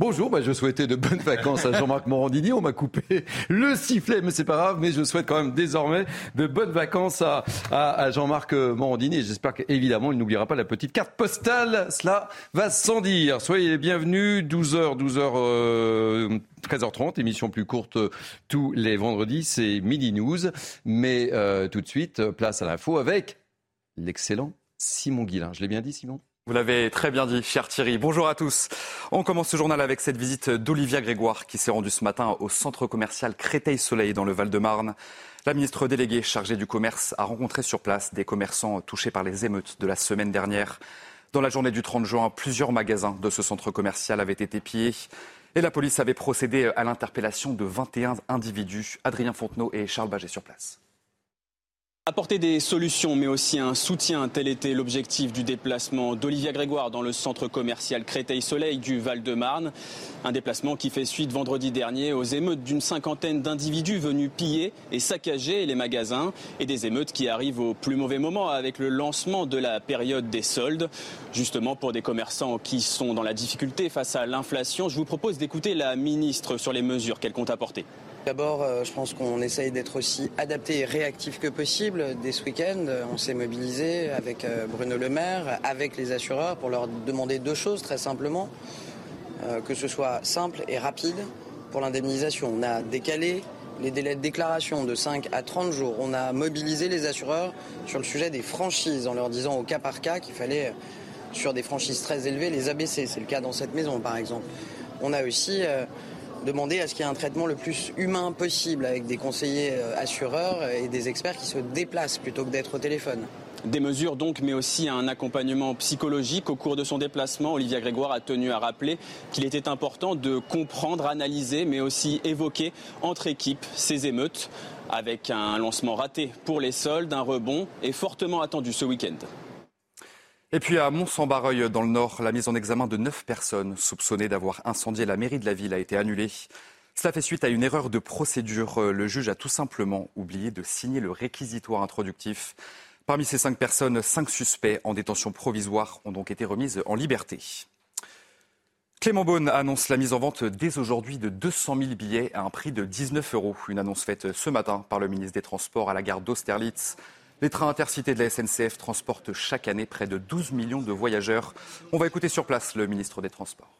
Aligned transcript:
Bonjour, 0.00 0.30
bah 0.30 0.40
je 0.40 0.52
souhaitais 0.52 0.86
de 0.86 0.94
bonnes 0.94 1.18
vacances 1.18 1.66
à 1.66 1.72
Jean-Marc 1.72 2.06
Morandini. 2.06 2.52
On 2.52 2.60
m'a 2.60 2.72
coupé 2.72 3.24
le 3.48 3.74
sifflet, 3.74 4.22
mais 4.22 4.30
c'est 4.30 4.44
pas 4.44 4.54
grave. 4.54 4.78
Mais 4.80 4.92
je 4.92 5.02
souhaite 5.02 5.26
quand 5.26 5.42
même 5.42 5.54
désormais 5.54 6.06
de 6.36 6.46
bonnes 6.46 6.70
vacances 6.70 7.20
à, 7.20 8.10
Jean-Marc 8.12 8.52
Morandini. 8.52 9.16
Et 9.16 9.22
j'espère 9.22 9.54
qu'évidemment, 9.54 10.12
il 10.12 10.18
n'oubliera 10.18 10.46
pas 10.46 10.54
la 10.54 10.64
petite 10.64 10.92
carte 10.92 11.16
postale. 11.16 11.88
Cela 11.90 12.28
va 12.54 12.70
sans 12.70 13.00
dire. 13.00 13.40
Soyez 13.40 13.70
les 13.70 13.78
bienvenus. 13.78 14.44
12h, 14.44 14.96
12h, 14.96 15.32
euh, 15.34 16.38
13h30, 16.62 17.18
émission 17.18 17.50
plus 17.50 17.64
courte 17.64 17.98
tous 18.46 18.70
les 18.76 18.96
vendredis. 18.96 19.42
C'est 19.42 19.80
Midi 19.80 20.12
News. 20.12 20.52
Mais 20.84 21.30
euh, 21.32 21.66
tout 21.66 21.80
de 21.80 21.88
suite, 21.88 22.30
place 22.30 22.62
à 22.62 22.66
l'info 22.66 22.98
avec 22.98 23.38
l'excellent 23.96 24.52
Simon 24.76 25.24
Guillain. 25.24 25.52
Je 25.52 25.60
l'ai 25.60 25.68
bien 25.68 25.80
dit, 25.80 25.92
Simon? 25.92 26.20
Vous 26.48 26.54
l'avez 26.54 26.88
très 26.90 27.10
bien 27.10 27.26
dit, 27.26 27.42
cher 27.42 27.68
Thierry. 27.68 27.98
Bonjour 27.98 28.26
à 28.26 28.34
tous. 28.34 28.70
On 29.12 29.22
commence 29.22 29.50
ce 29.50 29.58
journal 29.58 29.82
avec 29.82 30.00
cette 30.00 30.16
visite 30.16 30.48
d'Olivia 30.48 31.02
Grégoire 31.02 31.44
qui 31.44 31.58
s'est 31.58 31.70
rendue 31.70 31.90
ce 31.90 32.02
matin 32.02 32.38
au 32.40 32.48
centre 32.48 32.86
commercial 32.86 33.36
Créteil-Soleil 33.36 34.14
dans 34.14 34.24
le 34.24 34.32
Val-de-Marne. 34.32 34.94
La 35.44 35.52
ministre 35.52 35.88
déléguée 35.88 36.22
chargée 36.22 36.56
du 36.56 36.66
commerce 36.66 37.14
a 37.18 37.24
rencontré 37.24 37.60
sur 37.60 37.80
place 37.80 38.14
des 38.14 38.24
commerçants 38.24 38.80
touchés 38.80 39.10
par 39.10 39.24
les 39.24 39.44
émeutes 39.44 39.76
de 39.78 39.86
la 39.86 39.94
semaine 39.94 40.32
dernière. 40.32 40.80
Dans 41.34 41.42
la 41.42 41.50
journée 41.50 41.70
du 41.70 41.82
30 41.82 42.06
juin, 42.06 42.30
plusieurs 42.30 42.72
magasins 42.72 43.18
de 43.20 43.28
ce 43.28 43.42
centre 43.42 43.70
commercial 43.70 44.18
avaient 44.18 44.32
été 44.32 44.58
pillés 44.60 44.94
et 45.54 45.60
la 45.60 45.70
police 45.70 46.00
avait 46.00 46.14
procédé 46.14 46.72
à 46.76 46.82
l'interpellation 46.82 47.52
de 47.52 47.66
21 47.66 48.14
individus. 48.28 48.96
Adrien 49.04 49.34
Fontenot 49.34 49.68
et 49.74 49.86
Charles 49.86 50.08
Baget 50.08 50.28
sur 50.28 50.40
place. 50.40 50.80
Apporter 52.08 52.38
des 52.38 52.58
solutions, 52.58 53.16
mais 53.16 53.26
aussi 53.26 53.58
un 53.58 53.74
soutien, 53.74 54.28
tel 54.28 54.48
était 54.48 54.72
l'objectif 54.72 55.30
du 55.30 55.44
déplacement 55.44 56.16
d'Olivia 56.16 56.52
Grégoire 56.52 56.90
dans 56.90 57.02
le 57.02 57.12
centre 57.12 57.48
commercial 57.48 58.02
Créteil-Soleil 58.02 58.78
du 58.78 58.98
Val-de-Marne. 58.98 59.72
Un 60.24 60.32
déplacement 60.32 60.74
qui 60.74 60.88
fait 60.88 61.04
suite 61.04 61.30
vendredi 61.32 61.70
dernier 61.70 62.14
aux 62.14 62.22
émeutes 62.22 62.64
d'une 62.64 62.80
cinquantaine 62.80 63.42
d'individus 63.42 63.98
venus 63.98 64.30
piller 64.34 64.72
et 64.90 65.00
saccager 65.00 65.66
les 65.66 65.74
magasins 65.74 66.32
et 66.60 66.64
des 66.64 66.86
émeutes 66.86 67.12
qui 67.12 67.28
arrivent 67.28 67.60
au 67.60 67.74
plus 67.74 67.96
mauvais 67.96 68.18
moment 68.18 68.48
avec 68.48 68.78
le 68.78 68.88
lancement 68.88 69.44
de 69.44 69.58
la 69.58 69.78
période 69.78 70.30
des 70.30 70.40
soldes. 70.40 70.88
Justement, 71.34 71.76
pour 71.76 71.92
des 71.92 72.00
commerçants 72.00 72.56
qui 72.56 72.80
sont 72.80 73.12
dans 73.12 73.22
la 73.22 73.34
difficulté 73.34 73.90
face 73.90 74.16
à 74.16 74.24
l'inflation, 74.24 74.88
je 74.88 74.96
vous 74.96 75.04
propose 75.04 75.36
d'écouter 75.36 75.74
la 75.74 75.94
ministre 75.94 76.56
sur 76.56 76.72
les 76.72 76.80
mesures 76.80 77.20
qu'elle 77.20 77.34
compte 77.34 77.50
apporter. 77.50 77.84
D'abord, 78.28 78.62
euh, 78.62 78.84
je 78.84 78.92
pense 78.92 79.14
qu'on 79.14 79.40
essaye 79.40 79.70
d'être 79.70 79.96
aussi 79.96 80.30
adapté 80.36 80.80
et 80.80 80.84
réactif 80.84 81.40
que 81.40 81.48
possible. 81.48 82.14
Dès 82.22 82.32
ce 82.32 82.44
week-end, 82.44 82.84
euh, 82.86 83.04
on 83.10 83.16
s'est 83.16 83.32
mobilisé 83.32 84.10
avec 84.10 84.44
euh, 84.44 84.66
Bruno 84.66 84.98
Le 84.98 85.08
Maire, 85.08 85.58
avec 85.64 85.96
les 85.96 86.12
assureurs, 86.12 86.58
pour 86.58 86.68
leur 86.68 86.88
demander 86.88 87.38
deux 87.38 87.54
choses 87.54 87.80
très 87.80 87.96
simplement. 87.96 88.50
Que 89.66 89.74
ce 89.74 89.88
soit 89.88 90.20
simple 90.24 90.62
et 90.68 90.76
rapide 90.76 91.16
pour 91.70 91.80
l'indemnisation. 91.80 92.52
On 92.54 92.62
a 92.62 92.82
décalé 92.82 93.42
les 93.80 93.90
délais 93.90 94.14
de 94.14 94.20
déclaration 94.20 94.84
de 94.84 94.94
5 94.94 95.28
à 95.32 95.42
30 95.42 95.72
jours. 95.72 95.94
On 95.98 96.12
a 96.12 96.34
mobilisé 96.34 96.88
les 96.90 97.06
assureurs 97.06 97.54
sur 97.86 97.98
le 97.98 98.04
sujet 98.04 98.28
des 98.28 98.42
franchises 98.42 99.06
en 99.06 99.14
leur 99.14 99.30
disant 99.30 99.56
au 99.56 99.62
cas 99.62 99.78
par 99.78 100.02
cas 100.02 100.20
qu'il 100.20 100.34
fallait, 100.34 100.74
sur 101.32 101.54
des 101.54 101.62
franchises 101.62 102.02
très 102.02 102.28
élevées, 102.28 102.50
les 102.50 102.68
abaisser. 102.68 103.06
C'est 103.06 103.20
le 103.20 103.26
cas 103.26 103.40
dans 103.40 103.52
cette 103.52 103.74
maison, 103.74 104.00
par 104.00 104.18
exemple. 104.18 104.44
On 105.00 105.14
a 105.14 105.22
aussi 105.22 105.62
demander 106.44 106.80
à 106.80 106.88
ce 106.88 106.94
qu'il 106.94 107.04
y 107.04 107.08
ait 107.08 107.10
un 107.10 107.14
traitement 107.14 107.46
le 107.46 107.54
plus 107.54 107.92
humain 107.96 108.32
possible 108.32 108.86
avec 108.86 109.06
des 109.06 109.16
conseillers 109.16 109.72
euh, 109.72 109.96
assureurs 109.96 110.68
et 110.68 110.88
des 110.88 111.08
experts 111.08 111.36
qui 111.36 111.46
se 111.46 111.58
déplacent 111.58 112.18
plutôt 112.18 112.44
que 112.44 112.50
d'être 112.50 112.74
au 112.74 112.78
téléphone. 112.78 113.26
Des 113.64 113.80
mesures 113.80 114.14
donc, 114.14 114.40
mais 114.40 114.52
aussi 114.52 114.88
un 114.88 115.08
accompagnement 115.08 115.74
psychologique. 115.74 116.48
Au 116.48 116.54
cours 116.54 116.76
de 116.76 116.84
son 116.84 116.98
déplacement, 116.98 117.54
Olivia 117.54 117.80
Grégoire 117.80 118.12
a 118.12 118.20
tenu 118.20 118.52
à 118.52 118.58
rappeler 118.58 118.98
qu'il 119.32 119.44
était 119.44 119.68
important 119.68 120.14
de 120.14 120.38
comprendre, 120.38 121.06
analyser, 121.06 121.64
mais 121.64 121.80
aussi 121.80 122.20
évoquer 122.22 122.72
entre 123.02 123.26
équipes 123.26 123.66
ces 123.74 124.06
émeutes. 124.06 124.48
Avec 124.90 125.30
un 125.30 125.58
lancement 125.58 125.96
raté 125.96 126.30
pour 126.44 126.60
les 126.60 126.72
soldes, 126.72 127.12
un 127.12 127.20
rebond 127.20 127.66
est 127.82 127.92
fortement 127.92 128.42
attendu 128.42 128.72
ce 128.72 128.84
week-end. 128.84 129.16
Et 130.50 130.60
puis 130.60 130.78
à 130.78 130.90
Mont-Saint-Barreuil, 130.90 131.68
dans 131.68 131.82
le 131.82 131.88
Nord, 131.88 132.22
la 132.22 132.32
mise 132.32 132.48
en 132.48 132.54
examen 132.54 132.86
de 132.86 132.96
neuf 132.96 133.22
personnes 133.26 133.76
soupçonnées 133.76 134.30
d'avoir 134.30 134.62
incendié 134.64 135.04
la 135.04 135.18
mairie 135.18 135.38
de 135.38 135.44
la 135.44 135.52
ville 135.52 135.74
a 135.74 135.78
été 135.78 135.94
annulée. 135.94 136.30
Cela 136.94 137.12
fait 137.12 137.20
suite 137.20 137.44
à 137.44 137.48
une 137.48 137.62
erreur 137.62 137.90
de 137.90 137.98
procédure. 137.98 138.80
Le 138.80 139.06
juge 139.08 139.28
a 139.28 139.34
tout 139.34 139.50
simplement 139.50 140.08
oublié 140.16 140.50
de 140.50 140.62
signer 140.62 141.00
le 141.00 141.10
réquisitoire 141.10 141.82
introductif. 141.82 142.56
Parmi 143.04 143.26
ces 143.26 143.36
cinq 143.36 143.58
personnes, 143.58 144.00
cinq 144.00 144.30
suspects 144.30 144.80
en 144.84 144.94
détention 144.94 145.32
provisoire 145.32 146.00
ont 146.06 146.12
donc 146.12 146.30
été 146.30 146.46
remises 146.46 146.82
en 146.86 146.94
liberté. 146.94 147.38
Clément 149.02 149.26
Beaune 149.26 149.50
annonce 149.50 149.90
la 149.90 149.98
mise 149.98 150.14
en 150.14 150.18
vente 150.18 150.44
dès 150.44 150.78
aujourd'hui 150.78 151.18
de 151.18 151.28
200 151.28 151.76
000 151.76 151.94
billets 151.94 152.34
à 152.34 152.40
un 152.40 152.50
prix 152.50 152.72
de 152.72 152.86
19 152.86 153.34
euros. 153.34 153.56
Une 153.68 153.78
annonce 153.78 154.02
faite 154.02 154.32
ce 154.32 154.48
matin 154.48 154.84
par 154.88 154.98
le 154.98 155.08
ministre 155.08 155.34
des 155.34 155.42
Transports 155.42 155.90
à 155.90 155.94
la 155.94 156.02
gare 156.02 156.22
d'Austerlitz. 156.22 156.96
Les 157.40 157.50
trains 157.50 157.68
intercités 157.68 158.16
de 158.16 158.24
la 158.24 158.30
SNCF 158.30 158.78
transportent 158.78 159.32
chaque 159.32 159.68
année 159.68 159.86
près 159.86 160.08
de 160.08 160.18
12 160.18 160.50
millions 160.50 160.82
de 160.82 160.90
voyageurs. 160.90 161.54
On 161.92 161.98
va 161.98 162.08
écouter 162.08 162.28
sur 162.28 162.44
place 162.44 162.74
le 162.74 162.88
ministre 162.88 163.22
des 163.22 163.30
Transports. 163.30 163.70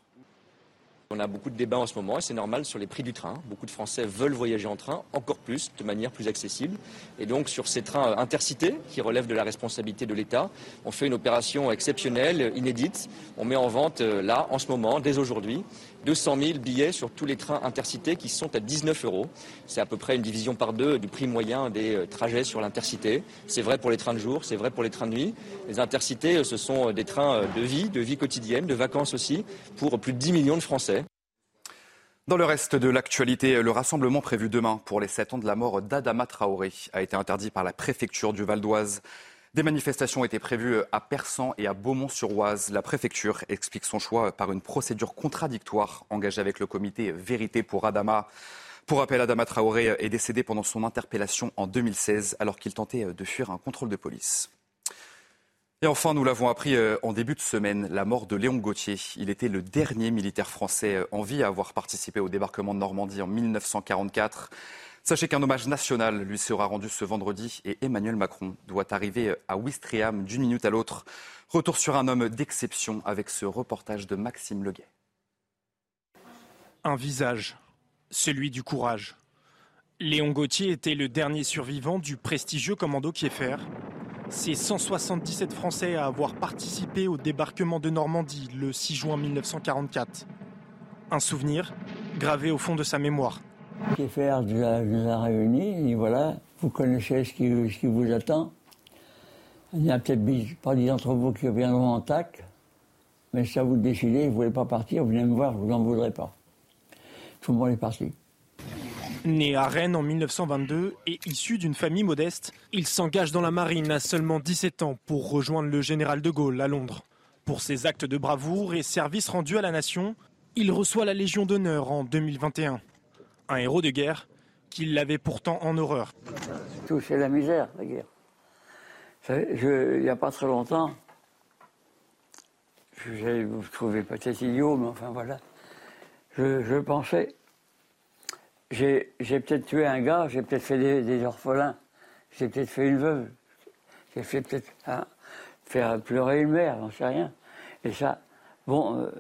On 1.10 1.19
a 1.19 1.26
beaucoup 1.26 1.50
de 1.50 1.56
débats 1.56 1.78
en 1.78 1.86
ce 1.86 1.94
moment 1.94 2.19
et 2.19 2.20
c'est 2.20 2.34
normal 2.34 2.64
sur 2.64 2.78
les 2.78 2.86
prix 2.86 3.02
du 3.02 3.12
train. 3.12 3.34
Beaucoup 3.46 3.66
de 3.66 3.70
Français 3.70 4.04
veulent 4.04 4.34
voyager 4.34 4.69
en 4.69 4.76
train, 4.76 5.02
encore 5.12 5.38
plus, 5.38 5.72
de 5.76 5.82
manière 5.82 6.12
plus 6.12 6.28
accessible. 6.28 6.76
Et 7.19 7.26
donc 7.26 7.48
sur 7.48 7.66
ces 7.66 7.82
trains 7.82 8.16
intercités, 8.19 8.74
qui 8.91 9.00
relèvent 9.00 9.26
de 9.26 9.34
la 9.34 9.42
responsabilité 9.42 10.06
de 10.06 10.14
l'État, 10.14 10.50
on 10.84 10.92
fait 10.92 11.06
une 11.06 11.14
opération 11.14 11.72
exceptionnelle, 11.72 12.52
inédite. 12.54 13.08
On 13.38 13.44
met 13.44 13.56
en 13.56 13.69
vente 13.69 14.02
euh, 14.02 14.22
là, 14.22 14.46
en 14.50 14.58
ce 14.58 14.69
moment, 14.69 15.00
dès 15.00 15.19
aujourd'hui, 15.19 15.64
200 16.08 16.38
000 16.38 16.58
billets 16.58 16.91
sur 16.91 17.10
tous 17.10 17.26
les 17.26 17.36
trains 17.36 17.60
intercités 17.62 18.16
qui 18.16 18.30
sont 18.30 18.56
à 18.56 18.60
19 18.60 19.04
euros. 19.04 19.26
C'est 19.66 19.82
à 19.82 19.84
peu 19.84 19.98
près 19.98 20.16
une 20.16 20.22
division 20.22 20.54
par 20.54 20.72
deux 20.72 20.98
du 20.98 21.06
prix 21.06 21.26
moyen 21.26 21.69
des 21.69 21.94
euh, 21.94 22.06
trajets 22.06 22.44
sur 22.44 22.62
l'intercité. 22.62 23.22
C'est 23.46 23.60
vrai 23.60 23.76
pour 23.76 23.91
les 23.91 23.98
trains 23.98 24.14
de 24.14 24.19
jour, 24.19 24.42
c'est 24.42 24.56
vrai 24.56 24.70
pour 24.70 24.82
les 24.82 24.88
trains 24.88 25.06
de 25.06 25.12
nuit. 25.12 25.34
Les 25.69 25.80
intercités, 25.80 26.36
euh, 26.36 26.44
ce 26.44 26.56
sont 26.56 26.92
des 26.92 27.04
trains 27.04 27.42
de 27.54 27.60
vie, 27.60 27.91
de 27.91 28.00
vie 28.00 28.16
quotidienne, 28.16 28.64
de 28.64 28.72
vacances 28.72 29.12
aussi, 29.12 29.44
pour 29.76 30.00
plus 30.00 30.14
de 30.14 30.19
10 30.19 30.32
millions 30.32 30.56
de 30.56 30.62
Français. 30.62 31.04
Dans 32.26 32.38
le 32.38 32.46
reste 32.46 32.75
de 32.75 32.88
l'actualité, 32.88 33.62
le 33.62 33.70
rassemblement 33.70 34.22
prévu 34.22 34.48
demain 34.48 34.80
pour 34.86 35.00
les 35.00 35.08
7 35.08 35.34
ans 35.34 35.38
de 35.38 35.46
la 35.46 35.56
mort 35.56 35.82
d'Adama 35.82 36.25
Traoré 36.25 36.72
a 36.94 37.02
été 37.02 37.16
interdit 37.16 37.50
par 37.50 37.64
la 37.64 37.75
préfecture 37.75 38.32
du 38.32 38.44
Val 38.44 38.62
d'Oise. 38.62 39.02
Des 39.54 39.62
manifestations 39.62 40.25
étaient 40.25 40.38
prévues 40.38 40.82
à 40.92 41.00
Persan 41.00 41.54
et 41.56 41.66
à 41.66 41.72
Beaumont-sur-Oise. 41.72 42.70
La 42.70 42.82
préfecture 42.82 43.44
explique 43.48 43.86
son 43.86 43.98
choix 43.98 44.31
par 44.32 44.53
une 44.53 44.60
procédure 44.60 45.14
contradictoire 45.14 46.04
engagée 46.10 46.41
avec 46.41 46.60
le 46.60 46.66
comité 46.66 47.12
Vérité 47.12 47.62
pour 47.62 47.87
Adama. 47.87 48.28
Pour 48.87 48.98
rappel, 48.98 49.20
Adama 49.20 49.47
Traoré 49.47 49.97
est 49.98 50.08
décédé 50.10 50.42
pendant 50.42 50.62
son 50.62 50.84
interpellation 50.84 51.53
en 51.56 51.66
2016 51.66 52.37
alors 52.41 52.58
qu'il 52.58 52.75
tentait 52.75 53.06
de 53.06 53.25
fuir 53.25 53.50
un 53.50 53.58
contrôle 53.58 53.88
de 53.88 53.97
police. 53.97 54.50
Et 55.81 55.87
enfin, 55.87 56.12
nous 56.12 56.25
l'avons 56.25 56.48
appris 56.48 56.75
euh, 56.75 56.97
en 57.04 57.12
début 57.12 57.37
de 57.37 57.41
semaine, 57.41 57.87
la 57.88 58.04
mort 58.04 58.26
de 58.26 58.34
Léon 58.34 58.56
Gauthier. 58.56 58.96
Il 59.14 59.31
était 59.31 59.49
le 59.49 59.62
dernier 59.62 60.11
militaire 60.11 60.50
français 60.50 60.96
euh, 60.96 61.05
en 61.12 61.22
vie 61.22 61.44
à 61.44 61.46
avoir 61.46 61.72
participé 61.72 62.19
au 62.19 62.28
débarquement 62.28 62.75
de 62.75 62.81
Normandie 62.81 63.22
en 63.22 63.28
1944. 63.28 64.50
Sachez 65.08 65.26
qu'un 65.26 65.43
hommage 65.43 65.66
national 65.66 66.20
lui 66.20 66.37
sera 66.37 66.66
rendu 66.66 66.90
ce 66.90 67.02
vendredi 67.02 67.62
et 67.64 67.78
Emmanuel 67.81 68.14
Macron 68.14 68.56
doit 68.66 68.93
arriver 68.93 69.34
à 69.49 69.56
Ouistreham 69.56 70.26
d'une 70.26 70.43
minute 70.43 70.66
à 70.66 70.69
l'autre. 70.69 71.06
Retour 71.49 71.78
sur 71.78 71.96
un 71.96 72.08
homme 72.08 72.28
d'exception 72.28 73.00
avec 73.06 73.31
ce 73.31 73.46
reportage 73.46 74.06
de 74.06 74.16
Maxime 74.16 74.62
Leguet. 74.62 74.87
Un 76.84 76.94
visage, 76.94 77.56
celui 78.10 78.50
du 78.50 78.62
courage. 78.62 79.16
Léon 79.99 80.32
Gauthier 80.32 80.72
était 80.72 80.94
le 80.94 81.08
dernier 81.08 81.43
survivant 81.43 81.99
du 81.99 82.19
prestigieux 82.19 82.75
commando 82.75 83.10
Kieffer, 83.10 83.56
c'est 84.28 84.55
177 84.55 85.55
Français 85.55 85.96
à 85.96 86.05
avoir 86.05 86.34
participé 86.34 87.08
au 87.08 87.16
débarquement 87.16 87.81
de 87.81 87.88
Normandie 87.88 88.50
le 88.55 88.75
6 88.75 88.94
juin 88.94 89.16
1944. 89.16 90.26
Un 91.10 91.19
souvenir 91.19 91.72
gravé 92.19 92.50
au 92.50 92.58
fond 92.58 92.76
de 92.76 92.82
sa 92.82 92.99
mémoire. 92.99 93.40
Kieffer 93.96 94.40
nous 94.42 95.08
a, 95.08 95.22
réunis, 95.22 95.90
et 95.90 95.94
voilà, 95.94 96.36
vous 96.60 96.70
connaissez 96.70 97.25
ce 97.25 97.32
qui, 97.32 97.86
vous 97.86 98.12
attend. 98.12 98.52
Il 99.72 99.80
n'y 99.80 99.90
a 99.90 99.98
peut-être 99.98 100.20
pas 100.62 100.75
d'entre 100.75 101.14
vous 101.14 101.32
qui 101.32 101.48
viendront 101.48 101.94
en 101.94 102.00
TAC, 102.00 102.44
mais 103.32 103.44
si 103.44 103.58
vous 103.58 103.76
décidez, 103.76 104.25
vous 104.25 104.30
ne 104.30 104.34
voulez 104.34 104.50
pas 104.50 104.64
partir, 104.64 105.04
vous 105.04 105.10
venez 105.10 105.25
me 105.25 105.34
voir, 105.34 105.52
vous 105.52 105.70
en 105.72 105.80
voudrais 105.80 106.10
pas. 106.10 106.34
Tout 107.40 107.52
le 107.52 107.58
monde 107.58 107.70
est 107.70 107.76
parti. 107.76 108.12
Né 109.25 109.56
à 109.56 109.69
Rennes 109.69 109.96
en 109.96 110.02
1922 110.02 110.94
et 111.06 111.19
issu 111.26 111.58
d'une 111.58 111.74
famille 111.74 112.04
modeste, 112.04 112.52
il 112.72 112.86
s'engage 112.86 113.32
dans 113.32 113.40
la 113.40 113.50
marine 113.50 113.90
à 113.90 114.00
seulement 114.00 114.40
17 114.40 114.82
ans 114.82 114.96
pour 115.06 115.31
rejoindre 115.31 115.69
le 115.69 115.82
général 115.82 116.22
de 116.22 116.31
Gaulle 116.31 116.60
à 116.60 116.69
Londres. 116.69 117.02
Pour 117.44 117.60
ses 117.60 117.86
actes 117.86 118.04
de 118.04 118.16
bravoure 118.16 118.74
et 118.74 118.82
services 118.82 119.28
rendus 119.28 119.58
à 119.58 119.62
la 119.62 119.72
nation, 119.72 120.14
il 120.56 120.70
reçoit 120.70 121.04
la 121.04 121.14
Légion 121.14 121.46
d'honneur 121.46 121.90
en 121.90 122.04
2021. 122.04 122.81
Un 123.48 123.56
héros 123.56 123.82
de 123.82 123.90
guerre 123.90 124.28
qu'il 124.70 124.94
l'avait 124.94 125.18
pourtant 125.18 125.58
en 125.62 125.78
horreur. 125.78 126.12
Tout, 126.86 127.00
c'est 127.00 127.16
la 127.16 127.28
misère, 127.28 127.68
la 127.78 127.84
guerre. 127.84 128.06
il 129.30 130.00
n'y 130.02 130.08
a 130.08 130.16
pas 130.16 130.30
très 130.30 130.46
longtemps, 130.46 130.94
je 133.06 133.44
vous 133.44 133.62
trouver 133.62 134.02
peut-être 134.02 134.42
idiot, 134.42 134.76
mais 134.76 134.88
enfin 134.88 135.10
voilà. 135.10 135.38
Je, 136.36 136.78
pensais, 136.80 137.34
j'ai 138.70 139.14
peut-être 139.18 139.66
tué 139.66 139.86
un 139.86 140.00
gars, 140.00 140.28
j'ai 140.28 140.42
peut-être 140.42 140.62
fait 140.62 140.78
des, 141.02 141.24
orphelins, 141.24 141.76
j'ai 142.30 142.48
peut-être 142.48 142.68
fait 142.68 142.86
une 142.86 142.98
veuve, 142.98 143.28
j'ai 144.14 144.22
fait 144.22 144.40
peut-être 144.42 144.72
faire 145.64 146.00
pleurer 146.00 146.42
une 146.42 146.50
mère, 146.50 146.78
j'en 146.78 146.90
sais 146.90 147.06
rien. 147.06 147.32
Et 147.82 147.92
ça, 147.92 148.20
bon, 148.66 149.00
euh, 149.00 149.10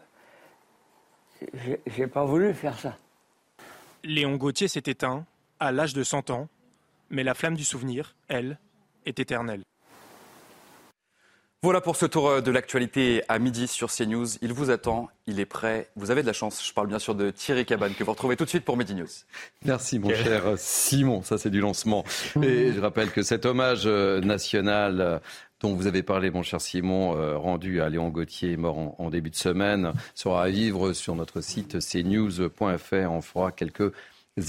j'ai 1.86 2.06
pas 2.06 2.24
voulu 2.24 2.54
faire 2.54 2.78
ça. 2.78 2.96
Léon 4.04 4.36
Gauthier 4.36 4.68
s'est 4.68 4.82
éteint 4.86 5.26
à 5.60 5.72
l'âge 5.72 5.94
de 5.94 6.02
100 6.02 6.30
ans, 6.30 6.48
mais 7.10 7.24
la 7.24 7.34
flamme 7.34 7.56
du 7.56 7.64
souvenir, 7.64 8.14
elle, 8.28 8.58
est 9.06 9.18
éternelle. 9.18 9.62
Voilà 11.60 11.80
pour 11.80 11.96
ce 11.96 12.06
tour 12.06 12.28
euh, 12.28 12.40
de 12.40 12.52
l'actualité 12.52 13.24
à 13.28 13.40
midi 13.40 13.66
sur 13.66 13.90
CNews. 13.90 14.26
Il 14.42 14.52
vous 14.52 14.70
attend, 14.70 15.08
il 15.26 15.40
est 15.40 15.44
prêt. 15.44 15.88
Vous 15.96 16.12
avez 16.12 16.22
de 16.22 16.28
la 16.28 16.32
chance. 16.32 16.64
Je 16.64 16.72
parle 16.72 16.86
bien 16.86 17.00
sûr 17.00 17.16
de 17.16 17.30
Thierry 17.30 17.66
Cabane 17.66 17.94
que 17.94 18.04
vous 18.04 18.12
retrouvez 18.12 18.36
tout 18.36 18.44
de 18.44 18.48
suite 18.48 18.64
pour 18.64 18.76
Midi 18.76 18.94
News. 18.94 19.08
Merci 19.64 19.98
mon 19.98 20.14
cher 20.14 20.54
Simon, 20.56 21.22
ça 21.22 21.36
c'est 21.36 21.50
du 21.50 21.60
lancement. 21.60 22.04
Et 22.40 22.70
je 22.72 22.80
rappelle 22.80 23.10
que 23.10 23.22
cet 23.22 23.44
hommage 23.44 23.82
euh, 23.86 24.20
national 24.20 25.00
euh, 25.00 25.18
dont 25.60 25.74
vous 25.74 25.86
avez 25.86 26.02
parlé, 26.02 26.30
mon 26.30 26.42
cher 26.42 26.60
Simon, 26.60 27.12
rendu 27.38 27.80
à 27.80 27.88
Léon 27.88 28.10
Gauthier, 28.10 28.56
mort 28.56 28.94
en, 29.00 29.10
début 29.10 29.30
de 29.30 29.36
semaine, 29.36 29.92
sera 30.14 30.44
à 30.44 30.48
vivre 30.48 30.92
sur 30.92 31.16
notre 31.16 31.40
site 31.40 31.78
cnews.fr. 31.80 33.10
On 33.10 33.20
fera 33.20 33.52
quelques 33.52 33.92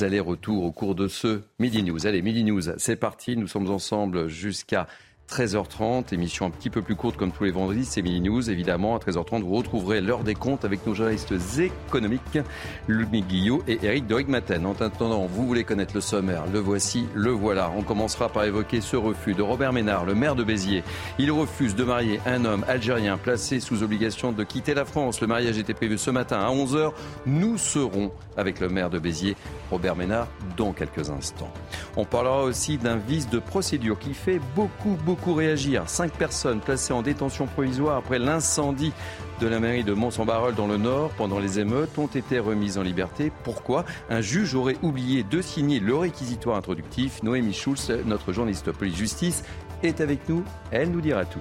allers-retours 0.02 0.64
au 0.64 0.72
cours 0.72 0.96
de 0.96 1.08
ce 1.08 1.42
Midi 1.58 1.84
News. 1.84 2.06
Allez, 2.06 2.22
Midi 2.22 2.44
News, 2.44 2.62
c'est 2.78 2.96
parti. 2.96 3.36
Nous 3.36 3.48
sommes 3.48 3.70
ensemble 3.70 4.28
jusqu'à 4.28 4.88
13h30, 5.30 6.12
émission 6.12 6.48
un 6.48 6.50
petit 6.50 6.72
peu 6.72 6.82
plus 6.82 6.96
courte 6.96 7.16
comme 7.16 7.32
tous 7.32 7.44
les 7.44 7.52
vendredis, 7.52 7.86
c'est 7.86 8.02
Mini 8.02 8.20
News 8.22 8.50
évidemment. 8.50 8.96
À 8.96 9.00
13h30, 9.00 9.44
vous 9.44 9.56
retrouverez 9.56 10.02
l'heure 10.02 10.24
des 10.24 10.34
comptes 10.34 10.66
avec 10.66 10.86
nos 10.88 10.96
journalistes 10.96 11.34
économiques, 11.60 12.40
Louis 12.88 13.22
Guillot 13.22 13.62
et 13.68 13.78
Eric 13.84 14.08
de 14.08 14.16
Rigmaten. 14.16 14.66
En 14.66 14.74
attendant, 14.74 15.28
vous 15.28 15.46
voulez 15.46 15.64
connaître 15.64 15.94
le 15.94 16.02
sommaire, 16.02 16.46
le 16.52 16.60
voici, 16.60 17.06
le 17.14 17.30
voilà. 17.30 17.72
On 17.78 17.84
commencera 17.84 18.30
par 18.30 18.44
évoquer 18.46 18.82
ce 18.82 18.96
refus 18.96 19.36
de 19.36 19.44
Robert 19.44 19.72
Ménard, 19.72 20.04
le 20.06 20.16
maire 20.16 20.34
de 20.34 20.44
Béziers. 20.44 20.84
Il 21.20 21.32
refuse 21.32 21.76
de 21.76 21.84
marier 21.84 22.20
un 22.26 22.44
homme 22.46 22.66
algérien 22.68 23.18
placé 23.18 23.60
sous 23.60 23.84
obligation 23.84 24.32
de 24.32 24.44
quitter 24.44 24.74
la 24.74 24.86
France. 24.86 25.22
Le 25.22 25.28
mariage 25.28 25.60
était 25.60 25.76
prévu 25.76 26.00
ce 26.00 26.10
matin 26.10 26.40
à 26.40 26.50
11h. 26.50 26.92
Nous 27.28 27.60
serons 27.60 28.12
avec 28.36 28.60
le 28.60 28.70
maire 28.70 28.90
de 28.90 28.98
Béziers, 28.98 29.36
Robert 29.70 29.96
Ménard, 29.96 30.28
dans 30.58 30.74
quelques 30.74 31.12
instants. 31.12 31.54
On 31.98 32.06
parlera 32.06 32.44
aussi 32.44 32.78
d'un 32.78 32.98
vice 32.98 33.30
de 33.30 33.38
procédure 33.38 34.00
qui 34.00 34.16
fait 34.16 34.40
beaucoup, 34.56 34.98
beaucoup 35.06 35.19
beaucoup 35.20 35.34
réagir. 35.34 35.84
Cinq 35.88 36.14
personnes 36.14 36.62
placées 36.62 36.94
en 36.94 37.02
détention 37.02 37.46
provisoire 37.46 37.98
après 37.98 38.20
l'incendie 38.20 38.94
de 39.42 39.48
la 39.48 39.60
mairie 39.60 39.84
de 39.84 39.94
Mont-Saint-Barreul 39.94 40.56
dans 40.56 40.68
le 40.68 40.78
Nord 40.78 41.12
pendant 41.18 41.40
les 41.40 41.60
émeutes 41.60 41.98
ont 41.98 42.08
été 42.08 42.40
remises 42.40 42.78
en 42.78 42.84
liberté. 42.84 43.30
Pourquoi? 43.44 43.84
Un 44.10 44.22
juge 44.22 44.56
aurait 44.56 44.78
oublié 44.82 45.24
de 45.24 45.42
signer 45.42 45.82
le 45.82 45.96
réquisitoire 45.98 46.56
introductif. 46.56 47.22
Noémie 47.22 47.54
Schulz, 47.54 47.92
notre 48.06 48.32
journaliste 48.32 48.72
police-justice, 48.72 49.44
est 49.84 50.00
avec 50.00 50.30
nous. 50.30 50.44
Elle 50.72 50.92
nous 50.92 51.02
dira 51.02 51.26
tout. 51.26 51.40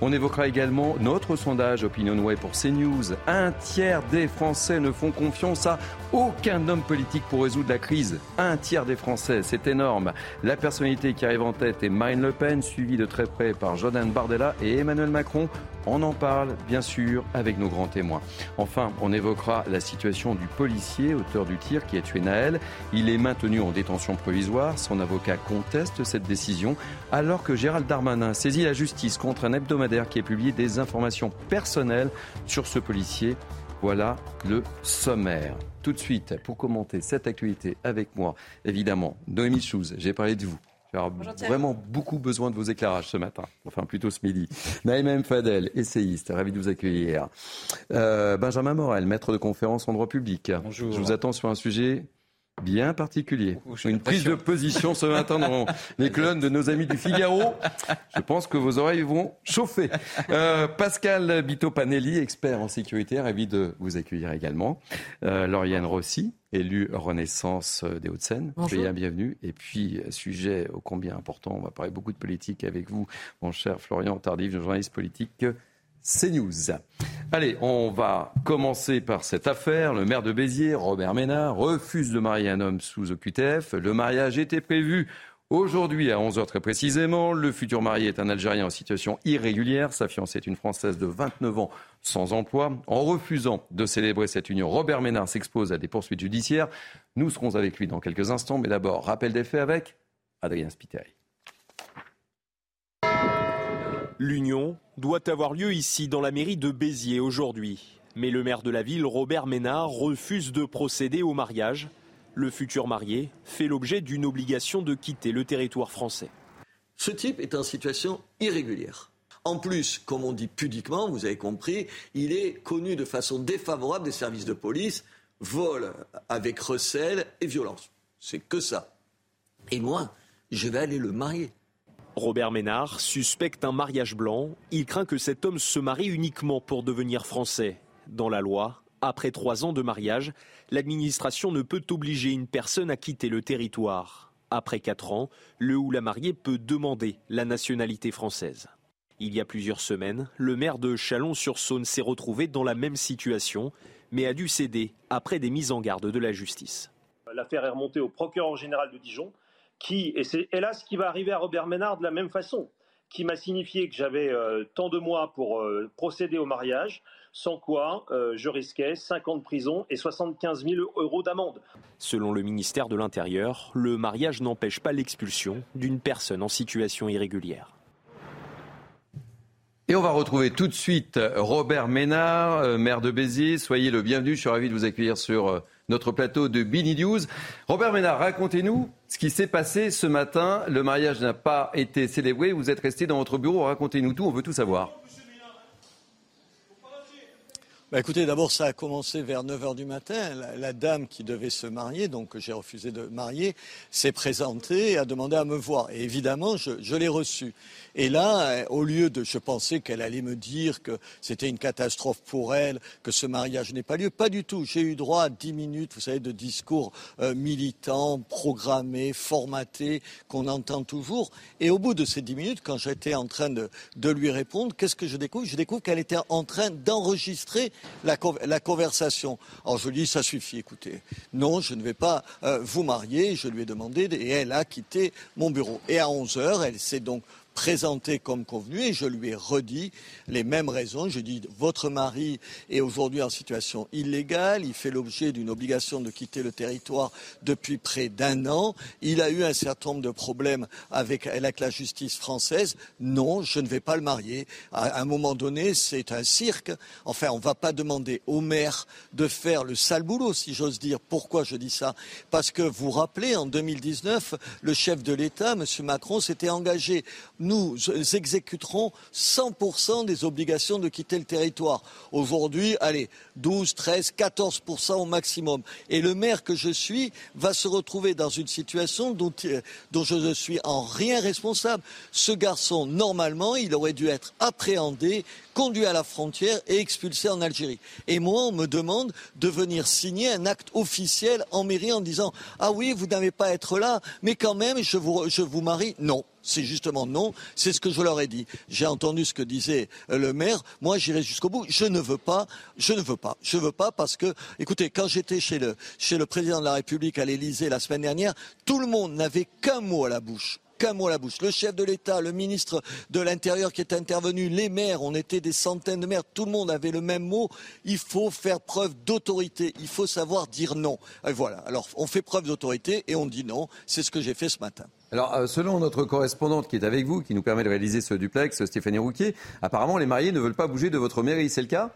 On 0.00 0.12
évoquera 0.12 0.46
également 0.46 0.96
notre 1.00 1.34
sondage 1.34 1.82
OpinionWay 1.82 2.36
pour 2.36 2.52
CNews. 2.52 3.14
Un 3.26 3.50
tiers 3.52 4.02
des 4.12 4.28
Français 4.28 4.78
ne 4.78 4.92
font 4.92 5.10
confiance 5.10 5.66
à 5.66 5.78
aucun 6.12 6.68
homme 6.68 6.82
politique 6.82 7.24
pour 7.28 7.42
résoudre 7.42 7.68
la 7.70 7.78
crise. 7.78 8.20
Un 8.38 8.56
tiers 8.56 8.84
des 8.84 8.96
Français, 8.96 9.40
c'est 9.42 9.66
énorme. 9.66 10.12
La 10.44 10.56
personnalité 10.56 11.14
qui 11.14 11.26
arrive 11.26 11.42
en 11.42 11.52
tête 11.52 11.82
est 11.82 11.88
Marine 11.88 12.22
Le 12.22 12.32
Pen, 12.32 12.62
suivie 12.62 12.96
de 12.96 13.06
très 13.06 13.26
près 13.26 13.52
par 13.52 13.76
Jordan 13.76 14.10
Bardella 14.10 14.54
et 14.62 14.78
Emmanuel 14.78 15.10
Macron. 15.10 15.48
On 15.90 16.02
en 16.02 16.12
parle, 16.12 16.54
bien 16.68 16.82
sûr, 16.82 17.24
avec 17.32 17.58
nos 17.58 17.68
grands 17.68 17.88
témoins. 17.88 18.20
Enfin, 18.58 18.92
on 19.00 19.10
évoquera 19.10 19.64
la 19.70 19.80
situation 19.80 20.34
du 20.34 20.46
policier, 20.46 21.14
auteur 21.14 21.46
du 21.46 21.56
tir, 21.56 21.86
qui 21.86 21.96
a 21.96 22.02
tué 22.02 22.20
Naël. 22.20 22.60
Il 22.92 23.08
est 23.08 23.16
maintenu 23.16 23.60
en 23.60 23.70
détention 23.70 24.14
provisoire. 24.14 24.78
Son 24.78 25.00
avocat 25.00 25.38
conteste 25.38 26.04
cette 26.04 26.24
décision, 26.24 26.76
alors 27.10 27.42
que 27.42 27.56
Gérald 27.56 27.86
Darmanin 27.86 28.34
saisit 28.34 28.64
la 28.64 28.74
justice 28.74 29.16
contre 29.16 29.46
un 29.46 29.54
hebdomadaire 29.54 30.10
qui 30.10 30.18
a 30.18 30.22
publié 30.22 30.52
des 30.52 30.78
informations 30.78 31.30
personnelles 31.48 32.10
sur 32.46 32.66
ce 32.66 32.78
policier. 32.78 33.36
Voilà 33.80 34.16
le 34.46 34.62
sommaire. 34.82 35.56
Tout 35.82 35.92
de 35.94 35.98
suite, 35.98 36.36
pour 36.42 36.58
commenter 36.58 37.00
cette 37.00 37.26
actualité 37.26 37.78
avec 37.82 38.14
moi, 38.14 38.34
évidemment, 38.64 39.16
Noémie 39.26 39.62
Chouz, 39.62 39.94
j'ai 39.96 40.12
parlé 40.12 40.36
de 40.36 40.44
vous. 40.44 40.58
J'ai 40.92 41.46
vraiment 41.46 41.74
beaucoup 41.74 42.18
besoin 42.18 42.50
de 42.50 42.56
vos 42.56 42.62
éclairages 42.62 43.08
ce 43.08 43.16
matin, 43.16 43.44
enfin 43.66 43.84
plutôt 43.84 44.10
ce 44.10 44.20
midi. 44.22 44.48
Naïm 44.84 45.22
Fadel, 45.22 45.70
essayiste, 45.74 46.32
ravi 46.34 46.52
de 46.52 46.58
vous 46.58 46.68
accueillir. 46.68 47.28
Euh, 47.92 48.36
Benjamin 48.36 48.74
Morel, 48.74 49.06
maître 49.06 49.32
de 49.32 49.36
conférence 49.36 49.88
en 49.88 49.92
droit 49.92 50.08
public. 50.08 50.50
Bonjour. 50.62 50.92
Je 50.92 51.00
vous 51.00 51.12
attends 51.12 51.32
sur 51.32 51.48
un 51.48 51.54
sujet 51.54 52.06
bien 52.62 52.94
particulier. 52.94 53.58
Une 53.84 54.00
prise 54.00 54.24
de 54.24 54.34
position 54.34 54.94
ce 54.94 55.06
matin 55.06 55.38
dans 55.38 55.66
les 55.98 56.10
colonnes 56.10 56.40
de 56.40 56.48
nos 56.48 56.70
amis 56.70 56.86
du 56.86 56.96
Figaro. 56.96 57.54
Je 58.14 58.20
pense 58.20 58.46
que 58.46 58.56
vos 58.56 58.78
oreilles 58.78 59.02
vont 59.02 59.34
chauffer. 59.44 59.90
Euh, 60.30 60.68
Pascal 60.68 61.42
Bito-Panelli, 61.42 62.18
expert 62.18 62.60
en 62.60 62.68
sécurité, 62.68 63.20
ravi 63.20 63.46
de 63.46 63.74
vous 63.78 63.96
accueillir 63.96 64.32
également. 64.32 64.80
Euh, 65.24 65.46
Lauriane 65.46 65.86
Rossi, 65.86 66.34
élue 66.52 66.90
Renaissance 66.92 67.84
des 67.84 68.08
Hauts-de-Seine. 68.08 68.52
Bienvenue. 68.92 69.38
Et 69.42 69.52
puis, 69.52 70.00
sujet 70.10 70.68
ô 70.72 70.80
combien 70.80 71.16
important, 71.16 71.54
on 71.54 71.62
va 71.62 71.70
parler 71.70 71.90
beaucoup 71.90 72.12
de 72.12 72.18
politique 72.18 72.64
avec 72.64 72.90
vous, 72.90 73.06
mon 73.42 73.52
cher 73.52 73.80
Florian 73.80 74.16
Tardif, 74.18 74.52
journaliste 74.52 74.92
politique 74.92 75.44
CNews. 76.08 76.72
Allez, 77.32 77.58
on 77.60 77.90
va 77.90 78.32
commencer 78.44 79.02
par 79.02 79.24
cette 79.24 79.46
affaire. 79.46 79.92
Le 79.92 80.06
maire 80.06 80.22
de 80.22 80.32
Béziers, 80.32 80.74
Robert 80.74 81.12
Ménard, 81.12 81.56
refuse 81.56 82.10
de 82.12 82.18
marier 82.18 82.48
un 82.48 82.60
homme 82.60 82.80
sous 82.80 83.12
OQTF. 83.12 83.74
Le 83.74 83.92
mariage 83.92 84.38
était 84.38 84.62
prévu 84.62 85.08
Aujourd'hui, 85.50 86.12
à 86.12 86.18
11h 86.18 86.44
très 86.44 86.60
précisément, 86.60 87.32
le 87.32 87.52
futur 87.52 87.80
marié 87.80 88.08
est 88.08 88.18
un 88.18 88.28
Algérien 88.28 88.66
en 88.66 88.70
situation 88.70 89.18
irrégulière. 89.24 89.94
Sa 89.94 90.06
fiancée 90.06 90.36
est 90.36 90.46
une 90.46 90.56
Française 90.56 90.98
de 90.98 91.06
29 91.06 91.58
ans 91.58 91.70
sans 92.02 92.34
emploi. 92.34 92.72
En 92.86 93.02
refusant 93.04 93.66
de 93.70 93.86
célébrer 93.86 94.26
cette 94.26 94.50
union, 94.50 94.68
Robert 94.68 95.00
Ménard 95.00 95.26
s'expose 95.26 95.72
à 95.72 95.78
des 95.78 95.88
poursuites 95.88 96.20
judiciaires. 96.20 96.68
Nous 97.16 97.30
serons 97.30 97.54
avec 97.54 97.78
lui 97.78 97.86
dans 97.86 97.98
quelques 97.98 98.30
instants, 98.30 98.58
mais 98.58 98.68
d'abord, 98.68 99.06
rappel 99.06 99.32
des 99.32 99.44
faits 99.44 99.62
avec 99.62 99.96
Adrien 100.42 100.68
Spiteri. 100.68 101.17
L'union 104.20 104.76
doit 104.96 105.28
avoir 105.28 105.54
lieu 105.54 105.72
ici 105.72 106.08
dans 106.08 106.20
la 106.20 106.32
mairie 106.32 106.56
de 106.56 106.72
Béziers 106.72 107.20
aujourd'hui. 107.20 108.00
Mais 108.16 108.32
le 108.32 108.42
maire 108.42 108.62
de 108.62 108.70
la 108.70 108.82
ville, 108.82 109.06
Robert 109.06 109.46
Ménard, 109.46 109.90
refuse 109.90 110.50
de 110.50 110.64
procéder 110.64 111.22
au 111.22 111.34
mariage. 111.34 111.88
Le 112.34 112.50
futur 112.50 112.88
marié 112.88 113.30
fait 113.44 113.68
l'objet 113.68 114.00
d'une 114.00 114.26
obligation 114.26 114.82
de 114.82 114.96
quitter 114.96 115.30
le 115.30 115.44
territoire 115.44 115.92
français. 115.92 116.30
Ce 116.96 117.12
type 117.12 117.38
est 117.38 117.54
en 117.54 117.62
situation 117.62 118.20
irrégulière. 118.40 119.12
En 119.44 119.60
plus, 119.60 120.00
comme 120.00 120.24
on 120.24 120.32
dit 120.32 120.48
pudiquement, 120.48 121.08
vous 121.08 121.24
avez 121.24 121.38
compris, 121.38 121.86
il 122.14 122.32
est 122.32 122.54
connu 122.54 122.96
de 122.96 123.04
façon 123.04 123.38
défavorable 123.38 124.04
des 124.04 124.10
services 124.10 124.44
de 124.44 124.52
police, 124.52 125.04
vol 125.38 125.94
avec 126.28 126.58
recel 126.58 127.24
et 127.40 127.46
violence. 127.46 127.92
C'est 128.18 128.40
que 128.40 128.58
ça. 128.58 128.96
Et 129.70 129.78
moi, 129.78 130.12
je 130.50 130.68
vais 130.68 130.80
aller 130.80 130.98
le 130.98 131.12
marier. 131.12 131.52
Robert 132.18 132.50
Ménard 132.50 133.00
suspecte 133.00 133.64
un 133.64 133.72
mariage 133.72 134.16
blanc. 134.16 134.50
Il 134.70 134.86
craint 134.86 135.04
que 135.04 135.18
cet 135.18 135.44
homme 135.44 135.58
se 135.58 135.78
marie 135.78 136.08
uniquement 136.08 136.60
pour 136.60 136.82
devenir 136.82 137.26
français. 137.26 137.80
Dans 138.08 138.28
la 138.28 138.40
loi, 138.40 138.82
après 139.00 139.30
trois 139.30 139.64
ans 139.64 139.72
de 139.72 139.82
mariage, 139.82 140.32
l'administration 140.70 141.52
ne 141.52 141.62
peut 141.62 141.82
obliger 141.90 142.30
une 142.30 142.48
personne 142.48 142.90
à 142.90 142.96
quitter 142.96 143.28
le 143.28 143.40
territoire. 143.40 144.32
Après 144.50 144.80
quatre 144.80 145.12
ans, 145.12 145.30
le 145.58 145.76
ou 145.76 145.90
la 145.90 146.00
mariée 146.00 146.32
peut 146.32 146.58
demander 146.58 147.18
la 147.28 147.44
nationalité 147.44 148.10
française. 148.10 148.66
Il 149.20 149.34
y 149.34 149.40
a 149.40 149.44
plusieurs 149.44 149.80
semaines, 149.80 150.28
le 150.36 150.56
maire 150.56 150.78
de 150.78 150.96
Chalon-sur-Saône 150.96 151.84
s'est 151.84 152.02
retrouvé 152.02 152.46
dans 152.46 152.64
la 152.64 152.74
même 152.74 152.96
situation, 152.96 153.72
mais 154.10 154.26
a 154.26 154.34
dû 154.34 154.48
céder 154.48 154.92
après 155.10 155.38
des 155.38 155.50
mises 155.50 155.72
en 155.72 155.80
garde 155.80 156.10
de 156.10 156.18
la 156.18 156.32
justice. 156.32 156.90
L'affaire 157.32 157.64
est 157.64 157.70
remontée 157.70 158.00
au 158.00 158.08
procureur 158.08 158.56
général 158.56 158.90
de 158.90 158.98
Dijon, 158.98 159.32
qui, 159.78 160.12
et 160.16 160.24
c'est 160.24 160.48
hélas 160.52 160.80
ce 160.80 160.84
qui 160.84 160.96
va 160.96 161.08
arriver 161.08 161.32
à 161.32 161.38
Robert 161.38 161.66
Ménard 161.66 161.98
de 161.98 162.02
la 162.02 162.10
même 162.10 162.30
façon, 162.30 162.70
qui 163.10 163.24
m'a 163.24 163.36
signifié 163.36 163.88
que 163.88 163.94
j'avais 163.94 164.30
tant 164.74 164.88
de 164.88 164.98
mois 164.98 165.32
pour 165.34 165.64
procéder 165.96 166.36
au 166.36 166.44
mariage, 166.44 167.02
sans 167.32 167.56
quoi 167.56 168.04
je 168.10 168.48
risquais 168.50 168.96
5 168.96 169.28
ans 169.28 169.36
de 169.38 169.42
prison 169.42 169.86
et 169.88 169.96
75 169.96 170.66
000 170.66 170.92
euros 170.96 171.22
d'amende. 171.22 171.62
Selon 171.96 172.32
le 172.32 172.42
ministère 172.42 172.88
de 172.88 172.96
l'Intérieur, 172.96 173.70
le 173.74 173.96
mariage 173.96 174.42
n'empêche 174.42 174.80
pas 174.80 174.92
l'expulsion 174.92 175.62
d'une 175.74 176.00
personne 176.00 176.42
en 176.42 176.48
situation 176.48 177.08
irrégulière. 177.08 177.78
Et 179.90 179.96
on 179.96 180.02
va 180.02 180.10
retrouver 180.10 180.50
tout 180.50 180.68
de 180.68 180.74
suite 180.74 181.18
Robert 181.36 181.88
Ménard, 181.88 182.58
euh, 182.58 182.76
maire 182.76 183.00
de 183.00 183.10
Béziers. 183.10 183.56
Soyez 183.56 183.90
le 183.90 184.02
bienvenu, 184.02 184.34
je 184.34 184.40
suis 184.40 184.50
ravi 184.50 184.68
de 184.68 184.74
vous 184.74 184.84
accueillir 184.84 185.16
sur 185.16 185.48
euh, 185.48 185.60
notre 185.88 186.12
plateau 186.12 186.48
de 186.48 186.62
Bini 186.62 186.94
News. 186.94 187.20
Robert 187.66 187.92
Ménard, 187.92 188.18
racontez-nous 188.18 188.90
ce 189.08 189.16
qui 189.16 189.30
s'est 189.30 189.46
passé 189.46 189.90
ce 189.90 190.06
matin. 190.06 190.62
Le 190.68 190.82
mariage 190.82 191.20
n'a 191.20 191.32
pas 191.32 191.70
été 191.74 192.06
célébré, 192.08 192.52
vous 192.52 192.70
êtes 192.70 192.80
resté 192.80 193.06
dans 193.06 193.16
votre 193.16 193.38
bureau, 193.38 193.64
racontez-nous 193.64 194.12
tout, 194.12 194.24
on 194.24 194.30
veut 194.30 194.42
tout 194.42 194.52
savoir. 194.52 194.92
Bah 197.90 198.00
écoutez, 198.00 198.26
d'abord, 198.26 198.52
ça 198.52 198.66
a 198.66 198.72
commencé 198.74 199.22
vers 199.22 199.44
9 199.44 199.62
h 199.62 199.74
du 199.74 199.86
matin. 199.86 200.34
La, 200.58 200.74
dame 200.74 201.08
qui 201.08 201.24
devait 201.24 201.48
se 201.48 201.66
marier, 201.66 202.08
donc 202.08 202.28
que 202.28 202.38
j'ai 202.38 202.52
refusé 202.52 202.92
de 202.92 203.04
marier, 203.04 203.56
s'est 203.90 204.12
présentée 204.12 204.92
et 204.92 204.98
a 204.98 205.06
demandé 205.06 205.36
à 205.36 205.46
me 205.46 205.56
voir. 205.56 205.90
Et 205.90 206.02
évidemment, 206.02 206.58
je, 206.58 206.72
je 206.82 206.96
l'ai 206.96 207.08
reçue. 207.08 207.54
Et 207.94 208.10
là, 208.10 208.66
au 208.68 208.84
lieu 208.84 209.08
de, 209.08 209.24
je 209.24 209.38
pensais 209.38 209.80
qu'elle 209.80 210.02
allait 210.02 210.20
me 210.20 210.36
dire 210.36 210.82
que 210.82 210.98
c'était 211.22 211.48
une 211.48 211.56
catastrophe 211.58 212.20
pour 212.26 212.54
elle, 212.54 212.78
que 213.02 213.10
ce 213.10 213.24
mariage 213.24 213.72
n'ait 213.72 213.82
pas 213.82 213.96
lieu, 213.96 214.10
pas 214.10 214.28
du 214.28 214.44
tout. 214.44 214.66
J'ai 214.66 214.82
eu 214.82 214.94
droit 214.94 215.22
à 215.22 215.28
10 215.30 215.54
minutes, 215.54 215.92
vous 215.94 216.02
savez, 216.02 216.20
de 216.20 216.30
discours 216.30 216.92
euh, 217.20 217.34
militants, 217.34 218.20
programmés, 218.20 219.14
formatés, 219.14 220.02
qu'on 220.28 220.46
entend 220.46 220.84
toujours. 220.84 221.30
Et 221.58 221.70
au 221.70 221.78
bout 221.78 221.94
de 221.94 222.04
ces 222.04 222.20
10 222.20 222.34
minutes, 222.34 222.60
quand 222.62 222.76
j'étais 222.76 223.14
en 223.14 223.26
train 223.26 223.48
de, 223.48 223.70
de 223.96 224.10
lui 224.10 224.30
répondre, 224.30 224.76
qu'est-ce 224.76 224.94
que 224.94 225.08
je 225.08 225.16
découvre? 225.16 225.46
Je 225.46 225.56
découvre 225.56 225.80
qu'elle 225.80 225.98
était 225.98 226.18
en 226.28 226.44
train 226.44 226.68
d'enregistrer 226.68 227.72
la, 228.04 228.60
conversation. 228.60 229.38
Alors 229.64 229.78
je 229.78 229.88
lui 229.88 229.96
dis, 229.96 230.06
ça 230.06 230.22
suffit, 230.22 230.58
écoutez. 230.58 231.02
Non, 231.32 231.60
je 231.60 231.74
ne 231.74 231.82
vais 231.82 231.94
pas 231.94 232.24
euh, 232.42 232.58
vous 232.62 232.82
marier. 232.82 233.36
Je 233.36 233.48
lui 233.48 233.62
ai 233.62 233.66
demandé 233.66 234.04
et 234.04 234.30
elle 234.30 234.52
a 234.52 234.64
quitté 234.64 235.12
mon 235.36 235.50
bureau. 235.50 235.80
Et 235.88 235.98
à 235.98 236.08
11 236.08 236.36
heures, 236.38 236.64
elle 236.64 236.78
s'est 236.78 237.00
donc 237.00 237.22
présenté 237.58 238.20
comme 238.20 238.44
convenu 238.44 238.78
et 238.78 238.92
je 238.92 239.04
lui 239.04 239.30
ai 239.30 239.34
redit 239.34 239.90
les 240.28 240.44
mêmes 240.44 240.68
raisons. 240.68 241.08
Je 241.08 241.18
dis 241.18 241.42
votre 241.58 241.90
mari 241.90 242.38
est 242.70 242.80
aujourd'hui 242.80 243.20
en 243.20 243.30
situation 243.30 243.88
illégale, 243.92 244.64
il 244.64 244.74
fait 244.74 244.92
l'objet 244.92 245.32
d'une 245.32 245.50
obligation 245.50 246.00
de 246.00 246.08
quitter 246.12 246.44
le 246.44 246.52
territoire 246.52 247.10
depuis 247.42 247.76
près 247.76 248.10
d'un 248.10 248.46
an, 248.46 248.76
il 249.02 249.20
a 249.20 249.30
eu 249.30 249.42
un 249.42 249.52
certain 249.52 249.90
nombre 249.90 250.02
de 250.02 250.12
problèmes 250.12 250.68
avec, 250.92 251.24
la 251.58 251.70
justice 251.70 252.16
française. 252.16 252.76
Non, 253.00 253.42
je 253.42 253.58
ne 253.58 253.66
vais 253.66 253.80
pas 253.80 253.96
le 253.96 254.02
marier. 254.02 254.46
À 254.70 255.00
un 255.00 255.04
moment 255.04 255.34
donné, 255.34 255.74
c'est 255.74 256.12
un 256.12 256.22
cirque. 256.22 256.70
Enfin, 257.04 257.30
on 257.32 257.38
ne 257.38 257.42
va 257.42 257.56
pas 257.56 257.72
demander 257.72 258.22
au 258.28 258.40
maire 258.40 258.86
de 259.14 259.26
faire 259.26 259.64
le 259.64 259.74
sale 259.74 260.04
boulot, 260.04 260.32
si 260.32 260.54
j'ose 260.54 260.78
dire. 260.78 261.00
Pourquoi 261.00 261.42
je 261.42 261.56
dis 261.56 261.70
ça? 261.70 261.96
Parce 262.30 262.52
que 262.52 262.62
vous 262.62 262.84
vous 262.84 262.90
rappelez, 262.92 263.34
en 263.34 263.46
2019, 263.46 264.34
le 264.60 264.74
chef 264.74 265.02
de 265.02 265.12
l'État, 265.12 265.54
M. 265.54 265.64
Macron, 265.82 266.20
s'était 266.20 266.50
engagé 266.50 267.04
nous 267.48 267.76
exécuterons 268.14 268.92
100% 269.14 270.04
des 270.04 270.24
obligations 270.24 270.78
de 270.78 270.88
quitter 270.88 271.18
le 271.18 271.24
territoire. 271.24 271.82
Aujourd'hui, 272.12 272.76
allez, 272.80 273.08
12, 273.36 273.74
13, 273.74 274.12
14% 274.18 274.92
au 274.92 275.06
maximum. 275.06 275.62
Et 275.88 276.02
le 276.02 276.14
maire 276.14 276.44
que 276.44 276.54
je 276.54 276.68
suis 276.68 277.10
va 277.34 277.54
se 277.54 277.66
retrouver 277.66 278.14
dans 278.14 278.28
une 278.28 278.46
situation 278.46 279.12
dont, 279.12 279.32
je 279.40 280.14
ne 280.14 280.34
suis 280.34 280.60
en 280.62 280.82
rien 280.82 281.20
responsable. 281.20 281.82
Ce 282.12 282.32
garçon, 282.32 282.84
normalement, 282.84 283.56
il 283.56 283.74
aurait 283.74 283.94
dû 283.94 284.08
être 284.08 284.34
appréhendé, 284.40 285.24
conduit 285.54 285.86
à 285.86 285.94
la 285.94 286.04
frontière 286.04 286.60
et 286.66 286.78
expulsé 286.78 287.30
en 287.30 287.40
Algérie. 287.40 287.80
Et 288.06 288.18
moi, 288.18 288.42
on 288.42 288.52
me 288.52 288.66
demande 288.66 289.12
de 289.36 289.48
venir 289.48 289.86
signer 289.86 290.30
un 290.30 290.44
acte 290.44 290.68
officiel 290.74 291.44
en 291.50 291.64
mairie 291.64 291.92
en 291.92 292.02
disant 292.02 292.32
Ah 292.58 292.72
oui, 292.72 292.92
vous 292.94 293.06
n'avez 293.06 293.30
pas 293.30 293.46
à 293.46 293.52
être 293.52 293.78
là, 293.78 294.00
mais 294.22 294.34
quand 294.34 294.54
même, 294.54 294.82
je 294.82 294.98
vous 294.98 295.60
marie. 295.62 295.96
Non 295.98 296.24
c'est 296.42 296.64
justement 296.64 297.06
non. 297.06 297.34
C'est 297.54 297.72
ce 297.72 297.80
que 297.80 297.90
je 297.90 298.02
leur 298.02 298.20
ai 298.20 298.26
dit. 298.26 298.46
J'ai 298.68 298.86
entendu 298.86 299.24
ce 299.24 299.34
que 299.34 299.42
disait 299.42 299.88
euh, 300.10 300.18
le 300.18 300.32
maire. 300.32 300.62
Moi, 300.80 300.98
j'irai 300.98 301.22
jusqu'au 301.22 301.48
bout. 301.48 301.64
Je 301.68 301.84
ne 301.84 302.00
veux 302.00 302.18
pas. 302.18 302.46
Je 302.76 302.92
ne 302.92 303.00
veux 303.00 303.16
pas. 303.16 303.36
Je 303.42 303.56
ne 303.56 303.62
veux 303.62 303.72
pas 303.72 303.92
parce 303.92 304.16
que, 304.16 304.32
écoutez, 304.58 304.90
quand 304.90 305.08
j'étais 305.08 305.40
chez 305.40 305.58
le, 305.58 306.26
président 306.26 306.60
de 306.60 306.64
la 306.64 306.74
République 306.74 307.18
à 307.18 307.24
l'Élysée 307.24 307.68
la 307.68 307.80
semaine 307.80 308.02
dernière, 308.02 308.34
tout 308.64 308.78
le 308.78 308.86
monde 308.86 309.14
n'avait 309.14 309.48
qu'un 309.60 309.80
mot 309.80 310.04
à 310.04 310.08
la 310.08 310.20
bouche 310.20 310.60
qu'un 310.78 310.92
mot 310.92 311.08
à 311.08 311.10
la 311.10 311.18
bouche. 311.18 311.40
Le 311.40 311.50
chef 311.50 311.74
de 311.74 311.82
l'État, 311.82 312.20
le 312.20 312.30
ministre 312.30 312.82
de 313.10 313.18
l'Intérieur 313.18 313.72
qui 313.72 313.80
est 313.80 313.92
intervenu, 313.92 314.48
les 314.48 314.68
maires, 314.68 315.02
on 315.02 315.12
était 315.12 315.40
des 315.40 315.50
centaines 315.50 315.98
de 315.98 316.06
maires, 316.06 316.22
tout 316.22 316.44
le 316.44 316.52
monde 316.52 316.70
avait 316.70 316.92
le 316.92 317.00
même 317.00 317.24
mot. 317.24 317.48
Il 317.84 317.98
faut 317.98 318.30
faire 318.30 318.60
preuve 318.60 318.94
d'autorité. 319.04 319.74
Il 319.80 319.88
faut 319.88 320.06
savoir 320.06 320.46
dire 320.46 320.76
non. 320.76 320.96
Voilà. 321.24 321.58
Alors, 321.66 321.88
on 321.96 322.06
fait 322.06 322.22
preuve 322.22 322.44
d'autorité 322.44 323.02
et 323.08 323.16
on 323.16 323.26
dit 323.26 323.42
non. 323.42 323.66
C'est 323.86 324.04
ce 324.04 324.12
que 324.12 324.20
j'ai 324.20 324.34
fait 324.34 324.48
ce 324.48 324.60
matin. 324.60 324.84
Alors, 325.10 325.34
euh, 325.34 325.46
selon 325.46 325.80
notre 325.80 326.04
correspondante 326.04 326.68
qui 326.68 326.76
est 326.76 326.84
avec 326.84 327.06
vous, 327.06 327.22
qui 327.22 327.34
nous 327.34 327.42
permet 327.42 327.64
de 327.64 327.70
réaliser 327.70 328.00
ce 328.02 328.12
duplex, 328.14 328.64
Stéphanie 328.66 328.98
Rouquier, 328.98 329.34
apparemment 329.62 329.96
les 329.96 330.06
mariés 330.06 330.32
ne 330.32 330.40
veulent 330.40 330.54
pas 330.54 330.66
bouger 330.66 330.90
de 330.90 330.98
votre 330.98 331.22
mairie, 331.22 331.48
c'est 331.48 331.62
le 331.62 331.68
cas? 331.68 331.90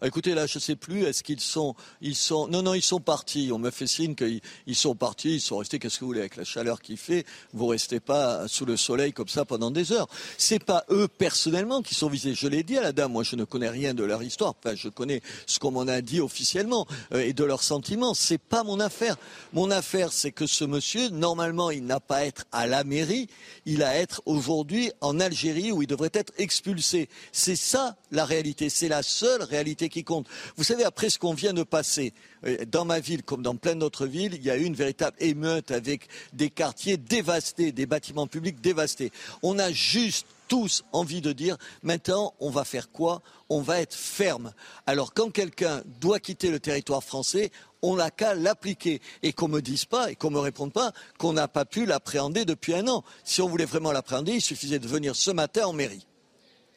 Ah, 0.00 0.06
écoutez, 0.06 0.34
là, 0.34 0.46
je 0.46 0.56
ne 0.56 0.60
sais 0.60 0.76
plus, 0.76 1.04
est-ce 1.04 1.22
qu'ils 1.22 1.40
sont, 1.40 1.74
ils 2.00 2.16
sont, 2.16 2.48
non, 2.48 2.62
non, 2.62 2.74
ils 2.74 2.82
sont 2.82 3.00
partis. 3.00 3.50
On 3.52 3.58
me 3.58 3.70
fait 3.70 3.86
signe 3.86 4.14
qu'ils 4.14 4.40
sont 4.74 4.94
partis, 4.94 5.34
ils 5.34 5.40
sont 5.40 5.58
restés, 5.58 5.78
qu'est-ce 5.78 5.96
que 5.96 6.00
vous 6.00 6.08
voulez, 6.08 6.20
avec 6.20 6.36
la 6.36 6.44
chaleur 6.44 6.80
qu'il 6.80 6.96
fait, 6.96 7.26
vous 7.52 7.66
restez 7.66 8.00
pas 8.00 8.48
sous 8.48 8.64
le 8.64 8.76
soleil 8.76 9.12
comme 9.12 9.28
ça 9.28 9.44
pendant 9.44 9.70
des 9.70 9.92
heures. 9.92 10.08
C'est 10.38 10.62
pas 10.62 10.84
eux 10.90 11.06
personnellement 11.06 11.82
qui 11.82 11.94
sont 11.94 12.08
visés. 12.08 12.34
Je 12.34 12.48
l'ai 12.48 12.62
dit 12.62 12.78
à 12.78 12.82
la 12.82 12.92
dame, 12.92 13.12
moi, 13.12 13.24
je 13.24 13.36
ne 13.36 13.44
connais 13.44 13.68
rien 13.68 13.94
de 13.94 14.04
leur 14.04 14.22
histoire. 14.22 14.54
Enfin, 14.58 14.74
je 14.74 14.88
connais 14.88 15.20
ce 15.46 15.58
qu'on 15.58 15.70
m'en 15.70 15.82
a 15.82 16.00
dit 16.00 16.20
officiellement 16.20 16.86
euh, 17.12 17.20
et 17.20 17.32
de 17.32 17.44
leurs 17.44 17.62
sentiments. 17.62 18.14
C'est 18.14 18.38
pas 18.38 18.64
mon 18.64 18.80
affaire. 18.80 19.16
Mon 19.52 19.70
affaire, 19.70 20.12
c'est 20.12 20.32
que 20.32 20.46
ce 20.46 20.64
monsieur, 20.64 21.08
normalement, 21.10 21.70
il 21.70 21.84
n'a 21.84 22.00
pas 22.00 22.16
à 22.16 22.24
être 22.24 22.44
à 22.52 22.66
la 22.66 22.84
mairie, 22.84 23.28
il 23.66 23.82
a 23.82 23.90
à 23.90 23.94
être 23.96 24.22
aujourd'hui 24.24 24.92
en 25.00 25.20
Algérie 25.20 25.72
où 25.72 25.82
il 25.82 25.86
devrait 25.86 26.10
être 26.14 26.32
expulsé. 26.38 27.08
C'est 27.32 27.56
ça 27.56 27.96
la 28.10 28.24
réalité. 28.24 28.70
C'est 28.70 28.88
la 28.88 29.02
seule 29.02 29.41
réalité 29.44 29.88
qui 29.88 30.04
compte. 30.04 30.26
Vous 30.56 30.64
savez, 30.64 30.84
après 30.84 31.10
ce 31.10 31.18
qu'on 31.18 31.34
vient 31.34 31.52
de 31.52 31.62
passer, 31.62 32.12
euh, 32.46 32.64
dans 32.66 32.84
ma 32.84 33.00
ville 33.00 33.22
comme 33.22 33.42
dans 33.42 33.56
plein 33.56 33.76
d'autres 33.76 34.06
villes, 34.06 34.34
il 34.34 34.42
y 34.42 34.50
a 34.50 34.56
eu 34.56 34.64
une 34.64 34.74
véritable 34.74 35.16
émeute 35.20 35.70
avec 35.70 36.08
des 36.32 36.50
quartiers 36.50 36.96
dévastés, 36.96 37.72
des 37.72 37.86
bâtiments 37.86 38.26
publics 38.26 38.60
dévastés. 38.60 39.12
On 39.42 39.58
a 39.58 39.70
juste 39.72 40.26
tous 40.48 40.84
envie 40.92 41.22
de 41.22 41.32
dire 41.32 41.56
maintenant 41.82 42.34
on 42.38 42.50
va 42.50 42.64
faire 42.64 42.90
quoi? 42.90 43.22
On 43.48 43.62
va 43.62 43.80
être 43.80 43.94
ferme. 43.94 44.52
Alors 44.86 45.14
quand 45.14 45.30
quelqu'un 45.30 45.82
doit 46.00 46.20
quitter 46.20 46.50
le 46.50 46.60
territoire 46.60 47.02
français, 47.02 47.50
on 47.80 47.96
n'a 47.96 48.10
qu'à 48.10 48.34
l'appliquer 48.34 49.00
et 49.22 49.32
qu'on 49.32 49.48
me 49.48 49.60
dise 49.60 49.84
pas 49.84 50.10
et 50.10 50.14
qu'on 50.14 50.30
me 50.30 50.38
réponde 50.38 50.72
pas 50.72 50.92
qu'on 51.18 51.32
n'a 51.32 51.48
pas 51.48 51.64
pu 51.64 51.86
l'appréhender 51.86 52.44
depuis 52.44 52.74
un 52.74 52.86
an. 52.88 53.02
Si 53.24 53.40
on 53.40 53.48
voulait 53.48 53.64
vraiment 53.64 53.92
l'appréhender, 53.92 54.32
il 54.34 54.40
suffisait 54.40 54.78
de 54.78 54.88
venir 54.88 55.16
ce 55.16 55.30
matin 55.30 55.66
en 55.66 55.72
mairie. 55.72 56.06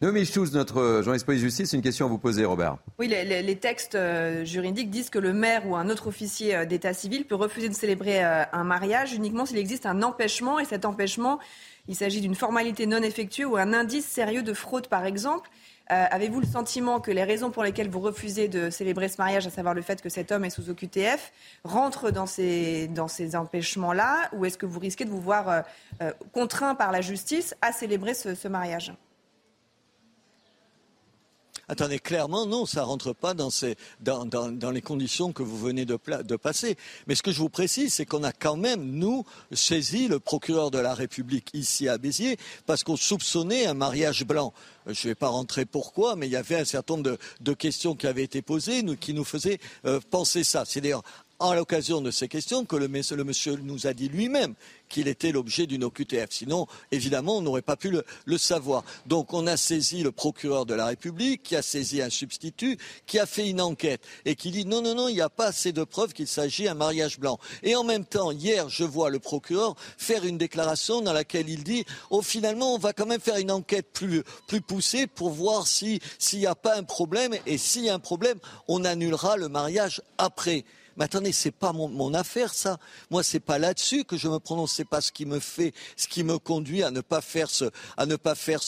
Noémie 0.02 0.26
Schulz, 0.26 0.52
notre 0.52 1.00
journaliste 1.02 1.26
police-justice, 1.26 1.72
une 1.72 1.82
question 1.82 2.08
à 2.08 2.10
vous 2.10 2.18
poser, 2.18 2.44
Robert. 2.44 2.78
Oui, 3.00 3.08
les, 3.08 3.56
textes 3.56 3.96
euh, 3.96 4.44
juridiques 4.44 4.90
disent 4.90 5.10
que 5.10 5.20
le 5.20 5.32
maire 5.32 5.66
ou 5.66 5.78
un 5.78 5.90
autre 5.90 6.08
officier 6.08 6.54
euh, 6.54 6.66
d'état 6.66 6.94
civil 6.94 7.24
peut 7.24 7.36
refuser 7.36 7.70
de 7.70 7.74
célébrer 7.74 8.22
euh, 8.22 8.44
un 8.52 8.66
mariage 8.66 9.14
uniquement 9.14 9.46
s'il 9.46 9.58
existe 9.58 9.86
un 9.86 10.02
empêchement. 10.02 10.60
Et 10.60 10.66
cet 10.66 10.84
empêchement, 10.84 11.40
il 11.88 11.96
s'agit 11.96 12.20
d'une 12.20 12.36
formalité 12.36 12.88
non 12.88 13.02
effectuée 13.02 13.46
ou 13.46 13.56
un 13.56 13.72
indice 13.72 14.06
sérieux 14.06 14.44
de 14.44 14.54
fraude, 14.54 14.88
par 14.88 15.06
exemple. 15.06 15.50
Avez-vous 15.88 16.40
le 16.40 16.48
sentiment 16.48 17.00
que 17.00 17.12
les 17.12 17.24
raisons 17.24 17.52
pour 17.52 17.64
lesquelles 17.64 17.92
vous 17.92 18.00
refusez 18.00 18.48
de 18.48 18.72
célébrer 18.72 19.08
ce 19.08 19.18
mariage, 19.20 19.46
à 19.46 19.52
savoir 19.52 19.76
le 19.76 19.84
fait 19.84 20.02
que 20.02 20.10
cet 20.10 20.32
homme 20.32 20.44
est 20.44 20.50
sous 20.50 20.72
OQTF, 20.72 21.32
rentrent 21.64 22.10
dans 22.10 22.26
ces, 22.26 22.88
dans 22.88 23.08
ces 23.08 23.36
empêchements-là 23.36 24.32
Ou 24.34 24.46
est-ce 24.46 24.58
que 24.58 24.66
vous 24.66 24.80
risquez 24.80 25.06
de 25.06 25.12
vous 25.12 25.22
voir 25.22 25.64
contraint 26.34 26.74
par 26.74 26.92
la 26.92 27.02
justice 27.02 27.56
à 27.62 27.72
célébrer 27.72 28.16
ce 28.16 28.48
mariage? 28.48 28.94
Attendez, 31.68 32.00
clairement, 32.00 32.46
non, 32.46 32.66
ça 32.66 32.84
rentre 32.84 33.14
pas 33.14 33.34
dans, 33.34 33.50
ces, 33.50 33.76
dans, 34.00 34.26
dans, 34.26 34.52
dans, 34.52 34.72
les 34.72 34.82
conditions 34.82 35.34
que 35.34 35.44
vous 35.44 35.58
venez 35.58 35.86
de, 35.86 35.98
de 36.24 36.36
passer. 36.36 36.78
Mais 37.08 37.16
ce 37.16 37.24
que 37.24 37.32
je 37.32 37.40
vous 37.40 37.50
précise, 37.50 37.94
c'est 37.94 38.06
qu'on 38.06 38.24
a 38.24 38.32
quand 38.32 38.56
même, 38.56 38.84
nous, 38.84 39.26
saisi 39.52 40.08
le 40.08 40.20
procureur 40.20 40.70
de 40.70 40.78
la 40.78 40.94
République 40.94 41.50
ici 41.54 41.90
à 41.90 41.98
Béziers, 41.98 42.38
parce 42.66 42.84
qu'on 42.84 42.98
soupçonnait 42.98 43.66
un 43.66 43.74
mariage 43.74 44.26
blanc. 44.26 44.54
Euh, 44.88 44.94
je 44.94 45.08
ne 45.08 45.12
vais 45.12 45.16
pas 45.16 45.28
rentrer 45.28 45.66
pourquoi, 45.66 46.16
mais 46.16 46.28
il 46.28 46.32
y 46.32 46.36
avait 46.36 46.58
un 46.58 46.66
certain 46.66 46.96
nombre 46.96 47.12
de, 47.12 47.18
de 47.42 47.54
questions 47.54 47.96
qui 47.96 48.08
avaient 48.08 48.24
été 48.24 48.42
posées, 48.42 48.84
nous, 48.84 48.96
qui 48.96 49.14
nous 49.14 49.24
faisaient 49.24 49.60
euh, 49.86 50.00
penser 50.12 50.44
ça. 50.44 50.64
C'est 50.66 50.82
d'ailleurs 50.82 51.04
à 51.40 51.56
l'occasion 51.56 52.02
de 52.02 52.12
ces 52.12 52.28
questions 52.28 52.66
que 52.66 52.76
le, 52.76 52.88
monsieur 52.88 53.56
nous 53.58 53.88
a 53.88 53.94
dit 53.94 54.08
lui-même 54.08 54.56
qu'il 54.88 55.08
était 55.08 55.32
l'objet 55.32 55.66
d'une 55.68 55.84
OQTF. 55.84 56.28
Sinon, 56.30 56.68
évidemment, 56.92 57.38
on 57.38 57.42
n'aurait 57.42 57.62
pas 57.62 57.76
pu 57.76 57.92
le, 58.26 58.38
savoir. 58.38 58.84
Donc, 59.06 59.34
on 59.34 59.48
a 59.48 59.58
saisi 59.58 60.04
le 60.04 60.12
procureur 60.12 60.66
de 60.66 60.74
la 60.74 60.86
République, 60.86 61.44
qui 61.44 61.56
a 61.56 61.62
saisi 61.62 62.02
un 62.02 62.10
substitut, 62.10 62.78
qui 63.06 63.20
a 63.20 63.26
fait 63.26 63.50
une 63.50 63.62
enquête 63.62 64.02
et 64.26 64.36
qui 64.36 64.52
dit 64.52 64.66
non, 64.66 64.82
non, 64.82 64.96
non, 64.96 65.08
il 65.08 65.16
n'y 65.16 65.22
a 65.22 65.30
pas 65.30 65.48
assez 65.48 65.72
de 65.72 65.84
preuves 65.84 66.14
qu'il 66.14 66.28
s'agit 66.28 66.66
d'un 66.66 66.74
mariage 66.76 67.20
blanc. 67.20 67.40
Et 67.64 67.76
en 67.76 67.84
même 67.84 68.06
temps, 68.06 68.32
hier, 68.32 68.70
je 68.70 68.84
vois 68.84 69.10
le 69.10 69.20
procureur 69.20 69.76
faire 69.98 70.26
une 70.26 70.38
déclaration 70.38 71.02
dans 71.02 71.14
laquelle 71.14 71.50
il 71.50 71.64
dit 71.64 71.86
oh, 72.10 72.22
finalement, 72.22 72.76
on 72.76 72.78
va 72.78 72.94
quand 72.94 73.06
même 73.06 73.22
faire 73.22 73.38
une 73.38 73.52
enquête 73.52 73.88
plus 73.92 74.62
poussée 74.62 75.08
pour 75.08 75.32
voir 75.32 75.68
s'il 75.68 76.00
n'y 76.34 76.46
a 76.46 76.56
pas 76.56 76.78
un 76.78 76.84
problème 76.84 77.36
et 77.46 77.58
s'il 77.58 77.86
y 77.86 77.90
a 77.90 77.94
un 77.94 78.00
problème, 78.00 78.40
on 78.68 78.86
annulera 78.86 79.38
le 79.38 79.50
mariage 79.50 80.02
après. 80.18 80.64
Mais 80.98 81.06
attendez, 81.06 81.32
c'est 81.32 81.52
pas 81.52 81.74
mon, 81.74 82.14
affaire, 82.14 82.54
ça. 82.54 82.78
Moi, 83.10 83.24
c'est 83.24 83.40
pas 83.40 83.58
là-dessus 83.58 84.06
que 84.06 84.18
je 84.18 84.28
me 84.28 84.40
prononce. 84.40 84.74
C'est 84.74 84.88
pas 84.88 85.02
ce 85.02 85.12
qui 85.12 85.26
me 85.26 85.40
fait, 85.40 85.74
ce 85.98 86.08
qui 86.08 86.24
me 86.24 86.40
conduit 86.40 86.84
à 86.84 86.92
ne 86.92 87.02
pas 87.02 87.22
faire 87.22 87.48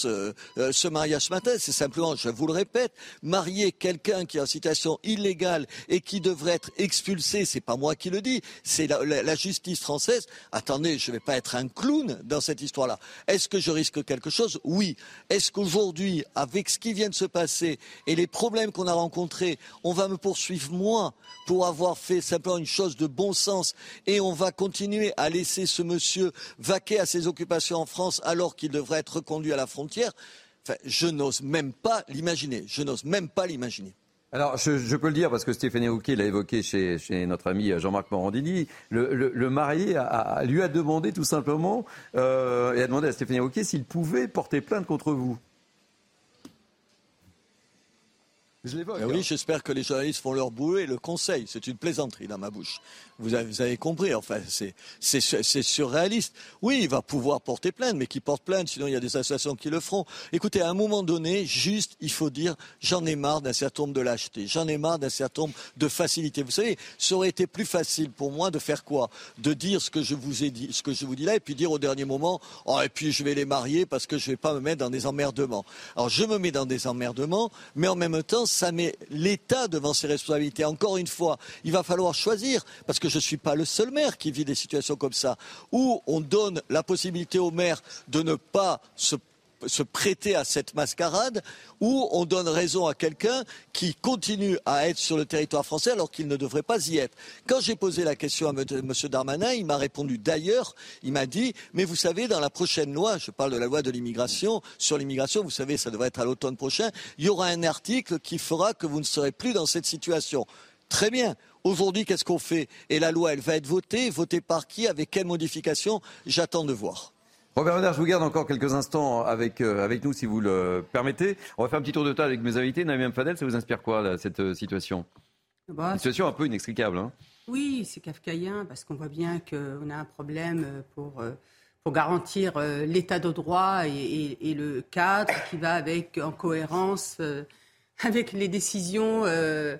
euh, 0.06 0.34
ce 0.72 0.88
mariage 0.88 1.24
ce 1.24 1.34
matin. 1.34 1.52
C'est 1.58 1.72
simplement, 1.72 2.16
je 2.16 2.30
vous 2.30 2.48
le 2.48 2.54
répète, 2.54 2.92
marier 3.24 3.72
quelqu'un 3.72 4.26
qui 4.26 4.38
est 4.38 4.42
en 4.42 4.46
situation 4.46 5.00
illégale 5.04 5.68
et 5.88 6.02
qui 6.02 6.20
devrait 6.20 6.54
être 6.54 6.72
expulsé. 6.78 7.46
C'est 7.46 7.62
pas 7.62 7.78
moi 7.78 7.96
qui 7.96 8.10
le 8.10 8.22
dis. 8.22 8.42
C'est 8.64 8.88
la, 8.88 9.04
la, 9.04 9.36
justice 9.36 9.80
française. 9.80 10.26
Attendez, 10.52 10.98
je 10.98 11.12
vais 11.12 11.20
pas 11.20 11.38
être 11.38 11.56
un 11.56 11.68
clown 11.68 12.20
dans 12.24 12.42
cette 12.42 12.62
histoire-là. 12.62 13.00
Est-ce 13.28 13.48
que 13.48 13.60
je 13.60 13.72
risque 13.72 14.04
quelque 14.04 14.30
chose? 14.30 14.60
Oui. 14.64 14.98
Est-ce 15.30 15.52
qu'aujourd'hui, 15.52 16.26
avec 16.36 16.70
ce 16.70 16.80
qui 16.80 16.94
vient 16.94 17.10
de 17.10 17.16
se 17.16 17.26
passer 17.26 17.80
et 18.06 18.16
les 18.16 18.28
problèmes 18.28 18.72
qu'on 18.72 18.88
a 18.88 18.94
rencontrés, 18.94 19.60
on 19.84 19.94
va 19.94 20.08
me 20.08 20.18
poursuivre 20.18 20.72
moi 20.72 21.14
pour 21.46 21.66
avoir 21.66 21.98
fait 21.98 22.17
simplement 22.22 22.58
une 22.58 22.66
chose 22.66 22.98
de 22.98 23.08
bon 23.08 23.34
sens 23.34 23.74
et 24.06 24.20
on 24.20 24.34
va 24.34 24.52
continuer 24.52 25.14
à 25.18 25.30
laisser 25.30 25.66
ce 25.66 25.82
monsieur 25.82 26.32
vaquer 26.60 27.00
à 27.00 27.06
ses 27.06 27.28
occupations 27.28 27.78
en 27.78 27.86
France 27.86 28.22
alors 28.24 28.56
qu'il 28.56 28.72
devrait 28.72 29.00
être 29.00 29.18
reconduit 29.18 29.54
à 29.54 29.58
la 29.58 29.68
frontière, 29.68 30.12
je 30.86 31.08
n'ose 31.08 31.42
même 31.42 31.74
pas 31.74 32.04
l'imaginer. 32.10 32.64
Je 32.68 32.84
n'ose 32.84 33.04
même 33.04 33.30
pas 33.30 33.48
l'imaginer. 33.48 33.94
Alors, 34.34 34.58
je, 34.58 34.96
peux 34.98 35.08
le 35.08 35.14
dire 35.14 35.30
parce 35.30 35.46
que 35.46 35.54
Stéphanie 35.54 35.88
Rouquet 35.88 36.18
l'a 36.18 36.26
évoqué 36.26 36.62
chez, 36.62 37.26
notre 37.28 37.48
ami 37.48 37.72
Jean-Marc 37.80 38.12
Morandini. 38.12 38.68
Le, 38.90 39.50
marié 39.50 39.98
lui 40.44 40.62
a 40.62 40.68
demandé 40.68 41.14
tout 41.14 41.24
simplement 41.24 41.86
euh, 42.16 42.74
et 42.74 42.84
a 42.84 42.88
demandé 42.88 43.08
à 43.08 43.14
Stéphanie 43.14 43.40
Rouquet 43.40 43.64
s'il 43.64 43.86
pouvait 43.86 44.28
porter 44.28 44.60
plainte 44.60 44.86
contre 44.86 45.14
vous. 45.14 45.38
Je 48.68 48.78
l'évoque. 48.78 49.02
Oui, 49.06 49.20
hein. 49.20 49.22
j'espère 49.24 49.64
que 49.64 49.72
les 49.72 49.84
journalistes 49.84 50.22
font 50.22 50.34
leur 50.34 50.52
boulot 50.52 50.80
et 50.80 50.86
le 50.86 50.98
conseil. 50.98 51.46
C'est 51.48 51.68
une 51.68 51.78
plaisanterie 51.78 52.28
dans 52.28 52.38
ma 52.38 52.50
bouche. 52.50 52.82
Vous 53.20 53.34
avez, 53.34 53.78
compris, 53.78 54.14
enfin, 54.14 54.40
c'est 54.50 55.62
surréaliste. 55.64 56.36
Oui, 56.62 56.82
il 56.84 56.90
va 56.90 57.02
pouvoir 57.02 57.42
porter 57.42 57.72
plainte, 57.72 57.96
mais 57.96 58.06
qui 58.06 58.20
porte 58.20 58.44
plainte, 58.44 58.68
sinon 58.68 58.86
il 58.86 58.94
y 58.94 58.96
a 58.96 59.00
des 59.00 59.18
associations 59.18 59.56
qui 59.56 59.72
le 59.72 59.80
feront. 59.80 60.06
Écoutez, 60.34 60.62
à 60.62 60.70
un 60.70 60.76
moment 60.76 61.02
donné, 61.02 61.46
juste, 61.46 61.98
il 62.00 62.12
faut 62.12 62.30
dire, 62.30 62.56
j'en 62.80 63.04
ai 63.08 63.16
marre 63.16 63.42
d'un 63.42 63.54
certain 63.54 63.84
nombre 63.84 63.96
de 63.96 64.02
lâcheté, 64.02 64.46
j'en 64.46 64.68
ai 64.68 64.78
marre 64.78 65.00
d'un 65.00 65.10
certain 65.10 65.44
nombre 65.44 65.56
de 65.78 65.88
facilité. 65.88 66.44
Vous 66.44 66.52
savez, 66.52 66.78
ça 67.00 67.16
aurait 67.16 67.30
été 67.30 67.48
plus 67.48 67.66
facile 67.66 68.12
pour 68.12 68.32
moi 68.32 68.52
de 68.52 68.60
faire 68.60 68.84
quoi? 68.84 69.10
De 69.40 69.54
dire 69.54 69.82
ce 69.82 69.90
que 69.90 70.04
je 70.04 70.14
vous 70.14 70.44
ai 70.44 70.52
dit, 70.52 70.70
ce 70.72 70.84
que 70.84 70.94
je 70.94 71.06
vous 71.08 71.16
dis 71.16 71.26
là, 71.26 71.36
et 71.36 71.40
puis 71.40 71.56
dire 71.56 71.72
au 71.72 71.80
dernier 71.80 72.06
moment, 72.06 72.40
oh, 72.66 72.80
et 72.82 72.90
puis 72.90 73.12
je 73.12 73.24
vais 73.24 73.34
les 73.34 73.46
marier 73.46 73.88
parce 73.88 74.06
que 74.06 74.20
je 74.20 74.30
vais 74.30 74.38
pas 74.38 74.54
me 74.54 74.60
mettre 74.60 74.78
dans 74.78 74.92
des 74.92 75.08
emmerdements. 75.08 75.66
Alors 75.96 76.10
je 76.10 76.24
me 76.24 76.38
mets 76.38 76.52
dans 76.52 76.68
des 76.68 76.86
emmerdements, 76.86 77.52
mais 77.76 77.88
en 77.88 77.96
même 77.96 78.22
temps, 78.22 78.46
ça 78.58 78.72
met 78.72 78.96
l'État 79.10 79.68
devant 79.68 79.94
ses 79.94 80.08
responsabilités. 80.08 80.66
Encore 80.66 80.98
une 80.98 81.08
fois, 81.08 81.38
il 81.64 81.72
va 81.72 81.84
falloir 81.84 82.14
choisir, 82.14 82.66
parce 82.86 83.00
que 83.00 83.08
je 83.08 83.18
ne 83.18 83.22
suis 83.22 83.38
pas 83.38 83.56
le 83.56 83.66
seul 83.66 83.92
maire 83.92 84.18
qui 84.18 84.32
vit 84.32 84.46
des 84.46 84.56
situations 84.56 84.96
comme 84.96 85.14
ça, 85.14 85.38
où 85.72 86.02
on 86.08 86.20
donne 86.22 86.62
la 86.70 86.84
possibilité 86.84 87.38
au 87.40 87.52
maire 87.52 87.82
de 88.08 88.22
ne 88.24 88.36
pas 88.36 88.82
se 88.96 89.16
se 89.66 89.84
prêter 89.84 90.36
à 90.36 90.44
cette 90.44 90.76
mascarade 90.76 91.42
ou 91.80 92.08
on 92.12 92.26
donne 92.26 92.48
raison 92.48 92.88
à 92.88 92.94
quelqu'un 92.94 93.44
qui 93.74 93.96
continue 93.96 94.58
à 94.66 94.88
être 94.88 94.98
sur 94.98 95.18
le 95.18 95.26
territoire 95.26 95.66
français 95.66 95.92
alors 95.92 96.12
qu'il 96.12 96.28
ne 96.28 96.36
devrait 96.36 96.64
pas 96.64 96.88
y 96.88 96.98
être. 96.98 97.18
Quand 97.48 97.60
j'ai 97.60 97.76
posé 97.76 98.04
la 98.04 98.16
question 98.16 98.48
à 98.48 98.52
M. 98.52 98.94
Darmanin, 99.10 99.54
il 99.54 99.66
m'a 99.66 99.78
répondu 99.78 100.18
d'ailleurs, 100.18 100.76
il 101.04 101.12
m'a 101.12 101.26
dit, 101.26 101.54
mais 101.74 101.86
vous 101.86 101.96
savez, 101.96 102.28
dans 102.28 102.40
la 102.40 102.50
prochaine 102.50 102.94
loi, 102.94 103.18
je 103.18 103.32
parle 103.32 103.52
de 103.52 103.58
la 103.58 103.66
loi 103.66 103.82
de 103.82 103.92
l'immigration, 103.92 104.62
sur 104.78 104.98
l'immigration, 104.98 105.44
vous 105.44 105.50
savez, 105.50 105.78
ça 105.78 105.90
devrait 105.90 106.10
être 106.10 106.20
à 106.20 106.26
l'automne 106.26 106.58
prochain, 106.58 106.90
il 107.18 107.26
y 107.26 107.30
aura 107.30 107.48
un 107.48 107.64
article 107.64 108.20
qui 108.20 108.38
fera 108.38 108.74
que 108.74 108.86
vous 108.86 109.00
ne 109.00 109.06
serez 109.06 109.32
plus 109.32 109.54
dans 109.54 109.66
cette 109.66 109.86
situation. 109.86 110.46
Très 110.90 111.10
bien. 111.12 111.36
Aujourd'hui, 111.64 112.06
qu'est-ce 112.06 112.24
qu'on 112.24 112.40
fait? 112.40 112.70
Et 112.90 113.00
la 113.00 113.12
loi, 113.12 113.34
elle 113.34 113.42
va 113.42 113.58
être 113.58 113.68
votée. 113.68 114.10
Votée 114.10 114.40
par 114.40 114.68
qui? 114.68 114.88
Avec 114.88 115.12
quelle 115.12 115.26
modification? 115.26 116.02
J'attends 116.26 116.64
de 116.64 116.72
voir. 116.72 117.12
Robert 117.58 117.78
Renard, 117.78 117.94
je 117.94 118.00
vous 118.00 118.06
garde 118.06 118.22
encore 118.22 118.46
quelques 118.46 118.76
instants 118.76 119.26
avec, 119.26 119.62
euh, 119.62 119.84
avec 119.84 120.04
nous, 120.04 120.14
si 120.14 120.28
vous 120.28 120.40
le 120.40 120.86
permettez. 120.92 121.38
On 121.58 121.64
va 121.64 121.70
faire 121.70 121.80
un 121.80 121.82
petit 121.82 121.92
tour 121.92 122.04
de 122.04 122.14
table 122.14 122.28
avec 122.28 122.42
mes 122.42 122.56
invités. 122.56 122.86
Naïm 122.86 123.12
Fadel, 123.12 123.36
ça 123.36 123.46
vous 123.46 123.56
inspire 123.56 123.82
quoi, 123.82 124.16
cette 124.20 124.40
euh, 124.40 124.54
situation? 124.54 125.06
Bah, 125.68 125.94
Une 125.94 125.98
situation 125.98 126.28
un 126.28 126.34
peu 126.34 126.46
inextricable. 126.46 127.00
Hein 127.00 127.12
oui, 127.48 127.84
c'est 127.84 128.00
kafkaïen, 128.00 128.66
parce 128.66 128.84
qu'on 128.84 128.94
voit 128.94 129.08
bien 129.08 129.40
qu'on 129.40 129.90
a 129.90 129.96
un 129.96 130.06
problème 130.06 130.84
pour, 130.94 131.20
euh, 131.20 131.32
pour 131.84 131.94
garantir 131.94 132.60
l'état 132.86 133.18
de 133.18 133.32
droit 133.32 133.88
et, 133.88 134.38
et, 134.40 134.54
le 134.54 134.84
cadre 134.92 135.34
qui 135.50 135.58
va 135.58 135.74
avec, 135.74 136.20
en 136.20 136.32
cohérence 136.32 137.20
avec 138.04 138.34
les 138.34 138.48
décisions 138.48 139.24
euh, 139.26 139.78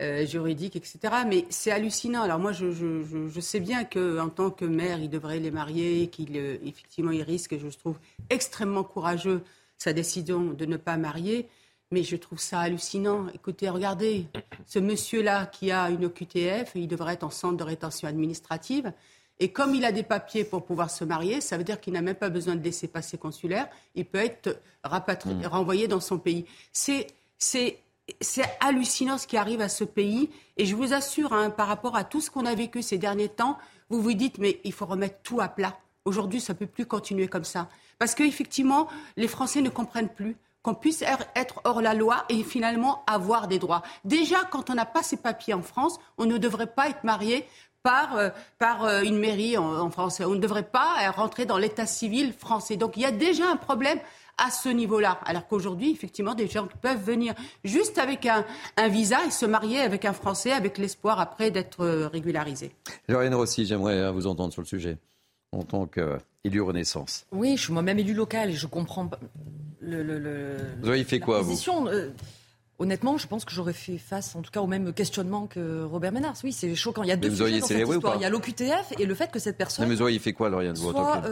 juridique, 0.00 0.76
etc. 0.76 0.98
Mais 1.26 1.44
c'est 1.50 1.70
hallucinant. 1.70 2.22
Alors 2.22 2.38
moi, 2.38 2.52
je, 2.52 2.70
je, 2.72 3.40
sais 3.40 3.60
bien 3.60 3.84
qu'en 3.84 4.28
tant 4.28 4.50
que 4.50 4.64
maire, 4.64 4.98
il 4.98 5.08
devrait 5.08 5.38
les 5.38 5.50
marier, 5.50 6.08
qu'il 6.08 6.36
euh, 6.36 6.56
effectivement 6.64 7.12
il 7.12 7.22
risque, 7.22 7.56
je 7.56 7.78
trouve 7.78 7.98
extrêmement 8.30 8.82
courageux 8.84 9.42
sa 9.78 9.92
décision 9.92 10.46
de 10.46 10.64
ne 10.64 10.76
pas 10.76 10.96
marier. 10.96 11.48
Mais 11.90 12.02
je 12.02 12.16
trouve 12.16 12.40
ça 12.40 12.60
hallucinant. 12.60 13.28
Écoutez, 13.34 13.68
regardez, 13.68 14.26
ce 14.66 14.80
monsieur-là 14.80 15.46
qui 15.46 15.70
a 15.70 15.90
une 15.90 16.06
OQTF, 16.06 16.72
il 16.74 16.88
devrait 16.88 17.14
être 17.14 17.24
en 17.24 17.30
centre 17.30 17.56
de 17.56 17.62
rétention 17.62 18.08
administrative. 18.08 18.92
Et 19.38 19.52
comme 19.52 19.74
il 19.74 19.84
a 19.84 19.92
des 19.92 20.02
papiers 20.02 20.44
pour 20.44 20.64
pouvoir 20.64 20.90
se 20.90 21.04
marier, 21.04 21.40
ça 21.40 21.56
veut 21.56 21.64
dire 21.64 21.80
qu'il 21.80 21.92
n'a 21.92 22.02
même 22.02 22.14
pas 22.16 22.30
besoin 22.30 22.56
de 22.56 22.64
laisser 22.64 22.88
passer 22.88 23.18
consulaire. 23.18 23.68
Il 23.94 24.06
peut 24.06 24.18
être 24.18 24.58
mmh. 24.84 25.46
renvoyé 25.46 25.86
dans 25.86 26.00
son 26.00 26.18
pays. 26.18 26.46
C'est, 26.72 27.06
c'est 27.38 27.78
c'est 28.20 28.48
hallucinant 28.60 29.18
ce 29.18 29.26
qui 29.26 29.36
arrive 29.36 29.60
à 29.60 29.68
ce 29.68 29.84
pays. 29.84 30.30
Et 30.56 30.66
je 30.66 30.74
vous 30.74 30.92
assure, 30.92 31.32
hein, 31.32 31.50
par 31.50 31.68
rapport 31.68 31.96
à 31.96 32.04
tout 32.04 32.20
ce 32.20 32.30
qu'on 32.30 32.46
a 32.46 32.54
vécu 32.54 32.82
ces 32.82 32.98
derniers 32.98 33.28
temps, 33.28 33.58
vous 33.88 34.00
vous 34.00 34.14
dites, 34.14 34.38
mais 34.38 34.60
il 34.64 34.72
faut 34.72 34.86
remettre 34.86 35.20
tout 35.22 35.40
à 35.40 35.48
plat. 35.48 35.76
Aujourd'hui, 36.04 36.40
ça 36.40 36.52
ne 36.52 36.58
peut 36.58 36.66
plus 36.66 36.86
continuer 36.86 37.28
comme 37.28 37.44
ça. 37.44 37.68
Parce 37.98 38.14
qu'effectivement, 38.14 38.88
les 39.16 39.28
Français 39.28 39.62
ne 39.62 39.70
comprennent 39.70 40.08
plus 40.08 40.36
qu'on 40.62 40.74
puisse 40.74 41.02
er, 41.02 41.16
être 41.36 41.60
hors 41.64 41.82
la 41.82 41.94
loi 41.94 42.24
et 42.28 42.42
finalement 42.42 43.04
avoir 43.06 43.48
des 43.48 43.58
droits. 43.58 43.82
Déjà, 44.04 44.44
quand 44.50 44.70
on 44.70 44.74
n'a 44.74 44.86
pas 44.86 45.02
ses 45.02 45.18
papiers 45.18 45.54
en 45.54 45.62
France, 45.62 45.98
on 46.18 46.26
ne 46.26 46.38
devrait 46.38 46.66
pas 46.66 46.88
être 46.88 47.04
marié 47.04 47.46
par, 47.82 48.16
euh, 48.16 48.30
par 48.58 48.84
euh, 48.84 49.02
une 49.02 49.18
mairie 49.18 49.58
en, 49.58 49.78
en, 49.78 49.90
France. 49.90 50.20
On 50.20 50.34
ne 50.34 50.40
devrait 50.40 50.62
pas 50.62 51.10
rentrer 51.10 51.44
dans 51.44 51.58
l'état 51.58 51.86
civil 51.86 52.32
français. 52.32 52.76
Donc 52.76 52.96
il 52.96 53.02
y 53.02 53.06
a 53.06 53.12
déjà 53.12 53.48
un 53.48 53.56
problème 53.56 54.00
à 54.38 54.50
ce 54.50 54.68
niveau-là. 54.68 55.20
Alors 55.24 55.46
qu'aujourd'hui, 55.46 55.90
effectivement, 55.90 56.34
des 56.34 56.48
gens 56.48 56.68
peuvent 56.82 57.02
venir 57.02 57.34
juste 57.64 57.98
avec 57.98 58.26
un, 58.26 58.44
visa 58.88 59.24
et 59.26 59.30
se 59.30 59.46
marier 59.46 59.80
avec 59.80 60.04
un 60.04 60.12
Français 60.12 60.52
avec 60.52 60.78
l'espoir 60.78 61.20
après 61.20 61.50
d'être 61.50 61.80
euh, 61.84 62.08
régularisé. 62.08 62.72
Lauriane 63.08 63.34
Rossi, 63.34 63.66
j'aimerais 63.66 63.98
euh, 63.98 64.10
vous 64.10 64.26
entendre 64.26 64.52
sur 64.52 64.62
le 64.62 64.66
sujet 64.66 64.98
en 65.52 65.62
tant 65.62 65.86
qu'élu 65.86 66.60
Renaissance. 66.60 67.26
Oui, 67.32 67.56
je 67.56 67.62
suis 67.62 67.72
moi-même 67.72 67.98
élu 67.98 68.14
local 68.14 68.50
et 68.50 68.54
je 68.54 68.66
comprends 68.66 69.08
le. 69.80 70.02
le, 70.02 70.56
vous 70.82 70.88
avez 70.88 71.04
fait 71.04 71.20
quoi, 71.20 71.40
vous 71.42 71.56
euh, 71.88 72.10
Honnêtement, 72.80 73.18
je 73.18 73.28
pense 73.28 73.44
que 73.44 73.52
j'aurais 73.52 73.72
fait 73.72 73.98
face, 73.98 74.34
en 74.34 74.42
tout 74.42 74.50
cas, 74.50 74.60
au 74.60 74.66
même 74.66 74.92
questionnement 74.92 75.46
que 75.46 75.84
Robert 75.84 76.10
Ménard. 76.10 76.34
Oui, 76.42 76.52
c'est 76.52 76.74
choquant. 76.74 77.04
Il 77.04 77.08
y 77.08 77.12
a 77.12 77.16
deux 77.16 77.30
sujets 77.30 77.60
dans 77.60 77.66
cette 77.66 77.88
histoire. 77.88 78.16
Il 78.16 78.22
y 78.22 78.24
a 78.24 78.30
l'OQTF 78.30 78.94
et 78.98 79.06
le 79.06 79.14
fait 79.14 79.30
que 79.30 79.38
cette 79.38 79.56
personne. 79.56 79.86
mais 79.88 79.94
vous 79.94 80.02
auriez 80.02 80.18
fait 80.18 80.32
quoi, 80.32 80.48
Lauriane 80.48 80.74
soit, 80.74 81.22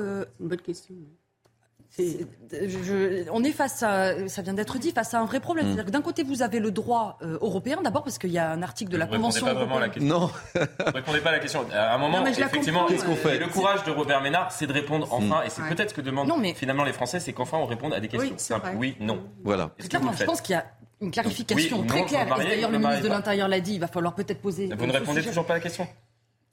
Une 0.40 0.48
bonne 0.48 0.60
question 0.60 0.94
on 2.00 3.44
est 3.44 3.52
face 3.52 3.82
à, 3.82 4.28
ça 4.28 4.42
vient 4.42 4.54
d'être 4.54 4.78
dit, 4.78 4.92
face 4.92 5.14
à 5.14 5.20
un 5.20 5.26
vrai 5.26 5.40
problème. 5.40 5.66
Hmm. 5.66 5.68
C'est-à-dire 5.68 5.86
que 5.86 5.90
d'un 5.90 6.02
côté, 6.02 6.22
vous 6.22 6.42
avez 6.42 6.58
le 6.58 6.70
droit 6.70 7.18
euh, 7.22 7.38
européen, 7.40 7.80
d'abord 7.82 8.02
parce 8.02 8.18
qu'il 8.18 8.30
y 8.30 8.38
a 8.38 8.50
un 8.50 8.62
article 8.62 8.90
de 8.90 8.96
la 8.96 9.06
vous 9.06 9.12
Convention. 9.12 9.46
Pas 9.46 9.54
vraiment 9.54 9.76
à 9.76 9.80
la 9.80 9.88
question. 9.88 10.18
Non. 10.18 10.30
vous 10.54 10.92
répondez 10.94 11.20
pas 11.20 11.30
à 11.30 11.32
la 11.32 11.38
question. 11.38 11.66
À 11.72 11.94
un 11.94 11.98
moment, 11.98 12.26
effectivement, 12.26 12.86
qu'est-ce 12.86 13.04
qu'on 13.04 13.16
fait 13.16 13.38
Le 13.38 13.48
courage 13.48 13.84
de 13.84 13.90
Robert 13.90 14.22
Ménard, 14.22 14.52
c'est 14.52 14.66
de 14.66 14.72
répondre 14.72 15.06
enfin, 15.10 15.42
et 15.44 15.50
c'est 15.50 15.62
peut-être 15.62 15.90
ce 15.90 15.94
que 15.94 16.00
demandent 16.00 16.32
finalement 16.54 16.84
les 16.84 16.92
Français, 16.92 17.20
c'est 17.20 17.32
qu'enfin 17.32 17.58
on 17.58 17.66
réponde 17.66 17.92
à 17.94 18.00
des 18.00 18.08
questions 18.08 18.38
simples. 18.38 18.70
Oui, 18.76 18.96
non. 19.00 19.22
Voilà. 19.44 19.70
Clairement, 19.88 20.12
je 20.12 20.24
pense 20.24 20.40
qu'il 20.40 20.54
y 20.54 20.58
a 20.58 20.64
une 21.00 21.10
clarification 21.10 21.84
très 21.84 22.04
claire. 22.04 22.26
D'ailleurs, 22.36 22.70
le 22.70 22.78
ministre 22.78 23.02
de 23.02 23.08
l'Intérieur 23.08 23.48
l'a 23.48 23.60
dit, 23.60 23.74
il 23.74 23.80
va 23.80 23.88
falloir 23.88 24.14
peut-être 24.14 24.40
poser. 24.40 24.68
Vous 24.74 24.86
ne 24.86 24.92
répondez 24.92 25.22
toujours 25.22 25.44
pas 25.44 25.54
à 25.54 25.56
la 25.56 25.62
question 25.62 25.86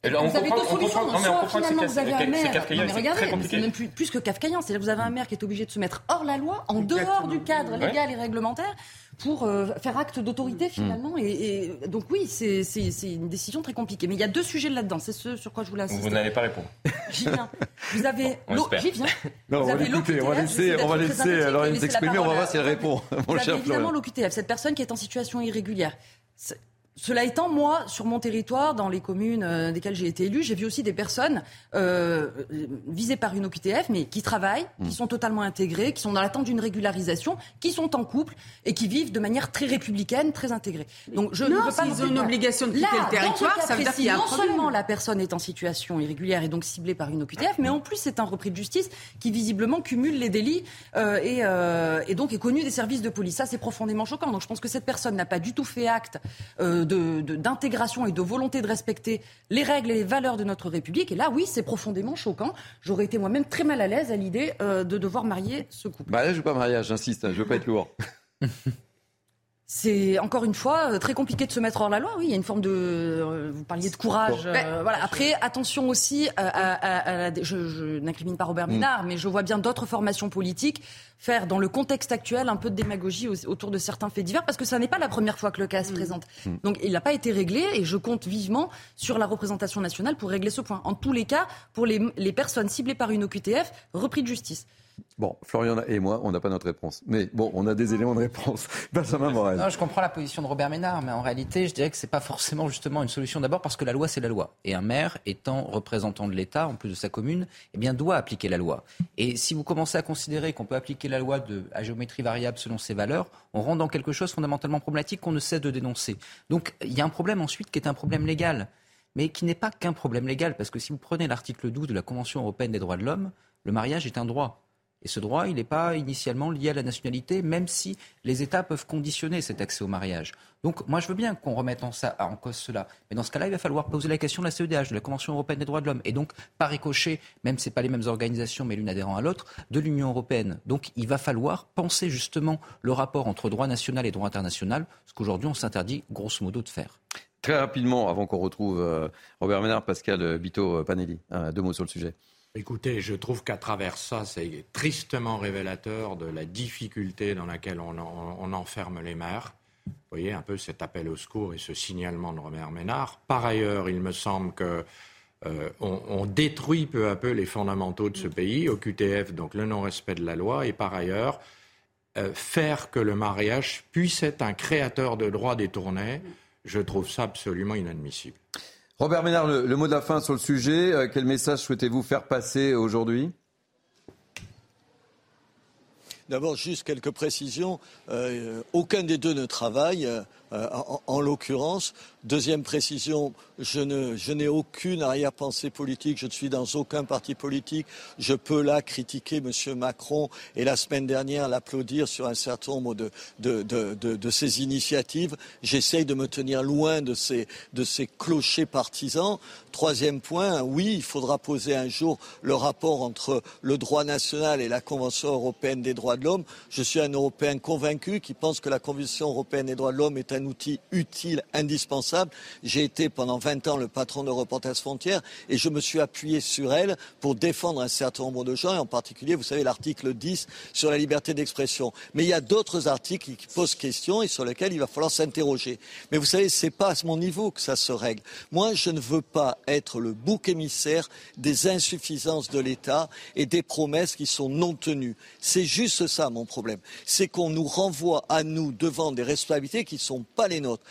vous 0.03 0.37
avez 0.37 0.49
deux 0.49 0.65
solutions. 0.69 1.09
Soit 1.09 1.47
finalement 1.47 1.85
vous 1.85 1.99
avez 1.99 2.13
un 2.13 2.25
maire, 2.25 2.65
mais 2.69 2.91
regardez, 2.91 3.21
c'est 3.49 3.59
même 3.59 3.71
plus, 3.71 3.87
plus 3.87 4.09
que 4.09 4.17
kafkaïen. 4.17 4.61
C'est-à-dire 4.61 4.79
que 4.79 4.83
vous 4.83 4.89
avez 4.89 5.01
un 5.01 5.09
maire 5.09 5.27
qui 5.27 5.35
est 5.35 5.43
obligé 5.43 5.65
de 5.65 5.71
se 5.71 5.79
mettre 5.79 6.03
hors 6.07 6.23
la 6.23 6.37
loi, 6.37 6.63
en 6.69 6.81
dehors 6.81 7.27
du 7.27 7.41
cadre 7.41 7.75
légal 7.75 8.11
et 8.11 8.15
réglementaire, 8.15 8.75
pour 9.17 9.43
euh, 9.43 9.67
faire 9.81 9.97
acte 9.97 10.19
d'autorité 10.19 10.67
hmm. 10.67 10.71
finalement. 10.71 11.15
Et, 11.17 11.73
donc 11.87 12.05
oui, 12.09 12.27
c'est 12.27 12.63
une 13.03 13.27
décision 13.27 13.61
très 13.61 13.73
compliquée. 13.73 14.07
Mais 14.07 14.15
il 14.15 14.19
y 14.19 14.23
a 14.23 14.29
deux 14.29 14.43
sujets 14.43 14.69
là-dedans. 14.69 14.99
C'est 14.99 15.11
ce 15.11 15.35
sur 15.35 15.51
quoi 15.51 15.63
je 15.63 15.69
voulais 15.69 15.83
insister. 15.83 16.07
Vous 16.07 16.13
n'allez 16.13 16.31
pas 16.31 16.41
répondre. 16.41 16.67
J'y 17.11 17.25
viens. 17.25 17.49
Vous 17.93 18.05
avez 18.05 18.37
j'y 18.79 18.91
viens. 18.91 19.05
Non, 19.49 19.61
on 19.61 19.65
va 19.65 19.75
l'écouter. 19.75 20.21
On 20.21 20.29
va 20.29 20.41
laisser, 20.41 20.75
on 20.81 20.87
va 20.87 20.97
laisser 20.97 21.51
Laurine 21.51 21.75
s'exprimer. 21.75 22.19
On 22.19 22.25
va 22.25 22.33
voir 22.35 22.47
si 22.47 22.57
elle 22.57 22.63
répond. 22.63 23.01
Vous 23.27 23.35
avez 23.35 23.53
évidemment 23.53 23.91
l'OQTF, 23.91 24.31
cette 24.31 24.47
personne 24.47 24.75
qui 24.75 24.81
est 24.81 24.91
en 24.91 24.95
situation 24.95 25.41
irrégulière. 25.41 25.97
Cela 27.01 27.23
étant, 27.23 27.47
moi, 27.47 27.83
sur 27.87 28.05
mon 28.05 28.19
territoire, 28.19 28.75
dans 28.75 28.89
les 28.89 28.99
communes 28.99 29.43
euh, 29.43 29.71
desquelles 29.71 29.95
j'ai 29.95 30.07
été 30.07 30.25
élu, 30.25 30.43
j'ai 30.43 30.55
vu 30.55 30.65
aussi 30.65 30.83
des 30.83 30.91
personnes 30.91 31.43
euh, 31.73 32.29
visées 32.87 33.15
par 33.15 33.35
une 33.35 33.45
OQTF, 33.45 33.87
mais 33.87 34.05
qui 34.05 34.21
travaillent, 34.21 34.67
qui 34.81 34.89
mmh. 34.89 34.91
sont 34.91 35.07
totalement 35.07 35.41
intégrées, 35.41 35.93
qui 35.93 36.01
sont 36.01 36.11
dans 36.11 36.21
l'attente 36.21 36.43
d'une 36.43 36.59
régularisation, 36.59 37.37
qui 37.61 37.71
sont 37.71 37.95
en 37.95 38.03
couple 38.03 38.35
et 38.65 38.73
qui 38.73 38.89
vivent 38.89 39.13
de 39.13 39.19
manière 39.19 39.51
très 39.51 39.65
républicaine, 39.65 40.33
très 40.33 40.51
intégrée. 40.51 40.87
Donc 41.13 41.29
je 41.33 41.45
ne 41.45 41.55
veux 41.55 41.71
pas. 41.73 41.85
Ils 41.85 42.03
ont 42.03 42.07
une 42.07 42.19
obligation 42.19 42.67
de 42.67 42.73
quitter 42.73 42.87
le 42.91 43.09
territoire. 43.09 43.61
Ça 43.61 43.75
veut 43.75 43.83
dire 43.83 43.95
qu'il 43.95 44.05
y 44.05 44.09
a 44.09 44.17
non 44.17 44.27
seulement 44.27 44.69
la 44.69 44.83
personne 44.83 45.21
est 45.21 45.33
en 45.33 45.39
situation 45.39 45.99
irrégulière 46.01 46.43
et 46.43 46.49
donc 46.49 46.65
ciblée 46.65 46.95
par 46.95 47.09
une 47.09 47.23
OQTF, 47.23 47.59
mais 47.59 47.69
en 47.69 47.79
plus 47.79 47.97
c'est 47.97 48.19
un 48.19 48.25
repris 48.25 48.51
de 48.51 48.57
justice 48.57 48.89
qui 49.21 49.31
visiblement 49.31 49.81
cumule 49.81 50.19
les 50.19 50.29
délits 50.29 50.63
euh, 50.97 51.17
et, 51.23 51.39
euh, 51.43 52.03
et, 52.07 52.15
donc 52.15 52.33
est 52.33 52.39
connu 52.39 52.61
des 52.63 52.71
services 52.71 53.01
de 53.01 53.09
police. 53.09 53.37
Ça 53.37 53.45
c'est 53.45 53.57
profondément 53.57 54.03
choquant. 54.03 54.31
Donc 54.31 54.41
je 54.41 54.47
pense 54.47 54.59
que 54.59 54.67
cette 54.67 54.85
personne 54.85 55.15
n'a 55.15 55.25
pas 55.25 55.39
du 55.39 55.53
tout 55.53 55.63
fait 55.63 55.87
acte. 55.87 56.19
D'intégration 56.95 58.05
et 58.05 58.11
de 58.11 58.21
volonté 58.21 58.61
de 58.61 58.67
respecter 58.67 59.21
les 59.49 59.63
règles 59.63 59.91
et 59.91 59.95
les 59.95 60.03
valeurs 60.03 60.37
de 60.37 60.43
notre 60.43 60.69
République. 60.69 61.11
Et 61.11 61.15
là, 61.15 61.29
oui, 61.29 61.45
c'est 61.45 61.63
profondément 61.63 62.15
choquant. 62.15 62.53
J'aurais 62.81 63.05
été 63.05 63.17
moi-même 63.17 63.45
très 63.45 63.63
mal 63.63 63.81
à 63.81 63.87
l'aise 63.87 64.11
à 64.11 64.15
l'idée 64.15 64.53
euh, 64.61 64.83
de 64.83 64.97
devoir 64.97 65.23
marier 65.23 65.67
ce 65.69 65.87
couple. 65.87 66.11
Bah 66.11 66.23
là, 66.23 66.31
je 66.31 66.37
veux 66.37 66.43
pas 66.43 66.53
mariage, 66.53 66.87
j'insiste, 66.87 67.25
hein, 67.25 67.31
je 67.31 67.37
veux 67.37 67.45
pas 67.45 67.55
être 67.55 67.67
lourd. 67.67 67.89
C'est 69.71 70.17
encore 70.17 70.45
une 70.45 70.55
fois 70.55 70.93
euh, 70.93 70.97
très 70.97 71.13
compliqué 71.13 71.45
de 71.45 71.51
se 71.51 71.59
mettre 71.59 71.81
hors 71.81 71.89
la 71.89 71.99
loi. 71.99 72.09
Oui, 72.17 72.25
il 72.25 72.29
y 72.31 72.33
a 72.33 72.35
une 72.35 72.43
forme 72.43 72.59
de. 72.59 72.71
Euh, 72.71 73.51
vous 73.53 73.63
parliez 73.63 73.91
de 73.91 73.95
courage. 73.95 74.47
Euh, 74.47 74.81
voilà. 74.81 74.97
Après, 75.03 75.35
attention 75.41 75.89
aussi. 75.89 76.27
À, 76.37 77.31
je, 77.39 77.99
n'incrimine 77.99 78.35
pas 78.35 78.45
Robert 78.45 78.67
mm. 78.67 78.71
Ménard, 78.71 79.03
mais 79.03 79.17
je 79.17 79.27
vois 79.27 79.43
bien 79.43 79.59
d'autres 79.59 79.85
formations 79.85 80.27
politiques 80.31 80.81
faire, 81.19 81.45
dans 81.45 81.59
le 81.59 81.69
contexte 81.69 82.11
actuel, 82.11 82.49
un 82.49 82.55
peu 82.55 82.71
de 82.71 82.75
démagogie 82.75 83.27
autour 83.27 83.69
de 83.69 83.77
certains 83.77 84.09
faits 84.09 84.25
divers, 84.25 84.43
parce 84.43 84.57
que 84.57 84.65
ça 84.65 84.79
n'est 84.79 84.87
pas 84.87 84.97
la 84.97 85.07
première 85.07 85.37
fois 85.37 85.51
que 85.51 85.61
le 85.61 85.67
cas 85.67 85.83
se 85.83 85.91
mm. 85.91 85.95
présente. 85.95 86.23
Mm. 86.47 86.55
Donc, 86.63 86.79
il 86.83 86.93
n'a 86.93 87.01
pas 87.01 87.13
été 87.13 87.31
réglé, 87.31 87.63
et 87.75 87.85
je 87.85 87.97
compte 87.97 88.25
vivement 88.25 88.69
sur 88.95 89.19
la 89.19 89.27
représentation 89.27 89.81
nationale 89.81 90.15
pour 90.15 90.31
régler 90.31 90.49
ce 90.49 90.61
point. 90.61 90.81
En 90.83 90.95
tous 90.95 91.11
les 91.11 91.25
cas, 91.25 91.47
pour 91.73 91.85
les, 91.85 92.01
les 92.17 92.31
personnes 92.31 92.69
ciblées 92.69 92.95
par 92.95 93.11
une 93.11 93.23
OQTF, 93.23 93.71
repris 93.93 94.23
de 94.23 94.27
justice. 94.27 94.65
Bon, 95.17 95.35
Florian 95.43 95.81
et 95.87 95.99
moi, 95.99 96.21
on 96.23 96.31
n'a 96.31 96.39
pas 96.39 96.49
notre 96.49 96.65
réponse. 96.65 97.01
Mais 97.07 97.29
bon, 97.33 97.51
on 97.53 97.67
a 97.67 97.75
des 97.75 97.93
éléments 97.93 98.15
de 98.15 98.19
réponse. 98.19 98.67
Benjamin 98.93 99.31
Morel. 99.31 99.57
Non, 99.57 99.69
je 99.69 99.77
comprends 99.77 100.01
la 100.01 100.09
position 100.09 100.41
de 100.41 100.47
Robert 100.47 100.69
Ménard, 100.69 101.01
mais 101.01 101.11
en 101.11 101.21
réalité, 101.21 101.67
je 101.67 101.73
dirais 101.73 101.89
que 101.89 101.97
ce 101.97 102.05
n'est 102.05 102.09
pas 102.09 102.19
forcément 102.19 102.67
justement 102.67 103.03
une 103.03 103.09
solution 103.09 103.39
d'abord 103.39 103.61
parce 103.61 103.77
que 103.77 103.85
la 103.85 103.93
loi, 103.93 104.07
c'est 104.07 104.21
la 104.21 104.27
loi. 104.27 104.55
Et 104.63 104.73
un 104.73 104.81
maire, 104.81 105.17
étant 105.25 105.63
représentant 105.63 106.27
de 106.27 106.33
l'État, 106.33 106.67
en 106.67 106.75
plus 106.75 106.89
de 106.89 106.95
sa 106.95 107.09
commune, 107.09 107.47
eh 107.73 107.77
bien, 107.77 107.93
doit 107.93 108.15
appliquer 108.15 108.49
la 108.49 108.57
loi. 108.57 108.83
Et 109.17 109.35
si 109.35 109.53
vous 109.53 109.63
commencez 109.63 109.97
à 109.97 110.01
considérer 110.01 110.53
qu'on 110.53 110.65
peut 110.65 110.75
appliquer 110.75 111.07
la 111.07 111.19
loi 111.19 111.39
de, 111.39 111.63
à 111.71 111.83
géométrie 111.83 112.23
variable 112.23 112.57
selon 112.57 112.77
ses 112.77 112.93
valeurs, 112.93 113.27
on 113.53 113.61
rentre 113.61 113.79
dans 113.79 113.87
quelque 113.87 114.11
chose 114.11 114.31
fondamentalement 114.31 114.79
problématique 114.79 115.21
qu'on 115.21 115.31
ne 115.31 115.39
cesse 115.39 115.61
de 115.61 115.71
dénoncer. 115.71 116.17
Donc, 116.49 116.75
il 116.83 116.93
y 116.93 117.01
a 117.01 117.05
un 117.05 117.09
problème 117.09 117.41
ensuite 117.41 117.71
qui 117.71 117.79
est 117.79 117.87
un 117.87 117.93
problème 117.93 118.25
légal 118.25 118.67
mais 119.15 119.29
qui 119.29 119.45
n'est 119.45 119.55
pas 119.55 119.71
qu'un 119.71 119.93
problème 119.93 120.27
légal, 120.27 120.55
parce 120.55 120.69
que 120.69 120.79
si 120.79 120.91
vous 120.91 120.97
prenez 120.97 121.27
l'article 121.27 121.71
12 121.71 121.87
de 121.87 121.93
la 121.93 122.01
Convention 122.01 122.41
européenne 122.41 122.71
des 122.71 122.79
droits 122.79 122.97
de 122.97 123.03
l'homme, 123.03 123.31
le 123.63 123.71
mariage 123.71 124.05
est 124.05 124.17
un 124.17 124.25
droit. 124.25 124.61
Et 125.01 125.07
ce 125.07 125.19
droit, 125.19 125.47
il 125.47 125.55
n'est 125.55 125.63
pas 125.63 125.95
initialement 125.95 126.51
lié 126.51 126.69
à 126.69 126.73
la 126.73 126.83
nationalité, 126.83 127.41
même 127.41 127.67
si 127.67 127.97
les 128.23 128.41
États 128.41 128.63
peuvent 128.63 128.85
conditionner 128.85 129.41
cet 129.41 129.61
accès 129.61 129.83
au 129.83 129.87
mariage. 129.87 130.33
Donc 130.63 130.85
moi, 130.89 130.99
je 130.99 131.07
veux 131.07 131.13
bien 131.13 131.35
qu'on 131.35 131.53
remette 131.53 131.83
en, 131.83 132.35
cause 132.35 132.55
cela. 132.57 132.87
Mais 133.09 133.15
dans 133.15 133.23
ce 133.23 133.31
cas-là, 133.31 133.47
il 133.47 133.51
va 133.51 133.57
falloir 133.57 133.85
poser 133.85 134.09
la 134.09 134.17
question 134.17 134.41
de 134.41 134.47
la 134.47 134.51
CEDH, 134.51 134.89
de 134.89 134.93
la 134.93 134.99
Convention 134.99 135.33
européenne 135.33 135.59
des 135.59 135.65
droits 135.65 135.79
de 135.79 135.85
l'homme. 135.85 136.01
Et 136.03 136.11
donc, 136.11 136.33
par 136.57 136.69
ricochet, 136.69 137.21
même 137.45 137.57
si 137.57 137.65
ce 137.65 137.69
pas 137.69 137.81
les 137.81 137.87
mêmes 137.87 138.07
organisations, 138.07 138.65
mais 138.65 138.75
l'une 138.75 138.89
adhérent 138.89 139.15
à 139.15 139.21
l'autre, 139.21 139.45
de 139.71 139.79
l'Union 139.79 140.09
européenne. 140.09 140.59
Donc 140.65 140.91
il 140.97 141.07
va 141.07 141.17
falloir 141.17 141.65
penser 141.65 142.09
justement 142.09 142.59
le 142.81 142.91
rapport 142.91 143.27
entre 143.27 143.49
droit 143.49 143.67
national 143.67 144.05
et 144.05 144.11
droit 144.11 144.27
international, 144.27 144.85
ce 145.05 145.13
qu'aujourd'hui 145.13 145.47
on 145.47 145.53
s'interdit 145.53 146.03
grosso 146.11 146.43
modo 146.43 146.61
de 146.61 146.69
faire. 146.69 146.99
Très 147.41 147.57
rapidement, 147.57 148.09
avant 148.09 148.27
qu'on 148.27 148.39
retrouve 148.39 148.81
euh, 148.81 149.07
Robert 149.39 149.61
Ménard, 149.61 149.85
Pascal 149.85 150.37
Bito 150.39 150.83
Panelli, 150.83 151.19
deux 151.53 151.61
mots 151.61 151.71
sur 151.71 151.85
le 151.85 151.89
sujet. 151.89 152.15
Écoutez, 152.55 152.99
je 152.99 153.13
trouve 153.13 153.43
qu'à 153.43 153.57
travers 153.57 153.95
ça, 153.95 154.25
c'est 154.25 154.65
tristement 154.73 155.37
révélateur 155.37 156.15
de 156.15 156.25
la 156.25 156.45
difficulté 156.45 157.35
dans 157.35 157.45
laquelle 157.45 157.79
on, 157.79 158.53
enferme 158.53 159.01
les 159.03 159.13
maires. 159.13 159.53
Vous 159.85 159.93
voyez 160.09 160.33
un 160.33 160.41
peu 160.41 160.57
cet 160.57 160.81
appel 160.81 161.09
au 161.09 161.15
secours 161.15 161.53
et 161.53 161.59
ce 161.59 161.75
signalement 161.75 162.33
de 162.33 162.39
Robert 162.39 162.71
Ménard. 162.71 163.19
Par 163.27 163.45
ailleurs, 163.45 163.87
il 163.87 164.01
me 164.01 164.11
semble 164.11 164.53
que 164.53 164.83
euh, 165.45 165.69
on, 165.79 166.25
détruit 166.25 166.87
peu 166.87 167.09
à 167.09 167.15
peu 167.15 167.31
les 167.31 167.45
fondamentaux 167.45 168.09
de 168.09 168.17
ce 168.17 168.27
pays, 168.27 168.67
au 168.67 168.77
QTF, 168.77 169.31
donc 169.33 169.53
le 169.53 169.67
non-respect 169.67 170.15
de 170.15 170.25
la 170.25 170.35
loi, 170.35 170.65
et 170.65 170.73
par 170.73 170.95
ailleurs, 170.95 171.39
euh, 172.17 172.33
faire 172.33 172.89
que 172.89 172.99
le 172.99 173.13
mariage 173.13 173.83
puisse 173.91 174.23
être 174.23 174.41
un 174.41 174.53
créateur 174.53 175.17
de 175.17 175.29
droits 175.29 175.55
détournés, 175.55 176.21
je 176.65 176.79
trouve 176.79 177.07
ça 177.07 177.23
absolument 177.23 177.75
inadmissible. 177.75 178.37
Robert 178.99 179.23
Ménard, 179.23 179.47
le, 179.47 179.75
mot 179.77 179.87
de 179.87 179.93
la 179.93 180.01
fin 180.01 180.19
sur 180.19 180.33
le 180.33 180.39
sujet. 180.39 180.91
Euh, 180.91 181.07
quel 181.07 181.23
message 181.23 181.59
souhaitez-vous 181.59 182.03
faire 182.03 182.23
passer 182.23 182.73
aujourd'hui? 182.73 183.31
D'abord, 186.27 186.57
juste 186.57 186.83
quelques 186.83 187.11
précisions. 187.11 187.79
Euh, 188.09 188.61
aucun 188.73 189.03
des 189.03 189.17
deux 189.17 189.33
ne 189.33 189.45
travaille. 189.45 190.05
Euh, 190.51 190.67
en, 191.05 191.21
l'occurrence. 191.21 191.93
Deuxième 192.23 192.63
précision, 192.63 193.33
je, 193.59 193.81
n'ai 194.31 194.47
aucune 194.47 195.03
arrière-pensée 195.03 195.69
politique, 195.69 196.17
je 196.17 196.25
ne 196.25 196.31
suis 196.31 196.49
dans 196.49 196.65
aucun 196.73 197.03
parti 197.03 197.35
politique. 197.35 197.85
Je 198.17 198.33
peux 198.33 198.61
là 198.61 198.81
critiquer 198.81 199.37
M. 199.37 199.51
Macron 199.77 200.29
et 200.55 200.63
la 200.63 200.75
semaine 200.75 201.05
dernière 201.05 201.47
l'applaudir 201.47 202.07
sur 202.07 202.25
un 202.25 202.33
certain 202.33 202.71
nombre 202.73 202.95
de, 202.95 203.11
de, 203.37 203.61
de, 203.61 203.93
de 203.93 204.29
ses 204.31 204.63
initiatives. 204.63 205.37
J'essaye 205.61 206.03
de 206.03 206.15
me 206.15 206.27
tenir 206.27 206.63
loin 206.63 207.03
de 207.03 207.13
ces, 207.13 207.47
de 207.73 207.83
ces 207.83 208.07
clochers 208.07 208.65
partisans. 208.65 209.37
Troisième 209.71 210.19
point, 210.19 210.61
oui, 210.63 210.95
il 210.95 211.03
faudra 211.03 211.37
poser 211.37 211.75
un 211.75 211.89
jour 211.89 212.17
le 212.41 212.55
rapport 212.55 213.03
entre 213.03 213.43
le 213.61 213.77
droit 213.77 214.03
national 214.03 214.61
et 214.61 214.67
la 214.67 214.81
Convention 214.81 215.29
européenne 215.29 215.83
des 215.83 215.93
droits 215.93 216.17
de 216.17 216.23
l'homme. 216.23 216.43
Je 216.71 216.81
suis 216.81 216.99
un 216.99 217.11
Européen 217.11 217.59
convaincu 217.59 218.19
qui 218.19 218.33
pense 218.33 218.59
que 218.59 218.69
la 218.69 218.79
Convention 218.79 219.29
européenne 219.29 219.67
des 219.67 219.75
droits 219.75 219.91
de 219.91 219.97
l'homme 219.97 220.17
est 220.17 220.31
un 220.31 220.38
un 220.39 220.45
outil 220.45 220.79
utile, 220.91 221.43
indispensable. 221.53 222.31
J'ai 222.63 222.83
été 222.83 223.09
pendant 223.09 223.37
20 223.37 223.67
ans 223.67 223.77
le 223.77 223.87
patron 223.87 224.23
de 224.23 224.29
Reporters 224.29 224.77
Frontières 224.77 225.21
et 225.49 225.57
je 225.57 225.69
me 225.69 225.81
suis 225.81 225.99
appuyé 225.99 226.39
sur 226.39 226.73
elle 226.73 226.97
pour 227.19 227.35
défendre 227.35 227.81
un 227.81 227.87
certain 227.87 228.23
nombre 228.23 228.43
de 228.43 228.55
gens, 228.55 228.73
et 228.73 228.77
en 228.77 228.85
particulier, 228.85 229.35
vous 229.35 229.43
savez, 229.43 229.63
l'article 229.63 230.13
10 230.13 230.47
sur 230.73 230.91
la 230.91 230.97
liberté 230.97 231.33
d'expression. 231.33 231.93
Mais 232.13 232.23
il 232.23 232.29
y 232.29 232.33
a 232.33 232.41
d'autres 232.41 232.87
articles 232.87 233.35
qui 233.35 233.47
posent 233.47 233.75
question 233.75 234.21
et 234.21 234.27
sur 234.27 234.45
lesquels 234.45 234.73
il 234.73 234.79
va 234.79 234.87
falloir 234.87 235.11
s'interroger. 235.11 235.79
Mais 236.11 236.17
vous 236.17 236.25
savez, 236.25 236.49
c'est 236.49 236.71
pas 236.71 236.91
à 236.91 236.95
mon 237.05 237.17
niveau 237.17 237.51
que 237.51 237.61
ça 237.61 237.75
se 237.75 237.91
règle. 237.91 238.21
Moi, 238.51 238.73
je 238.73 238.89
ne 238.89 238.99
veux 238.99 239.21
pas 239.21 239.57
être 239.67 239.99
le 239.99 240.13
bouc 240.13 240.49
émissaire 240.49 241.09
des 241.37 241.67
insuffisances 241.67 242.49
de 242.49 242.59
l'État 242.59 243.09
et 243.35 243.45
des 243.45 243.61
promesses 243.63 244.15
qui 244.15 244.25
sont 244.25 244.49
non 244.49 244.73
tenues. 244.73 245.15
C'est 245.39 245.65
juste 245.65 246.07
ça 246.07 246.29
mon 246.29 246.45
problème. 246.45 246.79
C'est 247.05 247.27
qu'on 247.27 247.49
nous 247.49 247.65
renvoie 247.65 248.25
à 248.29 248.43
nous 248.43 248.71
devant 248.71 249.11
des 249.11 249.23
responsabilités 249.23 249.85
qui 249.85 249.97
sont 249.97 250.25
pas 250.35 250.47
les 250.47 250.59
nôtres. 250.59 250.83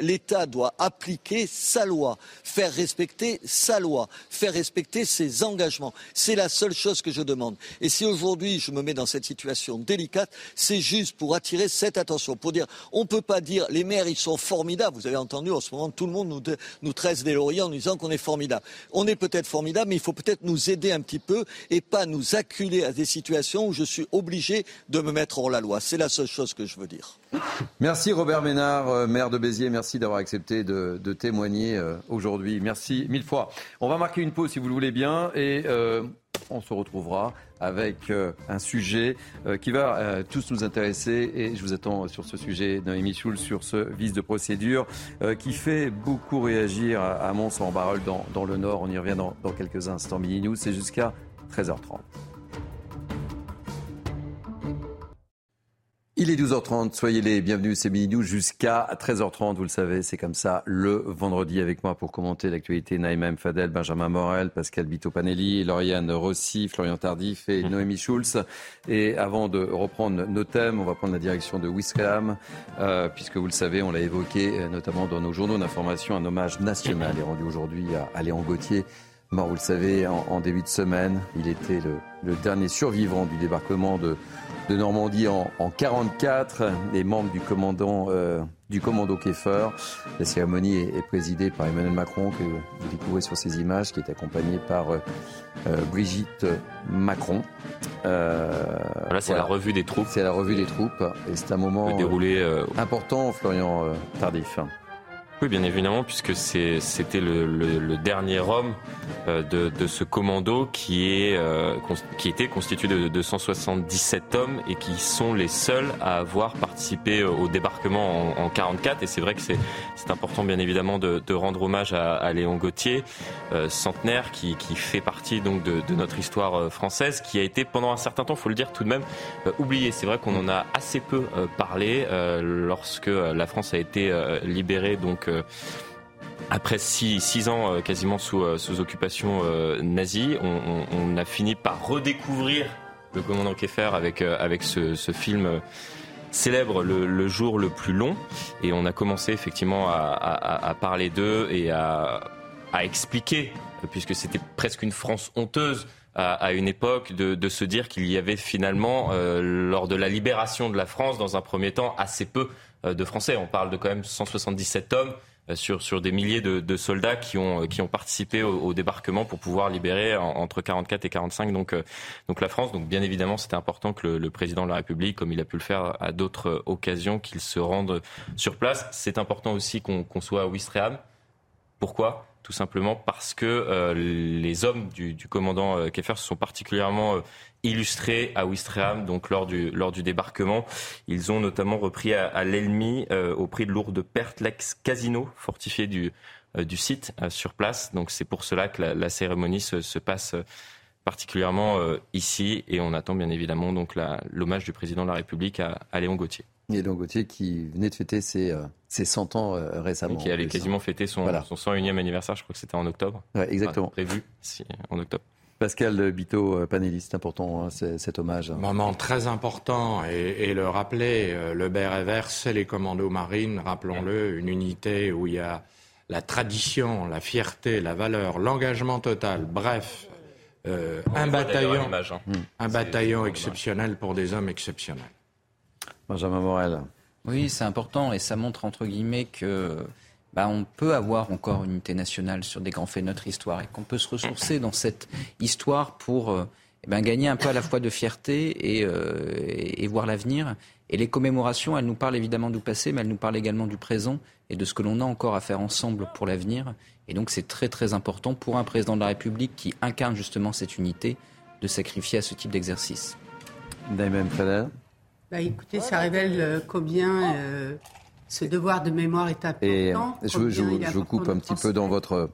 L'État 0.00 0.46
doit 0.46 0.74
appliquer 0.78 1.46
sa 1.46 1.86
loi, 1.86 2.18
faire 2.42 2.72
respecter 2.72 3.40
sa 3.44 3.80
loi, 3.80 4.08
faire 4.30 4.52
respecter 4.52 5.04
ses 5.04 5.42
engagements. 5.42 5.94
C'est 6.14 6.34
la 6.34 6.48
seule 6.48 6.74
chose 6.74 7.02
que 7.02 7.10
je 7.10 7.22
demande. 7.22 7.56
Et 7.80 7.88
si 7.88 8.04
aujourd'hui 8.04 8.58
je 8.58 8.70
me 8.70 8.82
mets 8.82 8.94
dans 8.94 9.06
cette 9.06 9.24
situation 9.24 9.78
délicate, 9.78 10.30
c'est 10.54 10.80
juste 10.80 11.16
pour 11.16 11.34
attirer 11.34 11.68
cette 11.68 11.98
attention, 11.98 12.36
pour 12.36 12.52
dire 12.52 12.66
on 12.92 13.00
ne 13.00 13.06
peut 13.06 13.22
pas 13.22 13.40
dire 13.40 13.66
les 13.70 13.84
maires 13.84 14.08
ils 14.08 14.16
sont 14.16 14.36
formidables. 14.36 14.96
Vous 14.96 15.06
avez 15.06 15.16
entendu 15.16 15.50
en 15.50 15.60
ce 15.60 15.74
moment 15.74 15.90
tout 15.90 16.06
le 16.06 16.12
monde 16.12 16.28
nous, 16.28 16.42
nous 16.82 16.92
tresse 16.92 17.24
des 17.24 17.34
lauriers 17.34 17.62
en 17.62 17.68
nous 17.68 17.76
disant 17.76 17.96
qu'on 17.96 18.10
est 18.10 18.18
formidable. 18.18 18.64
On 18.92 19.06
est 19.06 19.16
peut-être 19.16 19.46
formidable, 19.46 19.88
mais 19.88 19.96
il 19.96 20.00
faut 20.00 20.12
peut-être 20.12 20.42
nous 20.42 20.70
aider 20.70 20.92
un 20.92 21.00
petit 21.00 21.18
peu 21.18 21.44
et 21.70 21.80
pas 21.80 22.06
nous 22.06 22.34
acculer 22.34 22.84
à 22.84 22.92
des 22.92 23.04
situations 23.04 23.66
où 23.66 23.72
je 23.72 23.84
suis 23.84 24.06
obligé 24.12 24.64
de 24.88 25.00
me 25.00 25.12
mettre 25.12 25.38
hors 25.38 25.50
la 25.50 25.60
loi. 25.60 25.80
C'est 25.80 25.96
la 25.96 26.08
seule 26.08 26.26
chose 26.26 26.54
que 26.54 26.66
je 26.66 26.78
veux 26.78 26.86
dire. 26.86 27.18
Merci 27.80 28.12
Robert 28.12 28.42
Ménard, 28.42 28.71
euh, 28.80 29.06
maire 29.06 29.30
de 29.30 29.38
Béziers. 29.38 29.70
Merci 29.70 29.98
d'avoir 29.98 30.18
accepté 30.18 30.64
de, 30.64 30.98
témoigner 31.12 31.76
euh, 31.76 31.96
aujourd'hui. 32.08 32.60
Merci 32.60 33.06
mille 33.08 33.22
fois. 33.22 33.50
On 33.80 33.88
va 33.88 33.98
marquer 33.98 34.22
une 34.22 34.32
pause 34.32 34.50
si 34.50 34.58
vous 34.58 34.68
le 34.68 34.74
voulez 34.74 34.90
bien. 34.90 35.30
Et 35.34 35.64
euh, 35.66 36.02
on 36.50 36.60
se 36.60 36.72
retrouvera 36.72 37.32
avec 37.60 38.10
un 38.48 38.58
sujet 38.58 39.16
qui 39.60 39.70
va 39.70 40.24
tous 40.28 40.50
nous 40.50 40.64
intéresser. 40.64 41.30
Et 41.34 41.54
je 41.54 41.62
vous 41.62 41.72
attends 41.72 42.08
sur 42.08 42.24
ce 42.24 42.36
sujet, 42.36 42.82
Noémie 42.84 43.14
Schul, 43.14 43.38
sur 43.38 43.62
ce 43.62 43.76
vice 43.76 44.12
de 44.12 44.20
procédure 44.20 44.86
qui 45.38 45.52
fait 45.52 45.90
beaucoup 45.90 46.40
réagir 46.40 47.00
à, 47.00 47.32
Mons-en-Barœul 47.32 48.02
dans, 48.04 48.26
dans, 48.34 48.44
le 48.44 48.56
Nord. 48.56 48.82
On 48.82 48.90
y 48.90 48.98
revient 48.98 49.14
dans, 49.16 49.36
dans 49.44 49.52
quelques 49.52 49.88
instants. 49.88 50.18
Mini 50.18 50.40
News, 50.40 50.56
c'est 50.56 50.72
jusqu'à 50.72 51.12
13h30. 51.54 52.00
Il 56.24 56.30
est 56.30 56.36
12h30, 56.36 56.94
soyez 56.94 57.20
les 57.20 57.40
bienvenus, 57.40 57.80
c'est 57.80 57.90
Midi 57.90 58.14
jusqu'à 58.22 58.88
13h30, 58.96 59.56
vous 59.56 59.64
le 59.64 59.68
savez, 59.68 60.02
c'est 60.02 60.16
comme 60.16 60.34
ça 60.34 60.62
le 60.66 61.02
vendredi 61.04 61.60
avec 61.60 61.82
moi 61.82 61.96
pour 61.96 62.12
commenter 62.12 62.48
l'actualité 62.48 62.96
Naïma 62.96 63.34
Fadel, 63.36 63.70
Benjamin 63.70 64.08
Morel, 64.08 64.50
Pascal 64.50 64.86
Bito-Panelli, 64.86 65.64
Lauriane 65.64 66.12
Rossi, 66.12 66.68
Florian 66.68 66.96
Tardif 66.96 67.48
et 67.48 67.64
mhm. 67.64 67.70
Noémie 67.70 67.96
Schulz. 67.96 68.44
Et 68.86 69.18
avant 69.18 69.48
de 69.48 69.64
reprendre 69.64 70.24
nos 70.24 70.44
thèmes, 70.44 70.78
on 70.78 70.84
va 70.84 70.94
prendre 70.94 71.12
la 71.12 71.18
direction 71.18 71.58
de 71.58 71.66
Wiscam, 71.66 72.36
euh, 72.78 73.08
puisque 73.08 73.36
vous 73.36 73.46
le 73.46 73.50
savez, 73.50 73.82
on 73.82 73.90
l'a 73.90 73.98
évoqué 73.98 74.60
euh, 74.60 74.68
notamment 74.68 75.06
dans 75.06 75.20
nos 75.20 75.32
journaux 75.32 75.58
d'information, 75.58 76.14
un 76.14 76.24
hommage 76.24 76.60
national 76.60 77.18
est 77.18 77.22
rendu 77.22 77.42
aujourd'hui 77.42 77.86
à, 78.14 78.22
Léon 78.22 78.42
Gauthier. 78.42 78.84
Mort, 79.32 79.48
vous 79.48 79.54
le 79.54 79.60
savez, 79.60 80.06
en, 80.06 80.40
début 80.40 80.62
de 80.62 80.68
semaine, 80.68 81.20
il 81.36 81.48
était 81.48 81.80
le 82.22 82.34
dernier 82.42 82.68
survivant 82.68 83.24
du 83.24 83.36
débarquement 83.38 83.98
de, 83.98 84.16
de 84.68 84.76
Normandie 84.76 85.28
en, 85.28 85.50
en 85.58 85.70
44, 85.70 86.70
les 86.92 87.04
membres 87.04 87.30
du 87.30 87.40
commandant 87.40 88.06
euh, 88.08 88.42
du 88.70 88.80
commando 88.80 89.16
Keffer. 89.16 89.68
La 90.18 90.24
cérémonie 90.24 90.76
est, 90.76 91.06
présidée 91.08 91.50
par 91.50 91.66
Emmanuel 91.66 91.92
Macron 91.92 92.30
que 92.30 92.42
vous 92.42 92.88
découvrez 92.90 93.20
sur 93.20 93.36
ces 93.36 93.60
images, 93.60 93.92
qui 93.92 94.00
est 94.00 94.10
accompagné 94.10 94.58
par 94.68 94.90
euh, 94.90 94.98
euh, 95.66 95.76
Brigitte 95.90 96.46
Macron. 96.88 97.42
Là, 98.04 99.20
c'est 99.20 99.34
la 99.34 99.44
revue 99.44 99.72
des 99.72 99.84
troupes. 99.84 100.06
C'est 100.08 100.22
la 100.22 100.32
revue 100.32 100.56
des 100.56 100.66
troupes 100.66 101.04
et 101.30 101.36
c'est 101.36 101.52
un 101.52 101.56
moment 101.56 101.96
déroulé, 101.96 102.42
important, 102.76 103.32
Florian 103.32 103.84
Tardif. 104.18 104.58
Oui, 105.42 105.48
bien 105.48 105.64
évidemment, 105.64 106.04
puisque 106.04 106.36
c'était 106.36 107.20
le, 107.20 107.96
dernier 107.96 108.38
homme 108.38 108.74
euh, 109.26 109.42
de, 109.42 109.86
ce 109.88 110.04
commando 110.04 110.68
qui, 110.72 111.24
est, 111.24 111.36
euh, 111.36 111.74
qui 112.16 112.28
était 112.28 112.46
constitué 112.46 112.86
de, 112.86 113.08
277 113.08 114.36
hommes 114.36 114.62
et 114.68 114.76
qui 114.76 114.92
sont 115.00 115.34
les 115.34 115.48
seuls 115.48 115.88
à 116.00 116.18
avoir 116.18 116.52
participé 116.54 117.24
au 117.24 117.48
débarquement 117.48 118.20
en, 118.38 118.50
1944. 118.50 119.02
Et 119.02 119.08
c'est 119.08 119.20
vrai 119.20 119.34
que 119.34 119.40
c'est 119.40 119.58
important, 120.10 120.44
bien 120.44 120.60
évidemment, 120.60 121.00
de, 121.00 121.34
rendre 121.34 121.62
hommage 121.62 121.92
à, 121.92 122.32
Léon 122.32 122.54
Gauthier, 122.54 123.02
euh, 123.52 123.68
centenaire, 123.68 124.30
qui, 124.30 124.54
fait 124.76 125.00
partie 125.00 125.40
donc 125.40 125.64
de, 125.64 125.82
notre 125.92 126.20
histoire 126.20 126.72
française, 126.72 127.20
qui 127.20 127.40
a 127.40 127.42
été 127.42 127.64
pendant 127.64 127.90
un 127.90 127.96
certain 127.96 128.24
temps, 128.24 128.36
faut 128.36 128.48
le 128.48 128.54
dire 128.54 128.72
tout 128.72 128.84
de 128.84 128.88
même, 128.88 129.02
oublié. 129.58 129.90
C'est 129.90 130.06
vrai 130.06 130.18
qu'on 130.18 130.36
en 130.36 130.48
a 130.48 130.66
assez 130.72 131.00
peu 131.00 131.24
parlé 131.56 132.06
lorsque 132.40 133.08
la 133.08 133.46
France 133.48 133.74
a 133.74 133.78
été 133.78 134.12
libérée 134.44 134.96
donc 134.96 135.28
après 136.50 136.78
six, 136.78 137.48
ans 137.48 137.74
euh, 137.74 137.80
quasiment 137.80 138.18
sous, 138.18 138.42
euh, 138.42 138.58
occupation 138.78 139.40
euh, 139.44 139.80
nazie, 139.80 140.36
on, 140.42 141.16
a 141.16 141.24
fini 141.24 141.54
par 141.54 141.86
redécouvrir 141.86 142.66
le 143.14 143.22
commandant 143.22 143.54
Keffer 143.54 143.90
avec, 143.92 144.22
avec 144.22 144.62
ce, 144.62 144.94
film 145.12 145.60
célèbre 146.30 146.82
le, 146.82 147.28
jour 147.28 147.58
le 147.58 147.68
plus 147.68 147.92
long. 147.92 148.16
Et 148.62 148.72
on 148.72 148.86
a 148.86 148.92
commencé 148.92 149.32
effectivement 149.32 149.88
à, 149.90 150.74
parler 150.80 151.10
d'eux 151.10 151.48
et 151.50 151.70
à, 151.70 152.30
expliquer, 152.80 153.52
puisque 153.90 154.14
c'était 154.14 154.40
presque 154.56 154.82
une 154.82 154.92
France 154.92 155.30
honteuse 155.36 155.86
à, 156.14 156.52
une 156.54 156.68
époque, 156.68 157.12
de 157.12 157.48
se 157.50 157.64
dire 157.64 157.88
qu'il 157.88 158.06
y 158.06 158.16
avait 158.16 158.36
finalement, 158.36 159.10
lors 159.12 159.88
de 159.88 159.94
la 159.96 160.08
libération 160.08 160.70
de 160.70 160.76
la 160.78 160.86
France, 160.86 161.18
dans 161.18 161.36
un 161.36 161.42
premier 161.42 161.72
temps, 161.72 161.94
assez 161.98 162.24
peu 162.24 162.48
de 162.84 163.04
Français. 163.04 163.36
On 163.36 163.46
parle 163.46 163.70
de 163.70 163.76
quand 163.76 163.88
même 163.88 164.04
177 164.04 164.92
hommes 164.92 165.14
euh, 165.50 165.56
sur, 165.56 165.82
sur 165.82 166.00
des 166.00 166.12
milliers 166.12 166.40
de, 166.40 166.76
soldats 166.76 167.16
qui 167.16 167.36
ont, 167.36 167.66
qui 167.66 167.82
ont 167.82 167.88
participé 167.88 168.44
au, 168.44 168.72
débarquement 168.74 169.24
pour 169.24 169.40
pouvoir 169.40 169.70
libérer 169.70 170.16
entre 170.16 170.62
44 170.62 171.04
et 171.04 171.08
45 171.08 171.52
donc, 171.52 171.72
euh, 171.72 171.82
donc 172.28 172.40
la 172.40 172.48
France. 172.48 172.70
Donc 172.70 172.86
bien 172.86 173.02
évidemment, 173.02 173.36
c'était 173.36 173.56
important 173.56 173.92
que 173.92 174.06
le, 174.06 174.30
président 174.30 174.64
de 174.64 174.68
la 174.68 174.76
République, 174.76 175.16
comme 175.16 175.32
il 175.32 175.40
a 175.40 175.44
pu 175.44 175.56
le 175.56 175.62
faire 175.62 175.96
à 176.00 176.12
d'autres 176.12 176.62
occasions, 176.66 177.18
qu'il 177.18 177.40
se 177.40 177.58
rende 177.58 178.02
sur 178.36 178.56
place. 178.56 178.86
C'est 178.92 179.18
important 179.18 179.52
aussi 179.52 179.80
qu'on 179.80 180.06
soit 180.20 180.42
à 180.42 180.46
Ouistreham. 180.46 180.98
Pourquoi? 181.80 182.26
Tout 182.44 182.52
simplement 182.52 182.94
parce 182.94 183.34
que 183.34 183.46
euh, 183.46 183.94
les 183.94 184.64
hommes 184.64 184.88
du, 184.90 185.14
du 185.14 185.26
commandant 185.26 185.76
euh, 185.76 185.88
Keffer 185.88 186.16
se 186.16 186.24
sont 186.24 186.36
particulièrement 186.36 187.16
illustrés 187.62 188.32
à 188.34 188.46
Ouistreham, 188.46 189.04
donc 189.04 189.30
lors 189.30 189.46
du, 189.46 189.70
lors 189.70 189.92
du 189.92 190.02
débarquement. 190.02 190.66
Ils 191.06 191.30
ont 191.30 191.40
notamment 191.40 191.78
repris 191.78 192.12
à, 192.14 192.44
l'ennemi, 192.44 193.06
euh, 193.10 193.34
au 193.34 193.46
prix 193.46 193.66
de 193.66 193.72
lourdes 193.72 194.02
pertes, 194.02 194.40
l'ex-casino 194.40 195.28
fortifié 195.36 195.86
du, 195.86 196.12
euh, 196.56 196.64
du 196.64 196.76
site 196.76 197.12
euh, 197.22 197.30
sur 197.30 197.54
place. 197.54 197.92
Donc 197.94 198.10
c'est 198.10 198.24
pour 198.24 198.44
cela 198.44 198.68
que 198.68 198.82
la, 198.82 199.08
cérémonie 199.08 199.60
se, 199.60 199.80
se, 199.80 199.98
passe 199.98 200.34
particulièrement 201.04 201.78
ici 202.12 202.64
et 202.68 202.80
on 202.80 202.92
attend 202.92 203.16
bien 203.16 203.28
évidemment 203.28 203.72
donc 203.72 203.96
l'hommage 204.30 204.64
du 204.64 204.72
président 204.72 205.02
de 205.02 205.08
la 205.08 205.14
République 205.16 205.58
à, 205.58 206.00
Léon 206.00 206.14
Gauthier. 206.14 206.44
Et 206.72 206.80
Léon 206.80 206.94
Gauthier 206.94 207.26
qui 207.26 207.66
venait 207.70 207.90
de 207.90 207.94
fêter 207.94 208.20
ses, 208.20 208.56
ses 208.86 209.04
100 209.04 209.34
ans 209.34 209.56
récemment. 209.82 210.14
qui 210.14 210.30
allait 210.30 210.46
quasiment 210.46 210.78
fêter 210.78 211.08
son, 211.08 211.26
son 211.42 211.54
101e 211.56 211.98
anniversaire, 211.98 212.36
je 212.36 212.44
crois 212.44 212.54
que 212.54 212.60
c'était 212.60 212.76
en 212.76 212.86
octobre. 212.86 213.20
exactement. 213.34 213.88
prévu 213.88 214.22
en 214.90 215.00
octobre. 215.00 215.24
Pascal 215.62 216.10
Bito, 216.10 216.58
euh, 216.58 216.66
panéliste, 216.66 217.14
important 217.14 217.62
hein, 217.62 217.68
cet 217.70 218.18
hommage. 218.18 218.50
Moment 218.50 218.94
très 218.94 219.28
important 219.28 220.02
et, 220.04 220.54
le 220.54 220.68
rappeler, 220.68 221.28
euh, 221.30 221.54
le 221.54 221.66
Evers, 221.66 222.28
c'est 222.30 222.52
les 222.52 222.64
commandos 222.64 223.08
marines, 223.10 223.60
rappelons-le, 223.64 224.38
une 224.38 224.48
unité 224.48 225.12
où 225.12 225.28
il 225.28 225.34
y 225.34 225.38
a 225.38 225.62
la 226.08 226.20
tradition, 226.20 227.06
la 227.06 227.20
fierté, 227.20 227.80
la 227.80 227.94
valeur, 227.94 228.40
l'engagement 228.40 228.98
total, 228.98 229.46
bref, 229.48 230.08
euh, 230.66 231.00
un 231.14 231.28
bataillon, 231.28 231.88
hein. 231.92 232.32
un 232.58 232.68
bataillon 232.68 233.24
exceptionnel 233.24 233.96
pour 233.96 234.14
des 234.14 234.34
hommes 234.34 234.48
exceptionnels. 234.48 235.04
Benjamin 236.08 236.40
Morel. 236.40 236.80
Oui, 237.24 237.48
c'est 237.48 237.62
important 237.62 238.12
et 238.12 238.18
ça 238.18 238.34
montre 238.34 238.64
entre 238.64 238.84
guillemets 238.84 239.26
que 239.26 239.86
bah, 240.32 240.48
on 240.48 240.64
peut 240.64 240.94
avoir 240.94 241.30
encore 241.30 241.64
une 241.64 241.72
unité 241.72 241.94
nationale 241.94 242.42
sur 242.42 242.60
des 242.60 242.70
grands 242.70 242.86
faits 242.86 243.04
de 243.04 243.08
notre 243.08 243.26
histoire 243.26 243.60
et 243.60 243.68
qu'on 243.72 243.82
peut 243.82 243.98
se 243.98 244.08
ressourcer 244.08 244.58
dans 244.60 244.72
cette 244.72 245.08
histoire 245.40 245.98
pour 245.98 246.30
euh, 246.30 246.48
eh 246.84 246.90
ben, 246.90 247.00
gagner 247.02 247.28
un 247.28 247.36
peu 247.36 247.48
à 247.48 247.52
la 247.52 247.62
fois 247.62 247.80
de 247.80 247.90
fierté 247.90 248.78
et, 248.78 248.84
euh, 248.84 249.30
et, 249.36 249.86
voir 249.86 250.06
l'avenir. 250.06 250.56
Et 250.88 250.96
les 250.96 251.06
commémorations, 251.06 251.76
elles 251.76 251.84
nous 251.84 251.94
parlent 251.94 252.16
évidemment 252.16 252.50
du 252.50 252.60
passé, 252.60 252.92
mais 252.92 253.02
elles 253.02 253.08
nous 253.08 253.16
parlent 253.16 253.36
également 253.36 253.66
du 253.66 253.76
présent 253.76 254.18
et 254.48 254.56
de 254.56 254.64
ce 254.64 254.74
que 254.74 254.82
l'on 254.82 255.00
a 255.00 255.04
encore 255.04 255.34
à 255.34 255.40
faire 255.40 255.60
ensemble 255.60 256.08
pour 256.14 256.26
l'avenir. 256.26 256.74
Et 257.08 257.14
donc 257.14 257.30
c'est 257.30 257.46
très 257.46 257.68
très 257.68 257.92
important 257.92 258.34
pour 258.34 258.56
un 258.56 258.64
président 258.64 258.94
de 258.94 259.00
la 259.00 259.08
République 259.08 259.52
qui 259.54 259.74
incarne 259.82 260.16
justement 260.16 260.52
cette 260.52 260.78
unité 260.78 261.16
de 261.60 261.66
sacrifier 261.68 262.18
à 262.18 262.22
ce 262.22 262.34
type 262.34 262.50
d'exercice. 262.50 263.16
Bah, 265.30 265.40
écoutez, 265.40 265.80
ça 265.80 265.98
révèle 265.98 266.40
euh, 266.40 266.60
combien 266.66 267.34
ce 268.32 268.46
devoir 268.46 268.82
de 268.82 268.90
mémoire 268.90 269.28
est 269.28 269.44
important. 269.44 270.16
Et 270.22 270.28
je, 270.28 270.48
je, 270.48 270.62
je 270.90 270.98
coupe 271.00 271.28
un 271.28 271.38
petit 271.38 271.54
peu 271.54 271.74
dans 271.74 271.86
votre 271.86 272.30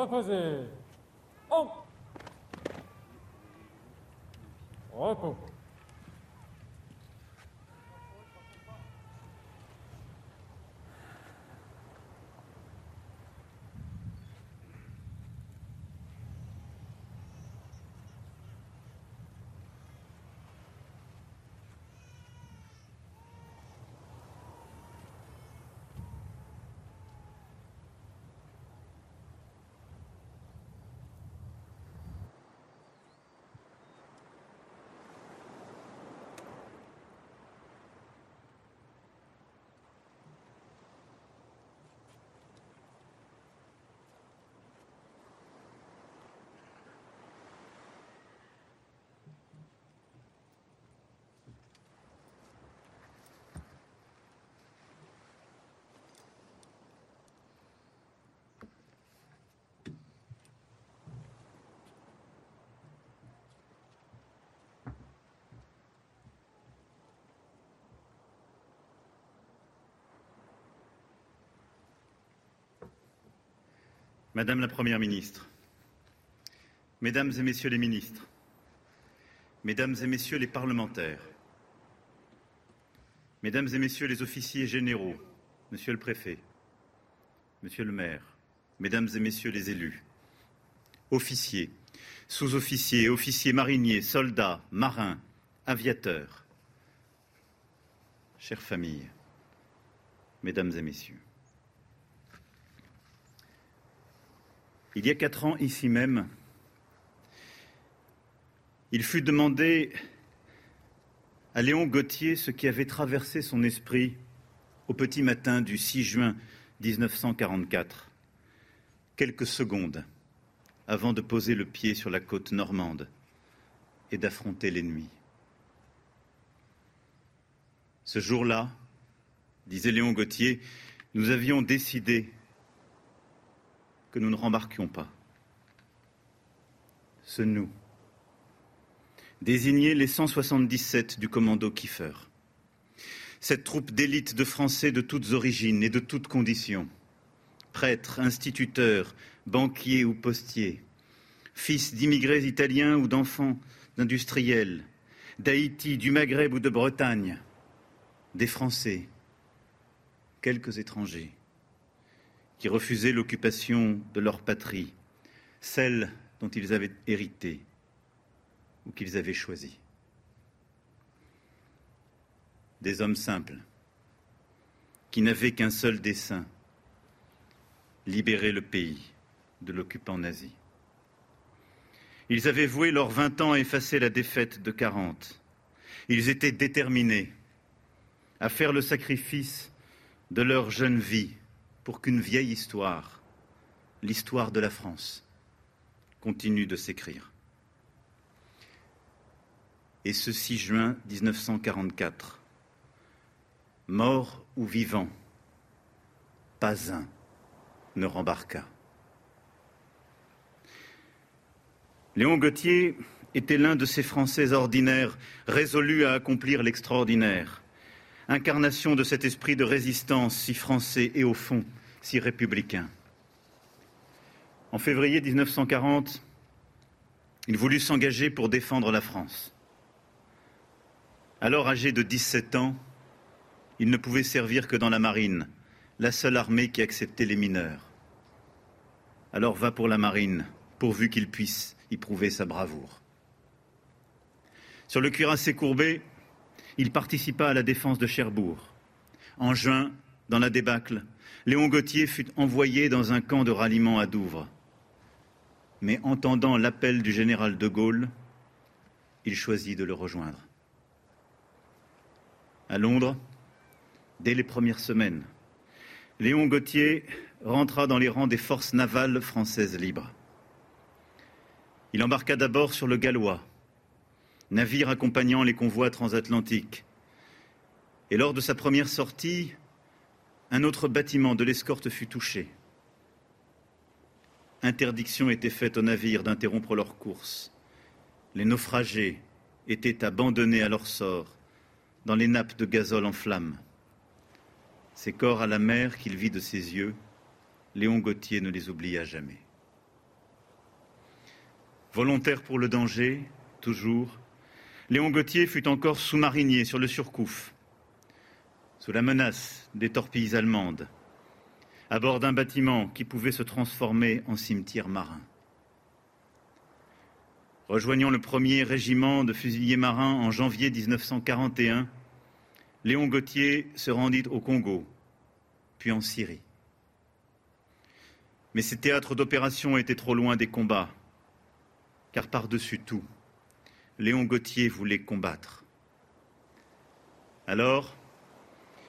vai 0.00 0.08
fazer. 0.08 0.68
Um. 1.50 1.68
Ótimo. 4.92 5.49
Madame 74.40 74.60
la 74.60 74.68
Première 74.68 74.98
ministre, 74.98 75.50
Mesdames 77.02 77.30
et 77.38 77.42
Messieurs 77.42 77.68
les 77.68 77.76
ministres, 77.76 78.26
Mesdames 79.64 79.94
et 80.02 80.06
Messieurs 80.06 80.38
les 80.38 80.46
parlementaires, 80.46 81.20
Mesdames 83.42 83.68
et 83.74 83.78
Messieurs 83.78 84.06
les 84.06 84.22
officiers 84.22 84.66
généraux, 84.66 85.16
Monsieur 85.72 85.92
le 85.92 85.98
Préfet, 85.98 86.38
Monsieur 87.62 87.84
le 87.84 87.92
maire, 87.92 88.22
Mesdames 88.78 89.10
et 89.14 89.20
Messieurs 89.20 89.50
les 89.50 89.68
élus, 89.68 90.02
officiers, 91.10 91.68
sous-officiers, 92.26 93.10
officiers 93.10 93.52
mariniers, 93.52 94.00
soldats, 94.00 94.62
marins, 94.70 95.20
aviateurs, 95.66 96.46
chères 98.38 98.62
familles, 98.62 99.10
Mesdames 100.42 100.72
et 100.74 100.80
Messieurs. 100.80 101.20
Il 104.96 105.06
y 105.06 105.10
a 105.10 105.14
quatre 105.14 105.44
ans, 105.44 105.56
ici 105.58 105.88
même, 105.88 106.28
il 108.90 109.04
fut 109.04 109.22
demandé 109.22 109.92
à 111.54 111.62
Léon 111.62 111.86
Gauthier 111.86 112.34
ce 112.34 112.50
qui 112.50 112.66
avait 112.66 112.86
traversé 112.86 113.40
son 113.40 113.62
esprit 113.62 114.16
au 114.88 114.94
petit 114.94 115.22
matin 115.22 115.60
du 115.60 115.78
6 115.78 116.02
juin 116.02 116.36
1944, 116.80 118.10
quelques 119.14 119.46
secondes 119.46 120.04
avant 120.88 121.12
de 121.12 121.20
poser 121.20 121.54
le 121.54 121.66
pied 121.66 121.94
sur 121.94 122.10
la 122.10 122.18
côte 122.18 122.50
normande 122.50 123.08
et 124.10 124.18
d'affronter 124.18 124.72
l'ennemi. 124.72 125.08
Ce 128.04 128.18
jour-là, 128.18 128.72
disait 129.68 129.92
Léon 129.92 130.10
Gauthier, 130.10 130.60
nous 131.14 131.30
avions 131.30 131.62
décidé 131.62 132.32
que 134.10 134.18
nous 134.18 134.30
ne 134.30 134.36
rembarquions 134.36 134.88
pas. 134.88 135.08
Ce 137.22 137.42
nous, 137.42 137.70
désigner 139.40 139.94
les 139.94 140.06
177 140.06 141.20
du 141.20 141.28
commando 141.28 141.70
Kiefer. 141.70 142.12
Cette 143.40 143.64
troupe 143.64 143.92
d'élite 143.92 144.34
de 144.34 144.44
Français 144.44 144.92
de 144.92 145.00
toutes 145.00 145.32
origines 145.32 145.82
et 145.82 145.90
de 145.90 146.00
toutes 146.00 146.28
conditions, 146.28 146.88
prêtres, 147.72 148.20
instituteurs, 148.20 149.14
banquiers 149.46 150.04
ou 150.04 150.12
postiers, 150.12 150.82
fils 151.54 151.94
d'immigrés 151.94 152.44
italiens 152.44 152.96
ou 152.96 153.08
d'enfants 153.08 153.58
d'industriels, 153.96 154.84
d'Haïti, 155.38 155.96
du 155.96 156.10
Maghreb 156.10 156.52
ou 156.52 156.60
de 156.60 156.68
Bretagne, 156.68 157.38
des 158.34 158.46
Français, 158.46 159.08
quelques 160.42 160.78
étrangers 160.78 161.32
qui 162.60 162.68
refusaient 162.68 163.12
l'occupation 163.12 163.98
de 164.12 164.20
leur 164.20 164.42
patrie, 164.42 164.92
celle 165.62 166.12
dont 166.40 166.50
ils 166.50 166.74
avaient 166.74 166.92
hérité 167.06 167.64
ou 168.86 168.92
qu'ils 168.92 169.16
avaient 169.16 169.32
choisi. 169.32 169.78
Des 172.82 173.00
hommes 173.00 173.16
simples, 173.16 173.56
qui 175.10 175.22
n'avaient 175.22 175.52
qu'un 175.52 175.70
seul 175.70 176.00
dessein, 176.00 176.46
libérer 178.06 178.52
le 178.52 178.62
pays 178.62 179.10
de 179.62 179.72
l'occupant 179.72 180.18
nazi. 180.18 180.52
Ils 182.28 182.46
avaient 182.46 182.66
voué 182.66 182.90
leurs 182.90 183.10
vingt 183.10 183.40
ans 183.40 183.52
à 183.52 183.58
effacer 183.58 183.98
la 183.98 184.10
défaite 184.10 184.62
de 184.62 184.70
40. 184.70 185.40
Ils 186.08 186.28
étaient 186.28 186.52
déterminés 186.52 187.32
à 188.38 188.50
faire 188.50 188.72
le 188.72 188.82
sacrifice 188.82 189.72
de 190.30 190.42
leur 190.42 190.70
jeune 190.70 190.98
vie 190.98 191.30
pour 191.90 192.00
qu'une 192.00 192.20
vieille 192.20 192.52
histoire, 192.52 193.20
l'histoire 194.00 194.52
de 194.52 194.60
la 194.60 194.70
France, 194.70 195.26
continue 196.20 196.64
de 196.64 196.76
s'écrire. 196.76 197.32
Et 200.04 200.12
ce 200.12 200.30
6 200.30 200.56
juin 200.56 200.96
1944, 201.08 202.38
mort 203.88 204.44
ou 204.56 204.66
vivant, 204.66 205.08
pas 206.60 206.92
un 206.92 207.08
ne 207.96 208.06
rembarqua. 208.06 208.64
Léon 212.14 212.38
Gauthier 212.38 212.96
était 213.34 213.58
l'un 213.58 213.74
de 213.74 213.84
ces 213.84 214.04
Français 214.04 214.52
ordinaires, 214.52 215.18
résolus 215.48 216.04
à 216.04 216.12
accomplir 216.12 216.62
l'extraordinaire 216.62 217.60
incarnation 218.30 218.94
de 218.94 219.02
cet 219.02 219.24
esprit 219.24 219.56
de 219.56 219.64
résistance 219.64 220.36
si 220.36 220.54
français 220.54 221.10
et 221.16 221.24
au 221.24 221.34
fond 221.34 221.64
si 222.00 222.18
républicain. 222.18 222.88
En 224.72 224.78
février 224.78 225.20
1940, 225.20 226.22
il 227.48 227.56
voulut 227.56 227.80
s'engager 227.80 228.30
pour 228.30 228.48
défendre 228.48 228.92
la 228.92 229.00
France. 229.00 229.54
Alors 231.40 231.68
âgé 231.68 231.92
de 231.92 232.02
17 232.02 232.54
ans, 232.54 232.76
il 233.78 233.90
ne 233.90 233.96
pouvait 233.96 234.22
servir 234.22 234.68
que 234.68 234.76
dans 234.76 234.90
la 234.90 234.98
marine, 234.98 235.48
la 235.98 236.12
seule 236.12 236.36
armée 236.36 236.70
qui 236.70 236.82
acceptait 236.82 237.24
les 237.24 237.36
mineurs. 237.36 237.88
Alors 239.32 239.56
va 239.56 239.72
pour 239.72 239.88
la 239.88 239.98
marine, 239.98 240.46
pourvu 240.78 241.08
qu'il 241.08 241.28
puisse 241.28 241.76
y 241.90 241.96
prouver 241.96 242.30
sa 242.30 242.44
bravoure. 242.44 243.00
Sur 244.86 245.00
le 245.00 245.10
cuirassé 245.10 245.54
courbé, 245.54 246.02
il 246.78 246.90
participa 246.90 247.48
à 247.48 247.54
la 247.54 247.62
défense 247.62 247.98
de 247.98 248.06
Cherbourg. 248.06 248.74
En 249.38 249.54
juin, 249.54 249.92
dans 250.28 250.38
la 250.38 250.50
débâcle, 250.50 251.04
Léon 251.46 251.68
Gauthier 251.68 252.06
fut 252.06 252.26
envoyé 252.36 252.88
dans 252.90 253.12
un 253.12 253.22
camp 253.22 253.44
de 253.44 253.50
ralliement 253.50 253.98
à 253.98 254.06
Douvres. 254.06 254.46
Mais 255.80 255.98
entendant 256.02 256.58
l'appel 256.58 257.02
du 257.02 257.12
général 257.12 257.56
de 257.56 257.68
Gaulle, 257.68 258.10
il 259.24 259.34
choisit 259.34 259.78
de 259.78 259.84
le 259.84 259.94
rejoindre. 259.94 260.38
À 262.68 262.76
Londres, 262.76 263.16
dès 264.20 264.34
les 264.34 264.44
premières 264.44 264.78
semaines, 264.78 265.22
Léon 266.18 266.46
Gauthier 266.46 267.06
rentra 267.42 267.86
dans 267.86 267.98
les 267.98 268.10
rangs 268.10 268.26
des 268.26 268.36
forces 268.36 268.74
navales 268.74 269.22
françaises 269.22 269.78
libres. 269.78 270.12
Il 271.94 272.02
embarqua 272.02 272.36
d'abord 272.36 272.74
sur 272.74 272.86
le 272.86 272.98
Gallois, 272.98 273.42
navire 274.50 274.90
accompagnant 274.90 275.42
les 275.42 275.54
convois 275.54 275.90
transatlantiques. 275.90 276.84
Et 278.10 278.18
lors 278.18 278.34
de 278.34 278.42
sa 278.42 278.54
première 278.54 278.88
sortie, 278.88 279.54
un 280.50 280.64
autre 280.64 280.88
bâtiment 280.88 281.34
de 281.34 281.44
l'escorte 281.44 281.88
fut 281.90 282.06
touché. 282.06 282.48
Interdiction 284.62 285.30
était 285.30 285.48
faite 285.48 285.76
aux 285.76 285.82
navires 285.82 286.22
d'interrompre 286.22 286.74
leur 286.74 286.98
course. 286.98 287.52
Les 288.34 288.44
naufragés 288.44 289.20
étaient 289.68 290.04
abandonnés 290.04 290.62
à 290.62 290.68
leur 290.68 290.86
sort 290.86 291.36
dans 292.04 292.16
les 292.16 292.26
nappes 292.26 292.56
de 292.56 292.64
gazole 292.64 293.06
en 293.06 293.12
flammes. 293.12 293.58
Ces 294.94 295.12
corps 295.12 295.40
à 295.40 295.46
la 295.46 295.58
mer 295.58 295.96
qu'il 295.96 296.16
vit 296.16 296.30
de 296.30 296.40
ses 296.40 296.74
yeux, 296.74 296.94
Léon 297.74 297.98
Gauthier 297.98 298.40
ne 298.40 298.50
les 298.50 298.68
oublia 298.68 299.04
jamais. 299.04 299.38
Volontaire 301.92 302.42
pour 302.42 302.58
le 302.58 302.68
danger, 302.68 303.22
toujours, 303.60 304.18
Léon 304.90 305.10
Gauthier 305.10 305.46
fut 305.46 305.68
encore 305.68 305.98
sous-marinier 305.98 306.64
sur 306.64 306.78
le 306.78 306.88
Surcouf, 306.88 307.54
sous 308.90 308.94
la 308.94 309.02
menace 309.02 309.70
des 309.76 309.88
torpilles 309.88 310.34
allemandes, 310.34 310.88
à 311.90 312.00
bord 312.00 312.18
d'un 312.18 312.32
bâtiment 312.32 312.88
qui 312.88 313.04
pouvait 313.04 313.30
se 313.30 313.44
transformer 313.44 314.24
en 314.26 314.34
cimetière 314.34 314.88
marin. 314.88 315.20
Rejoignant 317.68 318.10
le 318.10 318.20
premier 318.20 318.64
régiment 318.64 319.22
de 319.22 319.32
fusiliers 319.32 319.76
marins 319.76 320.14
en 320.14 320.32
janvier 320.32 320.72
1941, 320.72 321.88
Léon 322.82 323.06
Gauthier 323.06 323.70
se 323.76 323.92
rendit 323.92 324.24
au 324.28 324.40
Congo, 324.40 324.84
puis 325.78 325.92
en 325.92 326.00
Syrie. 326.00 326.42
Mais 328.54 328.62
ces 328.62 328.78
théâtres 328.78 329.14
d'opération 329.14 329.78
étaient 329.78 329.94
trop 329.94 330.16
loin 330.16 330.34
des 330.34 330.48
combats, 330.48 330.90
car 332.10 332.26
par-dessus 332.26 332.80
tout, 332.80 333.04
Léon 334.00 334.24
Gauthier 334.24 334.68
voulait 334.68 335.02
combattre. 335.02 335.64
Alors, 337.46 337.94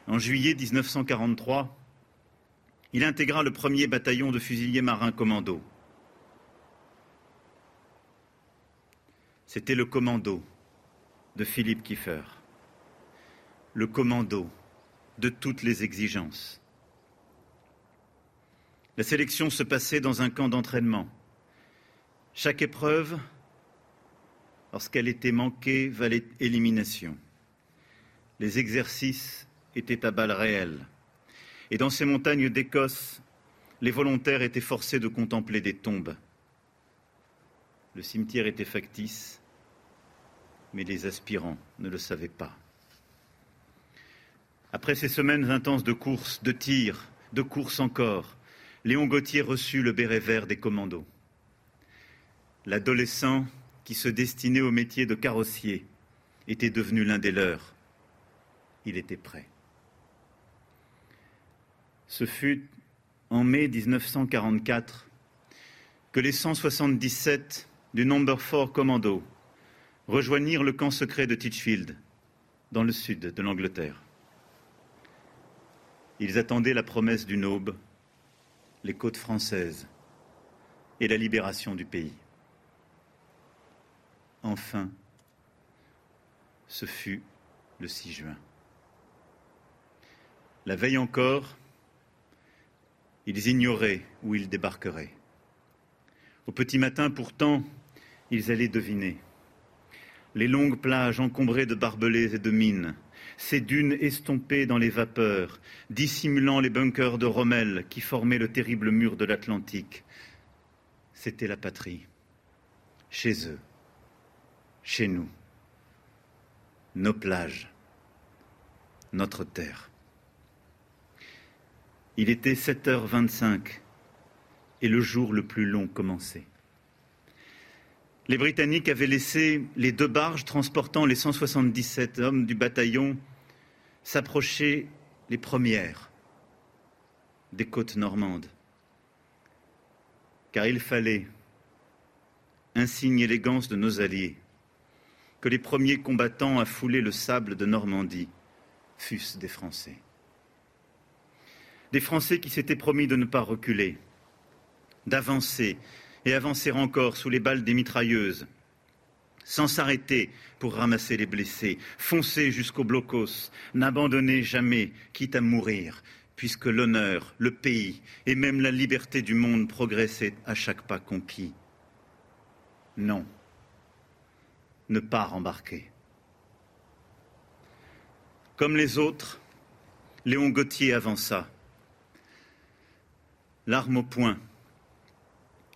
en 0.08 0.20
juillet 0.20 0.56
1943, 0.56 1.78
il 2.94 3.04
intégra 3.04 3.44
le 3.44 3.52
premier 3.52 3.88
bataillon 3.88 4.32
de 4.32 4.40
fusiliers 4.40 4.82
marins 4.82 5.12
commando. 5.12 5.62
C'était 9.46 9.76
le 9.76 9.86
commando 9.86 10.44
de 11.36 11.44
Philippe 11.44 11.84
Kiefer, 11.84 12.24
le 13.74 13.88
commando 13.88 14.50
de 15.18 15.30
toutes 15.30 15.64
les 15.64 15.84
exigences. 15.84 16.62
La 18.98 19.04
sélection 19.04 19.50
se 19.50 19.64
passait 19.64 20.02
dans 20.02 20.22
un 20.22 20.30
camp 20.30 20.50
d'entraînement. 20.50 21.08
Chaque 22.34 22.62
épreuve, 22.62 23.18
lorsqu'elle 24.74 25.08
était 25.08 25.32
manquée, 25.32 25.88
valait 25.88 26.26
élimination. 26.40 27.18
Les 28.40 28.60
exercices 28.60 29.48
étaient 29.76 30.06
à 30.06 30.12
balles 30.12 30.32
réelles. 30.32 30.86
Et 31.70 31.78
dans 31.78 31.90
ces 31.90 32.06
montagnes 32.06 32.50
d'Écosse, 32.50 33.22
les 33.82 33.92
volontaires 33.92 34.42
étaient 34.42 34.62
forcés 34.62 35.00
de 35.00 35.08
contempler 35.08 35.62
des 35.62 35.76
tombes. 35.76 36.16
Le 37.96 38.02
cimetière 38.02 38.48
était 38.48 38.66
factice, 38.66 39.42
mais 40.74 40.84
les 40.84 41.06
aspirants 41.06 41.58
ne 41.80 41.90
le 41.90 41.98
savaient 41.98 42.28
pas. 42.28 42.56
Après 44.74 44.96
ces 44.96 45.10
semaines 45.10 45.52
intenses 45.52 45.84
de 45.84 45.94
courses, 45.94 46.42
de 46.44 46.52
tirs, 46.52 47.10
de 47.34 47.42
courses 47.42 47.80
encore, 47.80 48.38
Léon 48.86 49.06
Gauthier 49.06 49.42
reçut 49.42 49.82
le 49.82 49.92
béret 49.92 50.20
vert 50.20 50.48
des 50.48 50.58
commandos. 50.58 51.06
L'adolescent 52.66 53.46
qui 53.84 53.94
se 53.94 54.08
destinait 54.08 54.62
au 54.62 54.72
métier 54.72 55.06
de 55.06 55.16
carrossier 55.16 55.86
était 56.48 56.70
devenu 56.70 57.04
l'un 57.04 57.20
des 57.20 57.32
leurs. 57.32 57.74
Il 58.86 58.98
était 58.98 59.18
prêt. 59.18 59.51
Ce 62.12 62.26
fut 62.26 62.68
en 63.30 63.46
mai 63.46 63.70
1944 63.70 65.08
que 66.12 66.20
les 66.20 66.34
177 66.34 67.70
du 67.94 68.06
Number 68.06 68.38
4 68.38 68.74
Commando 68.74 69.24
rejoignirent 70.10 70.64
le 70.64 70.74
camp 70.74 70.92
secret 70.92 71.26
de 71.26 71.36
Titchfield, 71.36 71.96
dans 72.74 72.84
le 72.84 72.92
sud 72.92 73.22
de 73.22 73.42
l'Angleterre. 73.42 74.04
Ils 76.20 76.38
attendaient 76.38 76.74
la 76.74 76.84
promesse 76.84 77.26
d'une 77.26 77.46
aube, 77.46 77.78
les 78.84 78.94
côtes 78.94 79.16
françaises 79.16 79.88
et 81.00 81.08
la 81.08 81.16
libération 81.16 81.76
du 81.76 81.86
pays. 81.86 82.18
Enfin, 84.44 84.92
ce 86.68 86.86
fut 86.86 87.24
le 87.80 87.88
6 87.88 88.12
juin. 88.12 88.38
La 90.66 90.76
veille 90.76 90.98
encore, 90.98 91.56
ils 93.32 93.48
ignoraient 93.48 94.02
où 94.24 94.36
ils 94.36 94.50
débarqueraient. 94.50 95.14
Au 96.48 96.52
petit 96.52 96.78
matin, 96.78 97.10
pourtant, 97.10 97.64
ils 98.30 98.52
allaient 98.52 98.68
deviner 98.68 99.18
les 100.36 100.48
longues 100.48 100.80
plages 100.80 101.20
encombrées 101.20 101.66
de 101.66 101.76
barbelés 101.76 102.36
et 102.36 102.40
de 102.40 102.52
mines, 102.52 102.96
ces 103.38 103.62
dunes 103.62 103.98
estompées 104.00 104.66
dans 104.66 104.78
les 104.78 104.90
vapeurs, 104.90 105.60
dissimulant 105.90 106.60
les 106.60 106.70
bunkers 106.70 107.18
de 107.18 107.26
Rommel 107.26 107.86
qui 107.90 108.02
formaient 108.02 108.38
le 108.38 108.52
terrible 108.52 108.92
mur 108.92 109.18
de 109.18 109.26
l'Atlantique. 109.26 110.04
C'était 111.14 111.48
la 111.48 111.58
patrie, 111.58 112.08
chez 113.10 113.48
eux, 113.48 113.60
chez 114.84 115.08
nous, 115.08 115.30
nos 116.96 117.14
plages, 117.14 117.70
notre 119.14 119.44
terre. 119.44 119.91
Il 122.18 122.30
était 122.30 122.54
7h25 122.54 123.80
et 124.82 124.88
le 124.88 125.02
jour 125.02 125.34
le 125.34 125.46
plus 125.46 125.66
long 125.66 125.88
commençait 125.88 126.46
les 128.32 128.38
Britanniques 128.38 128.88
avaient 128.88 129.08
laissé 129.08 129.66
les 129.76 129.92
deux 129.92 130.08
barges 130.08 130.46
transportant 130.46 131.06
les 131.06 131.16
177 131.16 132.20
hommes 132.20 132.46
du 132.46 132.56
bataillon 132.56 133.18
s'approcher 134.04 134.88
les 135.30 135.38
premières 135.38 136.10
des 137.52 137.66
côtes 137.66 137.98
normandes. 137.98 138.46
Car 140.54 140.66
il 140.66 140.80
fallait, 140.80 141.28
insigne 142.76 143.20
élégance 143.20 143.68
de 143.68 143.76
nos 143.76 144.00
alliés, 144.00 144.38
que 145.42 145.50
les 145.50 145.60
premiers 145.60 145.98
combattants 145.98 146.58
à 146.60 146.64
fouler 146.64 147.02
le 147.02 147.12
sable 147.12 147.58
de 147.58 147.66
Normandie 147.66 148.30
fussent 148.98 149.38
des 149.38 149.50
Français. 149.50 149.98
Des 151.92 152.00
Français 152.00 152.40
qui 152.40 152.50
s'étaient 152.50 152.76
promis 152.76 153.08
de 153.08 153.16
ne 153.16 153.26
pas 153.26 153.42
reculer, 153.42 153.98
d'avancer 155.08 155.78
et 156.26 156.34
avancer 156.34 156.72
encore 156.72 157.18
sous 157.18 157.30
les 157.30 157.40
balles 157.40 157.64
des 157.64 157.74
mitrailleuses, 157.74 158.48
sans 159.44 159.68
s'arrêter 159.68 160.30
pour 160.60 160.76
ramasser 160.76 161.18
les 161.18 161.26
blessés, 161.26 161.78
foncer 161.98 162.52
jusqu'au 162.52 162.84
blocos, 162.84 163.52
n'abandonner 163.74 164.44
jamais, 164.44 164.92
quitte 165.14 165.36
à 165.36 165.42
mourir, 165.42 166.04
puisque 166.36 166.68
l'honneur, 166.68 167.34
le 167.38 167.52
pays 167.52 168.02
et 168.26 168.36
même 168.36 168.62
la 168.62 168.72
liberté 168.72 169.22
du 169.22 169.34
monde 169.34 169.68
progressaient 169.68 170.36
à 170.46 170.56
chaque 170.56 170.84
pas 170.84 171.00
conquis. 171.00 171.54
Non, 172.98 173.26
ne 174.90 175.00
pas 175.00 175.24
rembarquer. 175.24 175.90
Comme 178.56 178.78
les 178.78 178.98
autres, 178.98 179.42
Léon 180.26 180.50
Gauthier 180.50 180.94
avança, 180.94 181.50
l'arme 183.72 183.96
au 183.96 184.04
poing, 184.04 184.38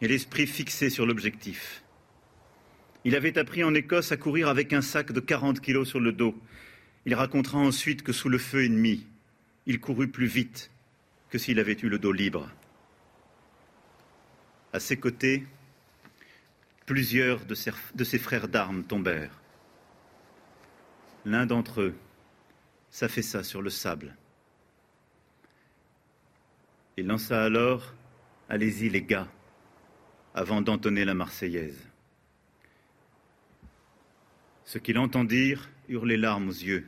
et 0.01 0.09
l'esprit 0.09 0.47
fixé 0.47 0.89
sur 0.89 1.05
l'objectif. 1.05 1.81
Il 3.05 3.15
avait 3.15 3.37
appris 3.37 3.63
en 3.63 3.73
Écosse 3.73 4.11
à 4.11 4.17
courir 4.17 4.49
avec 4.49 4.73
un 4.73 4.81
sac 4.81 5.13
de 5.13 5.21
40 5.21 5.61
kilos 5.61 5.87
sur 5.87 6.01
le 6.01 6.11
dos. 6.11 6.37
Il 7.05 7.15
racontera 7.15 7.57
ensuite 7.57 8.03
que 8.03 8.11
sous 8.11 8.27
le 8.27 8.37
feu 8.37 8.65
ennemi, 8.65 9.07
il 9.65 9.79
courut 9.79 10.09
plus 10.09 10.25
vite 10.25 10.71
que 11.29 11.37
s'il 11.37 11.57
avait 11.57 11.77
eu 11.83 11.87
le 11.87 11.97
dos 11.97 12.11
libre. 12.11 12.51
À 14.73 14.81
ses 14.81 14.97
côtés, 14.97 15.45
plusieurs 16.85 17.45
de 17.45 17.55
ses, 17.55 17.71
de 17.93 18.03
ses 18.03 18.19
frères 18.19 18.49
d'armes 18.49 18.83
tombèrent. 18.83 19.39
L'un 21.23 21.45
d'entre 21.45 21.79
eux 21.79 21.95
s'affaissa 22.89 23.41
sur 23.41 23.61
le 23.61 23.69
sable. 23.69 24.17
Il 26.97 27.07
lança 27.07 27.43
alors 27.43 27.93
Allez-y, 28.47 28.89
les 28.89 29.01
gars, 29.01 29.27
avant 30.35 30.61
d'entonner 30.61 31.03
la 31.03 31.15
Marseillaise. 31.15 31.89
Ce 34.63 34.77
qu'il 34.77 34.99
entendirent 34.99 35.67
eurent 35.89 36.05
les 36.05 36.17
larmes 36.17 36.49
aux 36.49 36.51
yeux 36.51 36.87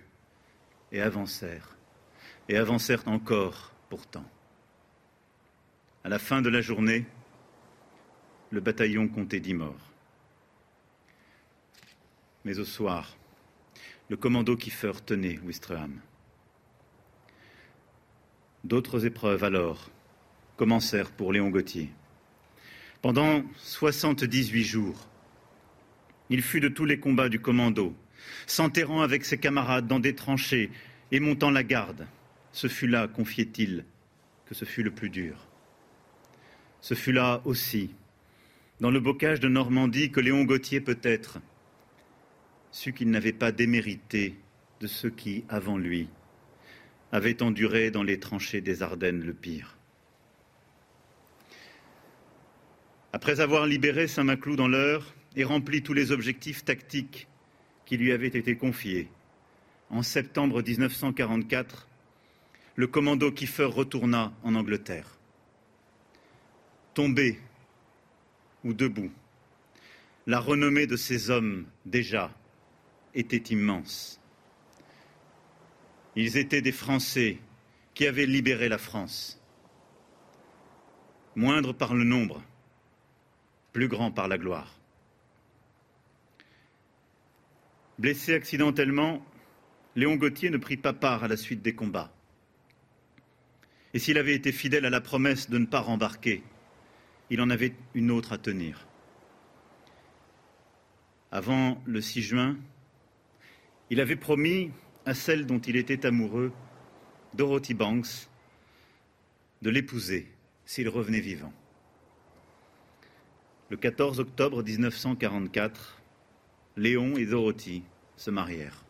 et 0.92 1.02
avancèrent, 1.02 1.76
et 2.48 2.58
avancèrent 2.58 3.08
encore 3.08 3.74
pourtant. 3.90 4.26
À 6.04 6.10
la 6.10 6.20
fin 6.20 6.42
de 6.42 6.50
la 6.50 6.62
journée, 6.62 7.06
le 8.52 8.62
bataillon 8.62 9.08
comptait 9.08 9.40
dix 9.40 9.56
morts. 9.56 9.92
Mais 12.46 12.60
au 12.60 12.66
soir, 12.66 13.18
le 14.10 14.16
commando 14.16 14.56
Kiefer 14.56 14.94
tenait 15.06 15.40
Wistreham. 15.40 16.00
D'autres 18.64 19.06
épreuves 19.06 19.44
alors 19.44 19.90
commencèrent 20.58 21.12
pour 21.12 21.32
Léon 21.32 21.50
Gauthier. 21.50 21.90
Pendant 23.02 23.44
78 23.58 24.64
jours, 24.64 25.08
il 26.30 26.42
fut 26.42 26.60
de 26.60 26.68
tous 26.68 26.84
les 26.84 27.00
combats 27.00 27.30
du 27.30 27.40
commando, 27.40 27.96
s'enterrant 28.48 29.02
avec 29.02 29.24
ses 29.24 29.38
camarades 29.38 29.88
dans 29.88 30.00
des 30.00 30.16
tranchées 30.16 30.72
et 31.12 31.20
montant 31.20 31.52
la 31.52 31.64
garde. 31.64 32.08
Ce 32.52 32.68
fut 32.68 32.88
là, 32.88 33.08
confiait-il, 33.08 33.86
que 34.46 34.56
ce 34.56 34.66
fut 34.66 34.84
le 34.84 34.92
plus 34.92 35.10
dur. 35.10 35.48
Ce 36.82 36.96
fut 36.96 37.12
là 37.12 37.42
aussi 37.46 37.92
dans 38.80 38.92
le 38.92 39.00
bocage 39.00 39.40
de 39.40 39.48
Normandie 39.48 40.12
que 40.12 40.20
Léon 40.20 40.44
Gauthier 40.44 40.82
peut-être 40.82 41.40
sut 42.72 42.94
qu'il 42.94 43.10
n'avait 43.10 43.34
pas 43.34 43.52
démérité 43.52 44.36
de 44.82 44.88
ceux 44.88 45.10
qui, 45.10 45.46
avant 45.50 45.78
lui, 45.78 46.10
avaient 47.12 47.42
enduré 47.42 47.90
dans 47.90 48.04
les 48.04 48.20
tranchées 48.20 48.62
des 48.62 48.84
Ardennes 48.84 49.22
le 49.22 49.34
pire. 49.34 49.77
Après 53.14 53.40
avoir 53.40 53.66
libéré 53.66 54.08
Saint-Maclou 54.08 54.56
dans 54.56 54.68
l'heure 54.68 55.16
et 55.36 55.46
rempli 55.46 55.82
tous 55.82 55.94
les 55.94 56.12
objectifs 56.12 56.66
tactiques 56.66 57.28
qui 57.86 57.96
lui 57.96 58.12
avaient 58.12 58.28
été 58.28 58.58
confiés, 58.58 59.10
en 59.90 60.04
septembre 60.04 60.62
1944, 60.62 61.88
le 62.76 62.88
commando 62.88 63.32
Kiefer 63.32 63.64
retourna 63.64 64.34
en 64.44 64.56
Angleterre. 64.56 65.18
Tombé 66.94 67.40
ou 68.66 68.74
debout, 68.74 69.12
la 70.26 70.40
renommée 70.40 70.86
de 70.86 70.98
ces 70.98 71.30
hommes, 71.30 71.66
déjà, 71.86 72.32
était 73.16 73.54
immense. 73.54 74.20
Ils 76.18 76.36
étaient 76.36 76.62
des 76.62 76.74
Français 76.74 77.38
qui 77.94 78.06
avaient 78.06 78.26
libéré 78.26 78.68
la 78.68 78.78
France. 78.78 79.42
Moindre 81.36 81.72
par 81.72 81.94
le 81.94 82.04
nombre, 82.04 82.44
plus 83.78 83.88
grand 83.88 84.10
par 84.10 84.28
la 84.28 84.40
gloire. 84.40 84.76
Blessé 88.00 88.34
accidentellement, 88.34 89.24
Léon 89.96 90.16
Gauthier 90.16 90.50
ne 90.50 90.58
prit 90.58 90.78
pas 90.78 90.94
part 90.94 91.24
à 91.24 91.28
la 91.28 91.38
suite 91.38 91.62
des 91.62 91.76
combats. 91.76 92.12
Et 93.94 94.00
s'il 94.00 94.18
avait 94.18 94.34
été 94.34 94.52
fidèle 94.52 94.88
à 94.88 94.90
la 94.90 95.00
promesse 95.00 95.48
de 95.52 95.60
ne 95.60 95.68
pas 95.68 95.82
rembarquer, 95.82 96.42
il 97.30 97.40
en 97.40 97.52
avait 97.52 97.76
une 97.94 98.10
autre 98.10 98.34
à 98.34 98.40
tenir. 98.40 98.88
Avant 101.32 101.80
le 101.86 102.02
6 102.02 102.24
juin, 102.24 102.58
il 103.92 104.02
avait 104.02 104.16
promis 104.16 104.72
à 105.06 105.14
celle 105.14 105.46
dont 105.46 105.60
il 105.60 105.76
était 105.76 106.08
amoureux, 106.08 106.52
Dorothy 107.36 107.76
Banks, 107.76 108.28
de 109.62 109.70
l'épouser 109.70 110.32
s'il 110.66 110.90
revenait 110.90 111.20
vivant. 111.20 111.54
Le 113.70 113.76
14 113.76 114.22
octobre 114.22 114.64
1944, 114.64 116.02
Léon 116.78 117.18
et 117.18 117.26
Dorothy 117.26 117.84
se 118.16 118.32
marièrent. 118.32 118.86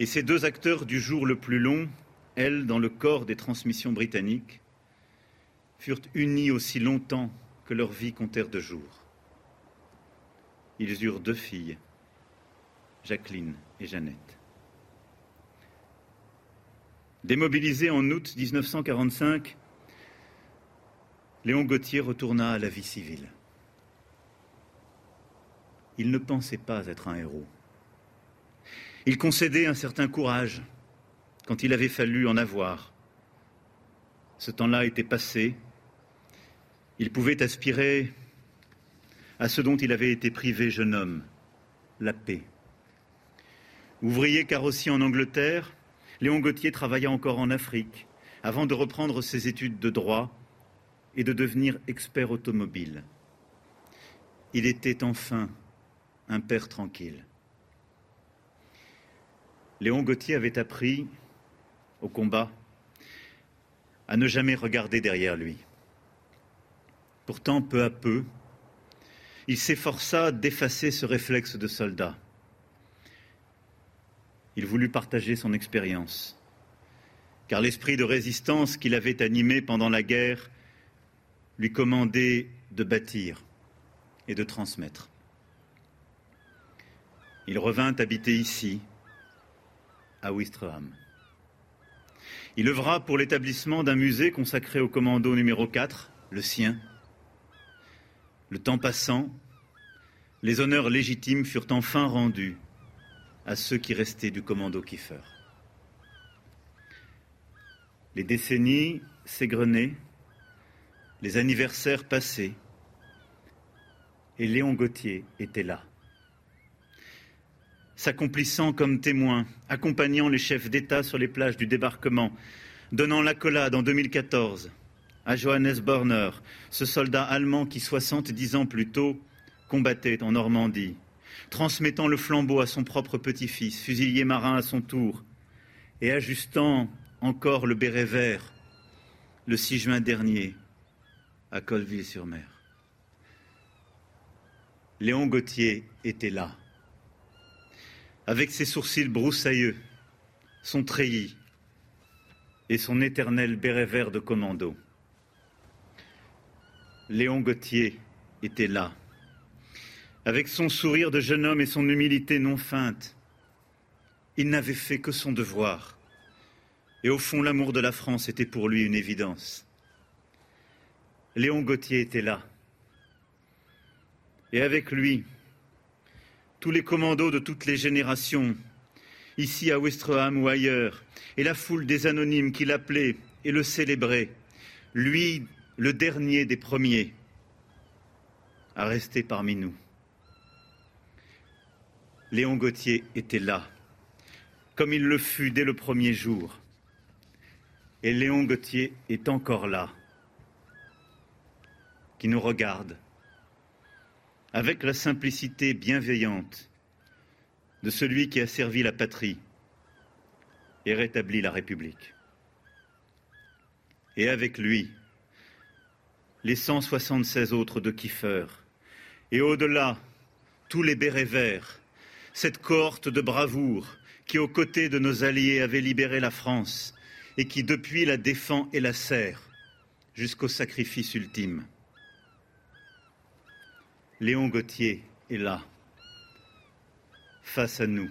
Et 0.00 0.06
ces 0.06 0.24
deux 0.24 0.44
acteurs 0.44 0.86
du 0.86 0.98
jour 0.98 1.24
le 1.24 1.36
plus 1.36 1.60
long, 1.60 1.88
elle 2.34 2.66
dans 2.66 2.80
le 2.80 2.88
corps 2.88 3.26
des 3.26 3.36
transmissions 3.36 3.92
britanniques, 3.92 4.60
furent 5.78 6.00
unis 6.14 6.50
aussi 6.50 6.80
longtemps 6.80 7.30
que 7.64 7.74
leur 7.74 7.92
vie 7.92 8.12
comptèrent 8.12 8.48
de 8.48 8.58
jours. 8.58 9.04
Ils 10.80 11.04
eurent 11.04 11.20
deux 11.20 11.34
filles, 11.34 11.78
Jacqueline 13.04 13.54
et 13.78 13.86
Jeannette. 13.86 14.38
Démobilisé 17.22 17.90
en 17.90 18.10
août 18.10 18.34
1945, 18.36 19.56
Léon 21.48 21.64
Gauthier 21.64 22.00
retourna 22.00 22.52
à 22.52 22.58
la 22.58 22.68
vie 22.68 22.82
civile. 22.82 23.26
Il 25.96 26.10
ne 26.10 26.18
pensait 26.18 26.58
pas 26.58 26.86
être 26.88 27.08
un 27.08 27.14
héros. 27.14 27.46
Il 29.06 29.16
concédait 29.16 29.64
un 29.64 29.72
certain 29.72 30.08
courage 30.08 30.60
quand 31.46 31.62
il 31.62 31.72
avait 31.72 31.88
fallu 31.88 32.28
en 32.28 32.36
avoir. 32.36 32.92
Ce 34.36 34.50
temps-là 34.50 34.84
était 34.84 35.02
passé. 35.02 35.56
Il 36.98 37.10
pouvait 37.10 37.42
aspirer 37.42 38.12
à 39.38 39.48
ce 39.48 39.62
dont 39.62 39.78
il 39.78 39.90
avait 39.90 40.12
été 40.12 40.30
privé 40.30 40.68
jeune 40.68 40.94
homme, 40.94 41.22
la 41.98 42.12
paix. 42.12 42.42
Ouvrier 44.02 44.44
carrossier 44.44 44.90
en 44.90 45.00
Angleterre, 45.00 45.72
Léon 46.20 46.40
Gauthier 46.40 46.72
travailla 46.72 47.10
encore 47.10 47.38
en 47.38 47.48
Afrique 47.48 48.06
avant 48.42 48.66
de 48.66 48.74
reprendre 48.74 49.22
ses 49.22 49.48
études 49.48 49.78
de 49.78 49.88
droit 49.88 50.37
et 51.16 51.24
de 51.24 51.32
devenir 51.32 51.78
expert 51.88 52.30
automobile. 52.30 53.04
Il 54.54 54.66
était 54.66 55.04
enfin 55.04 55.48
un 56.28 56.40
père 56.40 56.68
tranquille. 56.68 57.24
Léon 59.80 60.02
Gauthier 60.02 60.34
avait 60.34 60.58
appris, 60.58 61.06
au 62.00 62.08
combat, 62.08 62.50
à 64.08 64.16
ne 64.16 64.26
jamais 64.26 64.54
regarder 64.54 65.00
derrière 65.00 65.36
lui. 65.36 65.56
Pourtant, 67.26 67.60
peu 67.62 67.84
à 67.84 67.90
peu, 67.90 68.24
il 69.46 69.58
s'efforça 69.58 70.32
d'effacer 70.32 70.90
ce 70.90 71.06
réflexe 71.06 71.56
de 71.56 71.68
soldat. 71.68 72.16
Il 74.56 74.66
voulut 74.66 74.88
partager 74.88 75.36
son 75.36 75.52
expérience, 75.52 76.38
car 77.46 77.60
l'esprit 77.60 77.96
de 77.96 78.04
résistance 78.04 78.76
qu'il 78.76 78.94
avait 78.94 79.22
animé 79.22 79.62
pendant 79.62 79.88
la 79.88 80.02
guerre 80.02 80.50
lui 81.58 81.72
commandait 81.72 82.48
de 82.70 82.84
bâtir 82.84 83.44
et 84.28 84.34
de 84.34 84.44
transmettre. 84.44 85.08
Il 87.46 87.58
revint 87.58 87.94
habiter 87.98 88.36
ici, 88.36 88.80
à 90.22 90.32
Ouistreham. 90.32 90.94
Il 92.56 92.68
œuvra 92.68 93.04
pour 93.04 93.18
l'établissement 93.18 93.84
d'un 93.84 93.94
musée 93.94 94.30
consacré 94.30 94.80
au 94.80 94.88
commando 94.88 95.34
numéro 95.34 95.66
4, 95.66 96.10
le 96.30 96.42
sien. 96.42 96.76
Le 98.50 98.58
temps 98.58 98.78
passant, 98.78 99.28
les 100.42 100.60
honneurs 100.60 100.90
légitimes 100.90 101.44
furent 101.44 101.66
enfin 101.70 102.06
rendus 102.06 102.56
à 103.46 103.56
ceux 103.56 103.78
qui 103.78 103.94
restaient 103.94 104.30
du 104.30 104.42
commando 104.42 104.82
Kiefer. 104.82 105.20
Les 108.14 108.24
décennies 108.24 109.00
s'égrenaient, 109.24 109.94
les 111.20 111.36
anniversaires 111.36 112.04
passés, 112.04 112.54
et 114.38 114.46
Léon 114.46 114.74
Gauthier 114.74 115.24
était 115.40 115.64
là. 115.64 115.82
S'accomplissant 117.96 118.72
comme 118.72 119.00
témoin, 119.00 119.46
accompagnant 119.68 120.28
les 120.28 120.38
chefs 120.38 120.70
d'État 120.70 121.02
sur 121.02 121.18
les 121.18 121.26
plages 121.26 121.56
du 121.56 121.66
débarquement, 121.66 122.32
donnant 122.92 123.22
l'accolade 123.22 123.74
en 123.74 123.82
2014 123.82 124.70
à 125.26 125.36
Johannes 125.36 125.80
Borner, 125.80 126.30
ce 126.70 126.84
soldat 126.84 127.24
allemand 127.24 127.66
qui, 127.66 127.80
70 127.80 128.54
ans 128.54 128.66
plus 128.66 128.88
tôt, 128.88 129.20
combattait 129.68 130.22
en 130.22 130.32
Normandie, 130.32 130.94
transmettant 131.50 132.06
le 132.06 132.16
flambeau 132.16 132.60
à 132.60 132.66
son 132.66 132.84
propre 132.84 133.18
petit-fils, 133.18 133.80
fusilier 133.80 134.24
marin 134.24 134.56
à 134.56 134.62
son 134.62 134.80
tour, 134.80 135.24
et 136.00 136.12
ajustant 136.12 136.88
encore 137.20 137.66
le 137.66 137.74
béret 137.74 138.04
vert 138.04 138.52
le 139.46 139.56
6 139.56 139.78
juin 139.78 140.00
dernier 140.00 140.54
à 141.50 141.60
Colville-sur-Mer. 141.60 142.46
Léon 145.00 145.26
Gauthier 145.26 145.84
était 146.04 146.30
là 146.30 146.56
avec 148.28 148.50
ses 148.50 148.66
sourcils 148.66 149.08
broussailleux, 149.08 149.74
son 150.62 150.84
treillis 150.84 151.34
et 152.68 152.76
son 152.76 153.00
éternel 153.00 153.56
béret 153.56 153.86
vert 153.86 154.10
de 154.10 154.18
commando. 154.18 154.76
Léon 157.08 157.40
Gauthier 157.40 157.98
était 158.42 158.66
là, 158.66 158.92
avec 160.26 160.46
son 160.46 160.68
sourire 160.68 161.10
de 161.10 161.20
jeune 161.20 161.46
homme 161.46 161.62
et 161.62 161.66
son 161.66 161.88
humilité 161.88 162.38
non 162.38 162.58
feinte. 162.58 163.16
Il 164.36 164.50
n'avait 164.50 164.74
fait 164.74 165.00
que 165.00 165.10
son 165.10 165.32
devoir, 165.32 165.96
et 167.04 167.08
au 167.08 167.18
fond 167.18 167.40
l'amour 167.40 167.72
de 167.72 167.80
la 167.80 167.92
France 167.92 168.28
était 168.28 168.44
pour 168.44 168.68
lui 168.68 168.82
une 168.82 168.94
évidence. 168.94 169.67
Léon 171.38 171.62
Gauthier 171.62 172.00
était 172.00 172.20
là, 172.20 172.44
et 174.52 174.60
avec 174.60 174.90
lui, 174.90 175.22
tous 176.58 176.72
les 176.72 176.82
commandos 176.82 177.30
de 177.30 177.38
toutes 177.38 177.64
les 177.64 177.76
générations, 177.76 178.56
ici 179.36 179.70
à 179.70 179.78
Westreham 179.78 180.42
ou 180.42 180.48
ailleurs, 180.48 181.04
et 181.36 181.44
la 181.44 181.54
foule 181.54 181.86
des 181.86 182.08
anonymes 182.08 182.50
qui 182.50 182.64
l'appelaient 182.64 183.14
et 183.44 183.52
le 183.52 183.62
célébraient, 183.62 184.30
lui, 184.94 185.46
le 185.76 185.92
dernier 185.92 186.44
des 186.44 186.56
premiers, 186.56 187.14
à 188.74 188.86
rester 188.86 189.22
parmi 189.22 189.54
nous. 189.54 189.76
Léon 192.32 192.56
Gauthier 192.56 193.04
était 193.14 193.38
là, 193.38 193.70
comme 194.74 194.92
il 194.92 195.04
le 195.04 195.18
fut 195.18 195.52
dès 195.52 195.62
le 195.62 195.74
premier 195.74 196.14
jour. 196.14 196.58
Et 198.02 198.12
Léon 198.12 198.42
Gauthier 198.42 198.92
est 199.08 199.28
encore 199.28 199.68
là, 199.68 199.92
qui 202.18 202.28
nous 202.28 202.40
regarde 202.40 202.96
avec 204.52 204.82
la 204.82 204.94
simplicité 204.94 205.74
bienveillante 205.74 206.70
de 207.82 207.90
celui 207.90 208.28
qui 208.28 208.40
a 208.40 208.46
servi 208.46 208.82
la 208.82 208.92
patrie 208.92 209.38
et 210.86 210.94
rétabli 210.94 211.40
la 211.40 211.50
République. 211.50 212.14
Et 214.16 214.28
avec 214.28 214.58
lui, 214.58 214.90
les 216.44 216.56
176 216.56 217.52
autres 217.52 217.80
de 217.80 217.90
Kiefer, 217.90 218.46
et 219.30 219.40
au-delà, 219.40 219.98
tous 220.68 220.82
les 220.82 220.96
bérets 220.96 221.24
verts, 221.24 221.78
cette 222.32 222.58
cohorte 222.58 223.08
de 223.08 223.20
bravoure 223.20 223.96
qui, 224.26 224.38
aux 224.38 224.48
côtés 224.48 224.88
de 224.88 224.98
nos 224.98 225.24
alliés, 225.24 225.60
avait 225.60 225.80
libéré 225.80 226.20
la 226.20 226.30
France 226.30 226.94
et 227.36 227.46
qui, 227.46 227.62
depuis, 227.62 228.04
la 228.04 228.16
défend 228.16 228.68
et 228.72 228.80
la 228.80 228.92
sert 228.92 229.42
jusqu'au 230.14 230.48
sacrifice 230.48 231.14
ultime. 231.14 231.64
Léon 234.20 234.48
Gauthier 234.48 235.04
est 235.30 235.36
là, 235.36 235.64
face 237.42 237.80
à 237.80 237.86
nous. 237.86 238.10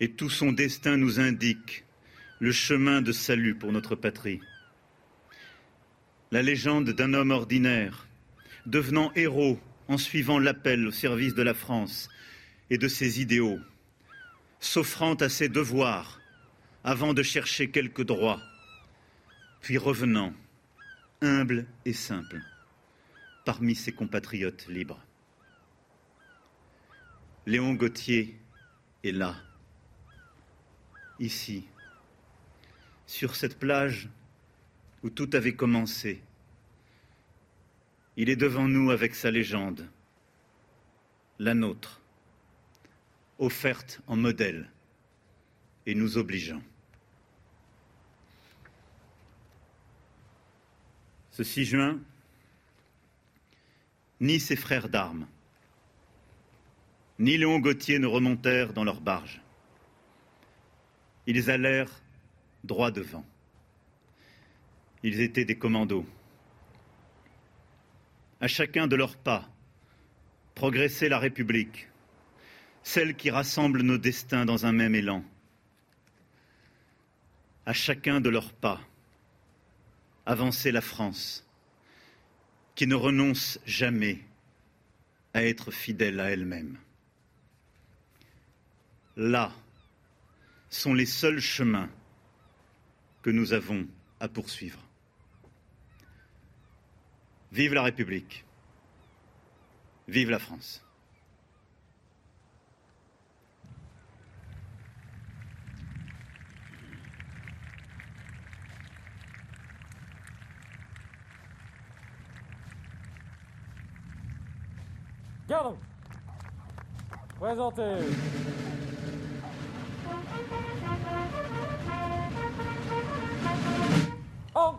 Et 0.00 0.10
tout 0.10 0.28
son 0.28 0.50
destin 0.50 0.96
nous 0.96 1.20
indique 1.20 1.84
le 2.40 2.50
chemin 2.50 3.00
de 3.00 3.12
salut 3.12 3.54
pour 3.54 3.70
notre 3.70 3.94
patrie. 3.94 4.40
La 6.32 6.42
légende 6.42 6.90
d'un 6.90 7.14
homme 7.14 7.30
ordinaire, 7.30 8.08
devenant 8.66 9.12
héros 9.14 9.60
en 9.86 9.98
suivant 9.98 10.40
l'appel 10.40 10.88
au 10.88 10.90
service 10.90 11.36
de 11.36 11.42
la 11.42 11.54
France 11.54 12.08
et 12.70 12.78
de 12.78 12.88
ses 12.88 13.20
idéaux, 13.20 13.60
s'offrant 14.58 15.14
à 15.14 15.28
ses 15.28 15.48
devoirs 15.48 16.20
avant 16.82 17.14
de 17.14 17.22
chercher 17.22 17.70
quelques 17.70 18.04
droits, 18.04 18.42
puis 19.60 19.78
revenant, 19.78 20.34
humble 21.22 21.66
et 21.84 21.92
simple, 21.92 22.42
parmi 23.48 23.74
ses 23.74 23.92
compatriotes 23.92 24.66
libres. 24.68 25.02
Léon 27.46 27.72
Gauthier 27.72 28.38
est 29.02 29.10
là, 29.10 29.36
ici, 31.18 31.64
sur 33.06 33.34
cette 33.34 33.58
plage 33.58 34.10
où 35.02 35.08
tout 35.08 35.30
avait 35.32 35.54
commencé. 35.54 36.22
Il 38.18 38.28
est 38.28 38.36
devant 38.36 38.68
nous 38.68 38.90
avec 38.90 39.14
sa 39.14 39.30
légende, 39.30 39.88
la 41.38 41.54
nôtre, 41.54 42.02
offerte 43.38 44.02
en 44.08 44.16
modèle 44.16 44.70
et 45.86 45.94
nous 45.94 46.18
obligeant. 46.18 46.60
Ce 51.30 51.42
6 51.42 51.64
juin, 51.64 51.98
ni 54.20 54.40
ses 54.40 54.56
frères 54.56 54.88
d'armes, 54.88 55.26
ni 57.18 57.36
Léon 57.36 57.58
Gauthier 57.58 57.98
ne 57.98 58.06
remontèrent 58.06 58.72
dans 58.72 58.84
leurs 58.84 59.00
barges. 59.00 59.40
Ils 61.26 61.50
allèrent 61.50 62.02
droit 62.64 62.90
devant. 62.90 63.24
Ils 65.02 65.20
étaient 65.20 65.44
des 65.44 65.58
commandos. 65.58 66.06
À 68.40 68.46
chacun 68.46 68.86
de 68.86 68.96
leurs 68.96 69.16
pas, 69.16 69.48
progressait 70.54 71.08
la 71.08 71.18
République, 71.18 71.88
celle 72.82 73.16
qui 73.16 73.30
rassemble 73.30 73.82
nos 73.82 73.98
destins 73.98 74.44
dans 74.44 74.64
un 74.64 74.72
même 74.72 74.94
élan. 74.94 75.24
À 77.66 77.72
chacun 77.72 78.20
de 78.20 78.28
leurs 78.28 78.52
pas, 78.52 78.80
avançait 80.24 80.72
la 80.72 80.80
France, 80.80 81.47
qui 82.78 82.86
ne 82.86 82.94
renonce 82.94 83.58
jamais 83.66 84.20
à 85.34 85.42
être 85.42 85.72
fidèle 85.72 86.20
à 86.20 86.30
elle-même. 86.30 86.78
Là 89.16 89.52
sont 90.70 90.94
les 90.94 91.04
seuls 91.04 91.40
chemins 91.40 91.90
que 93.22 93.30
nous 93.30 93.52
avons 93.52 93.84
à 94.20 94.28
poursuivre. 94.28 94.78
Vive 97.50 97.74
la 97.74 97.82
République. 97.82 98.44
Vive 100.06 100.30
la 100.30 100.38
France. 100.38 100.87
Garde 115.48 115.76
Présentez 117.40 117.82
En 124.54 124.74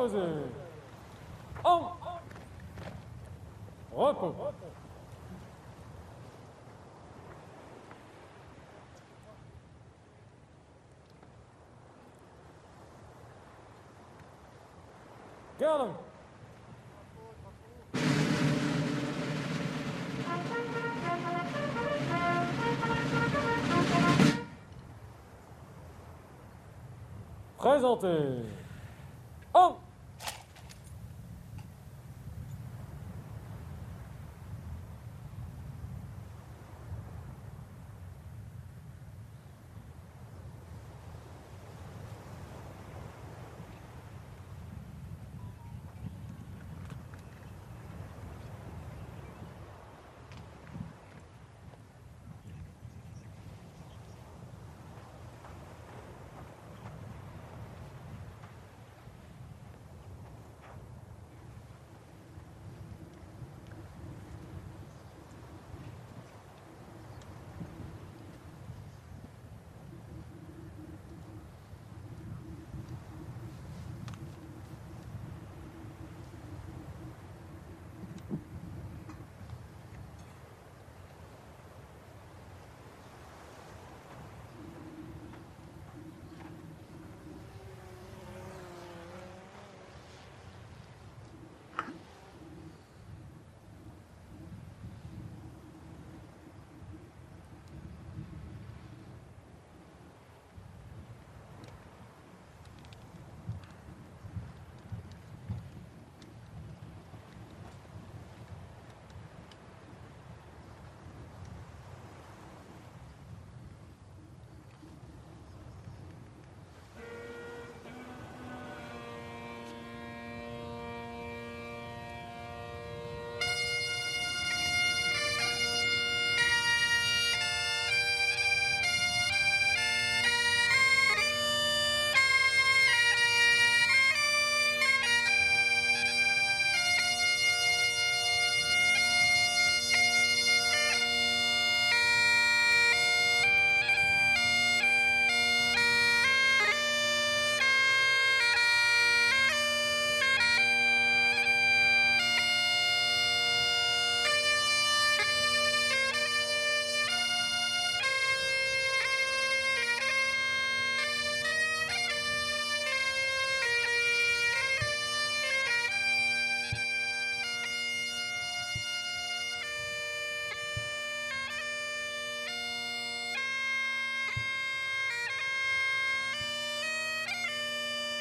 Reposez. 0.00 0.18
En. 1.62 1.92
Repos. 3.92 4.34
Garde. 15.58 15.90
Présentez. 27.58 28.69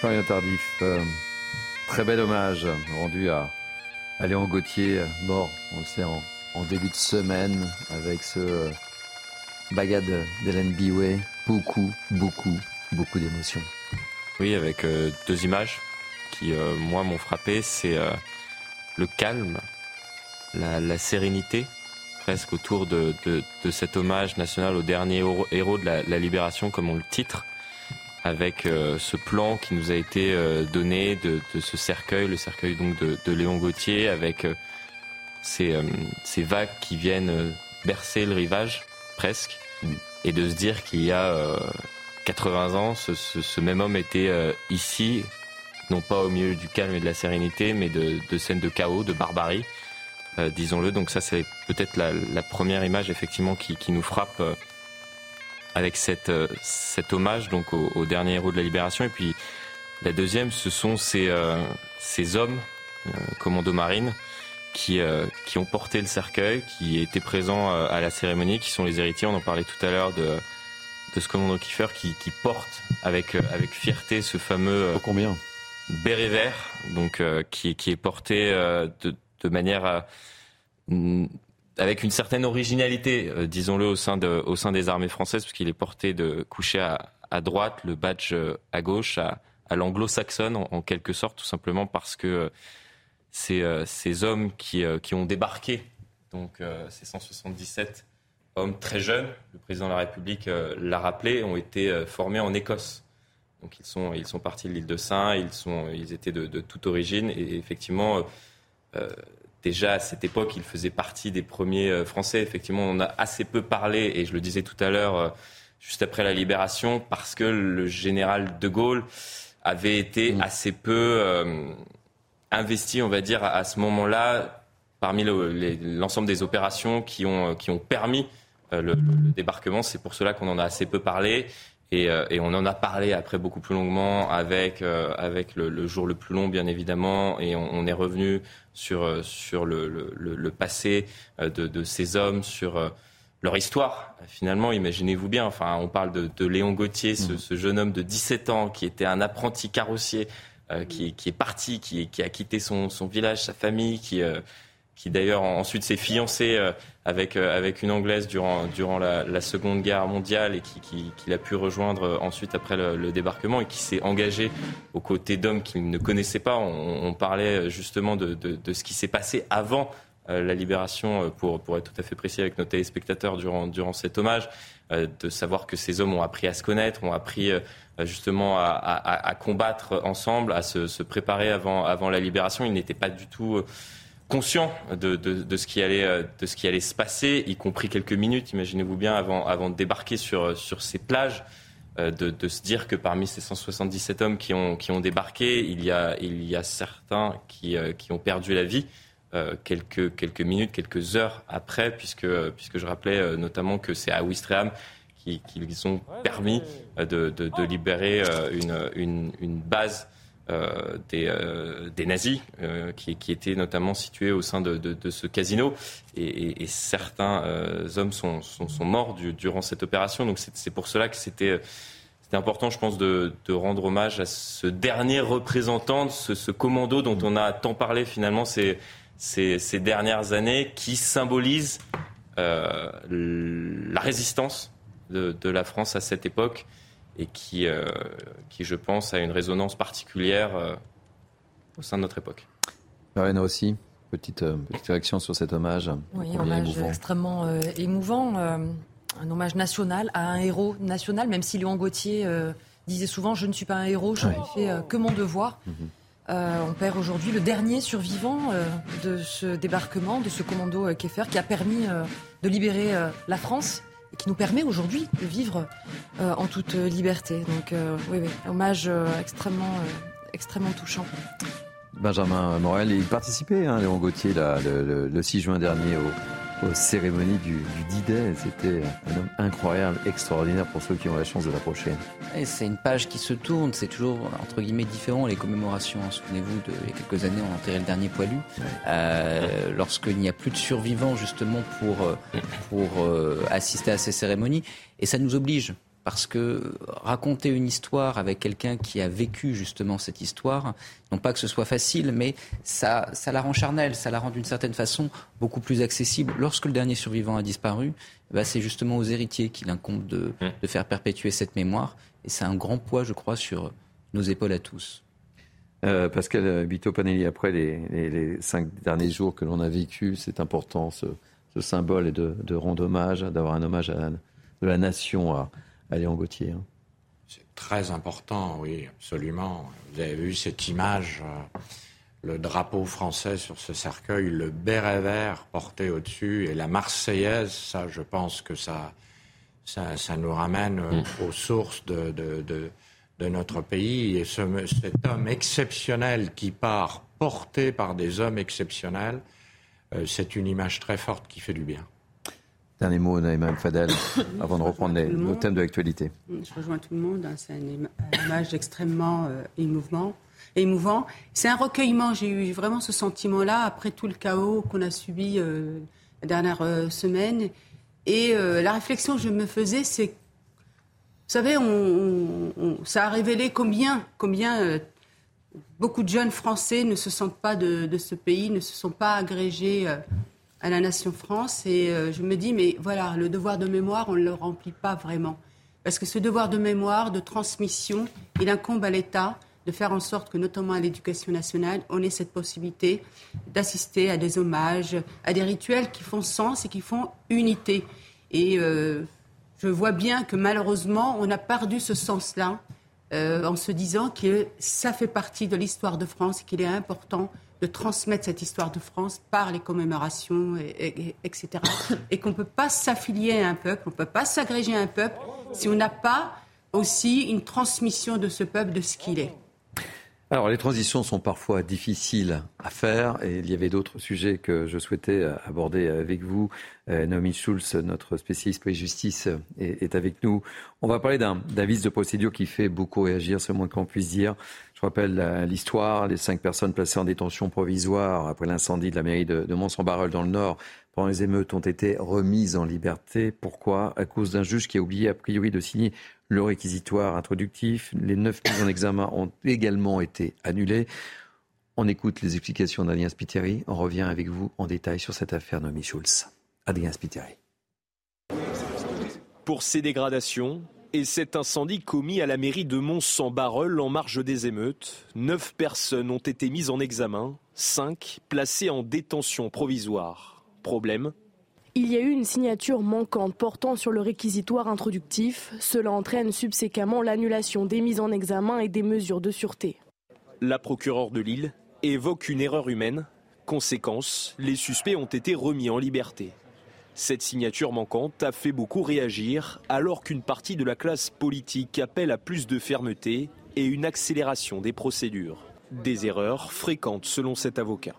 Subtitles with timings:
[0.10, 1.04] Florian Tardif, euh,
[1.88, 3.52] très bel hommage rendu à,
[4.22, 6.24] Léon Gauthier, mort, on le sait, en,
[6.64, 8.72] début de semaine, avec ce euh,
[9.70, 11.20] bagade d'Hélène Biway.
[11.46, 12.60] Beaucoup, beaucoup,
[12.92, 13.62] beaucoup d'émotions.
[14.40, 15.80] Oui, avec euh, deux images
[16.32, 17.62] qui, moi, m'ont frappé.
[17.62, 18.00] C'est
[18.98, 19.60] le calme,
[20.56, 21.68] la, sérénité,
[22.22, 23.14] presque autour de,
[23.70, 27.46] cet hommage national au dernier héros de la libération, comme on le titre
[28.30, 32.76] avec euh, ce plan qui nous a été euh, donné de, ce cercueil, le cercueil
[32.76, 34.54] donc de, Léon Gauthier, avec euh,
[35.42, 35.76] ces,
[36.24, 37.54] ces, vagues qui viennent
[37.86, 38.84] bercer le rivage
[39.18, 39.94] presque, mm.
[40.26, 41.56] et de se dire qu'il y a
[42.26, 44.30] 80 ans, ce, même homme était
[44.70, 45.24] ici,
[45.90, 49.04] non pas au milieu du calme et de la sérénité, mais de, scènes de chaos,
[49.04, 49.66] de barbarie,
[50.38, 50.92] disons-le.
[50.92, 54.42] Donc ça, c'est peut-être la, première image effectivement qui, qui nous frappe
[55.76, 59.06] avec cette, euh, cet hommage donc au, dernier héros de la libération.
[59.06, 59.36] Et puis
[60.02, 61.62] la deuxième, ce sont ces, euh,
[62.00, 62.60] ces hommes,
[63.08, 64.14] euh, commando marine,
[64.74, 65.02] qui,
[65.48, 69.28] qui ont porté le cercueil, qui étaient présents à la cérémonie, qui sont les héritiers.
[69.28, 70.38] On en parlait tout à l'heure de,
[71.16, 75.36] de ce commando Kiefer qui, qui porte avec, avec fierté ce fameux combien?
[76.04, 76.54] béret vert,
[76.92, 80.06] donc qui, qui est porté de, de manière
[81.80, 86.46] avec une certaine originalité, euh, disons-le, au sein, des armées françaises, puisqu'il est porté de
[86.50, 86.80] coucher
[87.32, 92.16] à, droite, le badge euh, à gauche, à, l'anglo-saxonne, en, quelque sorte, tout simplement parce
[92.16, 92.52] que
[93.52, 95.84] euh, ces, hommes qui, ont débarqué,
[96.32, 98.06] donc ces 177
[98.56, 103.04] hommes très jeunes, le président de la République l'a rappelé, ont été formés en Écosse.
[103.62, 108.26] Donc ils sont, partis de l'île de Saint, ils, étaient de toute origine, et effectivement,
[109.64, 112.42] déjà à cette époque, il faisait partie des premiers euh, Français.
[112.42, 115.30] Effectivement, on a assez peu parlé, et je le disais tout à l'heure, euh,
[115.80, 119.04] juste après la libération, parce que le général de Gaulle
[119.64, 120.42] avait été mm.
[120.42, 121.46] assez peu
[122.52, 124.66] investi, on va dire, à, ce moment-là,
[125.00, 128.28] parmi l'ensemble des opérations qui ont, qui ont permis
[128.72, 128.96] le,
[129.36, 129.84] débarquement.
[129.84, 131.48] C'est pour cela qu'on en a assez peu parlé.
[131.92, 136.14] Et, et, on en a parlé après beaucoup plus longuement avec, avec le, jour le
[136.14, 137.40] plus long, bien évidemment.
[137.40, 138.42] Et on, on est revenu
[138.74, 141.08] sur, sur le, le passé
[141.40, 142.92] de, de, ces hommes, sur
[143.42, 144.16] leur histoire.
[144.28, 147.38] Finalement, imaginez-vous bien, enfin, on parle de, de Léon Gauthier, ce, mmh.
[147.38, 150.28] ce, jeune homme de 17 ans qui était un apprenti carrossier,
[150.72, 154.22] euh, qui, qui, est parti, qui, qui, a quitté son, son, village, sa famille, qui,
[154.22, 154.42] euh,
[155.00, 156.74] qui d'ailleurs ensuite s'est fiancé euh,
[157.06, 161.38] avec, avec une Anglaise durant, durant la, la Seconde Guerre mondiale et qui, qui, a
[161.38, 164.52] pu rejoindre ensuite après le, le débarquement et qui s'est engagé
[164.94, 166.58] aux côtés d'hommes qu'il ne connaissait pas.
[166.58, 169.90] On, on parlait justement de, de, de ce qui s'est passé avant
[170.30, 173.66] euh, la libération, euh, pour, pour être tout à fait précis avec nos téléspectateurs durant,
[173.66, 174.48] durant cet hommage,
[174.92, 177.52] euh, de savoir que ces hommes ont appris à se connaître, ont appris
[178.00, 182.64] justement à, à, à, combattre ensemble, à se, se, préparer avant, avant la libération.
[182.64, 183.64] Ils n'étaient pas du tout
[184.30, 187.90] conscients de, de, de, ce qui allait, de ce qui allait se passer, y compris
[187.90, 191.44] quelques minutes, imaginez-vous bien, avant, avant de débarquer sur, sur ces plages.
[191.98, 195.84] De, de, se dire que parmi ces 177 hommes qui ont, qui ont débarqué, il
[195.84, 198.86] y a, il y a certains qui, qui ont perdu la vie.
[199.36, 202.26] Euh, quelques, quelques minutes, quelques heures après, puisque,
[202.56, 204.72] puisque je rappelais euh, notamment que c'est à Ouistreham
[205.24, 206.64] qu'ils ont permis
[206.98, 210.08] euh, de, de, de libérer une, une, une base
[211.10, 211.32] des,
[211.96, 212.40] des, nazis
[212.96, 215.74] qui, qui, était notamment située au sein de, ce casino.
[216.16, 217.44] Et, certains
[217.98, 218.42] hommes sont,
[218.82, 220.26] morts du, durant cette opération.
[220.26, 221.62] Donc c'est pour cela que c'était
[222.38, 227.36] important, je pense, de, rendre hommage à ce dernier représentant ce, ce, commando dont on
[227.36, 228.46] a tant parlé finalement.
[228.46, 231.80] Ces, dernières années qui symbolisent
[232.38, 234.72] euh, la résistance
[235.10, 236.66] de, la France à cette époque
[237.18, 237.86] et qui, euh,
[238.50, 240.76] qui, je pense, a une résonance particulière euh,
[241.78, 242.48] au sein de notre époque.
[243.16, 243.76] Marina aussi,
[244.12, 245.92] petite, petite réaction sur cet hommage.
[246.14, 251.76] Oui, un hommage extrêmement émouvant, un hommage national à un héros national, même si Léon
[251.76, 252.26] Gauthier
[252.88, 255.60] disait souvent Je ne suis pas un héros, je ne fais que mon devoir.
[255.66, 255.90] Mhm.
[256.30, 258.64] Euh, on perd aujourd'hui le dernier survivant euh,
[259.04, 261.88] de ce débarquement, de ce commando euh, Keffer, qui a permis
[262.44, 262.94] de libérer
[263.28, 263.82] la France
[264.18, 265.68] qui nous permet aujourd'hui de vivre
[266.20, 267.40] en toute liberté.
[267.40, 267.74] Donc
[268.12, 268.90] oui, oui, hommage
[269.20, 269.76] extrêmement,
[270.34, 271.06] extrêmement touchant.
[271.94, 277.54] Benjamin Morel, il participait, hein, Léon Gauthier, le, 6 juin dernier au, aux cérémonies du,
[277.54, 278.34] du D-Day.
[278.36, 281.92] C'était un homme incroyable, extraordinaire pour ceux qui ont la chance de l'approcher.
[282.44, 286.00] C'est une page qui se tourne, c'est toujours entre guillemets différent les commémorations.
[286.12, 288.38] Souvenez-vous, de, il y a quelques années, on enterrait le dernier poilu.
[288.88, 292.16] Euh, Lorsqu'il n'y a plus de survivants justement pour, euh,
[292.70, 294.64] pour euh, assister à ces cérémonies.
[295.00, 295.74] Et ça nous oblige
[296.10, 300.74] parce que raconter une histoire avec quelqu'un qui a vécu justement cette histoire,
[301.12, 302.34] non pas que ce soit facile, mais
[302.64, 306.34] ça, ça la rend charnelle, ça la rend d'une certaine façon beaucoup plus accessible.
[306.40, 307.94] Lorsque le dernier survivant a disparu,
[308.32, 310.48] bah, c'est justement aux héritiers qu'il incombe de, mmh.
[310.64, 311.96] de faire perpétuer cette mémoire.
[312.26, 313.72] Et c'est un grand poids, je crois, sur
[314.16, 315.04] nos épaules à tous.
[315.86, 321.06] Euh, Pascal Bito-Panelli, après les, cinq derniers jours que l'on a vécu, c'est important ce,
[321.60, 325.52] symbole et de, de rendre hommage, d'avoir un hommage à, de la nation à,
[325.92, 326.52] En Gauthier.
[326.52, 326.64] Hein.
[327.28, 329.70] C'est très important, oui, absolument.
[329.94, 331.60] Vous avez vu cette image, euh,
[332.24, 337.88] le drapeau français sur ce cercueil, le béret vert porté au-dessus et la Marseillaise, ça,
[337.88, 338.94] je pense que ça,
[339.66, 341.28] ça, nous ramène euh, mm.
[341.28, 342.72] aux sources de, de,
[343.20, 344.18] de, notre pays.
[344.18, 349.22] Et ce, cet homme exceptionnel qui part porté par des hommes exceptionnels,
[349.94, 351.86] euh, c'est une image très forte qui fait du bien.
[352.80, 353.90] Dernier mot, Naïma Fadel,
[354.42, 356.12] avant de reprendre les, nos thèmes de l'actualité.
[356.30, 357.26] Je rejoins tout le monde.
[357.26, 360.14] Hein, c'est un, image extrêmement euh, émouvant.
[360.56, 361.06] émouvant.
[361.34, 362.14] C'est un recueillement.
[362.14, 365.80] J'ai eu vraiment ce sentiment-là après tout le chaos qu'on a subi euh,
[366.22, 367.50] la dernière euh, semaine.
[368.06, 370.14] Et la réflexion que je me faisais, c'est, vous
[371.28, 374.80] savez, on, ça a révélé combien, combien
[375.80, 378.90] beaucoup de jeunes Français ne se sentent pas de, de ce pays, ne se sont
[378.90, 379.86] pas agrégés
[380.62, 381.66] à la nation France.
[381.66, 384.74] Et euh, je me dis, mais voilà, le devoir de mémoire, on ne le remplit
[384.74, 385.38] pas vraiment.
[385.84, 388.06] Parce que ce devoir de mémoire, de transmission,
[388.42, 392.10] il incombe à l'État de faire en sorte que, notamment à l'éducation nationale, on ait
[392.10, 393.04] cette possibilité
[393.48, 397.86] d'assister à des hommages, à des rituels qui font sens et qui font unité.
[398.32, 399.04] Et euh,
[399.58, 402.60] je vois bien que malheureusement, on a perdu ce sens-là
[403.14, 406.66] euh, en se disant que ça fait partie de l'histoire de France et qu'il est
[406.66, 407.32] important
[407.62, 411.50] de transmettre cette histoire de France par les commémorations, et, etc.
[412.12, 414.80] Et qu'on ne peut pas s'affilier à un peuple, on ne peut pas s'agréger à
[414.80, 415.18] un peuple
[415.54, 416.34] si on n'a pas
[416.74, 419.34] aussi une transmission de ce peuple, de ce qu'il est.
[420.32, 424.68] Alors les transitions sont parfois difficiles à faire et il y avait d'autres sujets que
[424.68, 426.52] je souhaitais aborder avec vous.
[426.88, 430.44] Euh, Naomi Schulz, notre spécialiste police justice, est, avec nous.
[430.84, 433.86] On va parler d'un vice de procédure qui fait beaucoup réagir, c'est le moins qu'on
[433.86, 434.36] puisse dire.
[434.80, 439.26] Je rappelle l'histoire, les cinq personnes placées en détention provisoire après l'incendie de la mairie
[439.26, 440.58] de, de Mont-Saint-Barreul dans le Nord
[440.94, 443.32] pendant les émeutes ont été remises en liberté.
[443.32, 443.94] Pourquoi?
[443.98, 445.94] À cause d'un juge qui a oublié a priori de signer
[446.30, 447.94] le réquisitoire introductif.
[448.00, 450.88] Les neuf mises en examen ont également été annulées.
[451.76, 453.64] On écoute les explications d'Adrien Spiteri.
[453.68, 456.28] On revient avec vous en détail sur cette affaire Nomi Schulz.
[456.66, 457.38] Adrien Spiteri.
[459.44, 460.62] Pour ces dégradations
[460.94, 466.12] et cet incendie commis à la mairie de Mont-Saint-Barreul en marge des émeutes, neuf personnes
[466.12, 470.44] ont été mises en examen, cinq placées en détention provisoire.
[470.64, 471.14] Problème
[471.76, 475.54] il y a eu une signature manquante portant sur le réquisitoire introductif.
[475.62, 479.78] Cela entraîne subséquemment l'annulation des mises en examen et des mesures de sûreté.
[480.42, 483.06] La procureure de Lille évoque une erreur humaine.
[483.46, 486.32] Conséquence, les suspects ont été remis en liberté.
[487.02, 492.12] Cette signature manquante a fait beaucoup réagir alors qu'une partie de la classe politique appelle
[492.12, 495.42] à plus de fermeté et une accélération des procédures.
[495.72, 497.96] Des erreurs fréquentes selon cet avocat.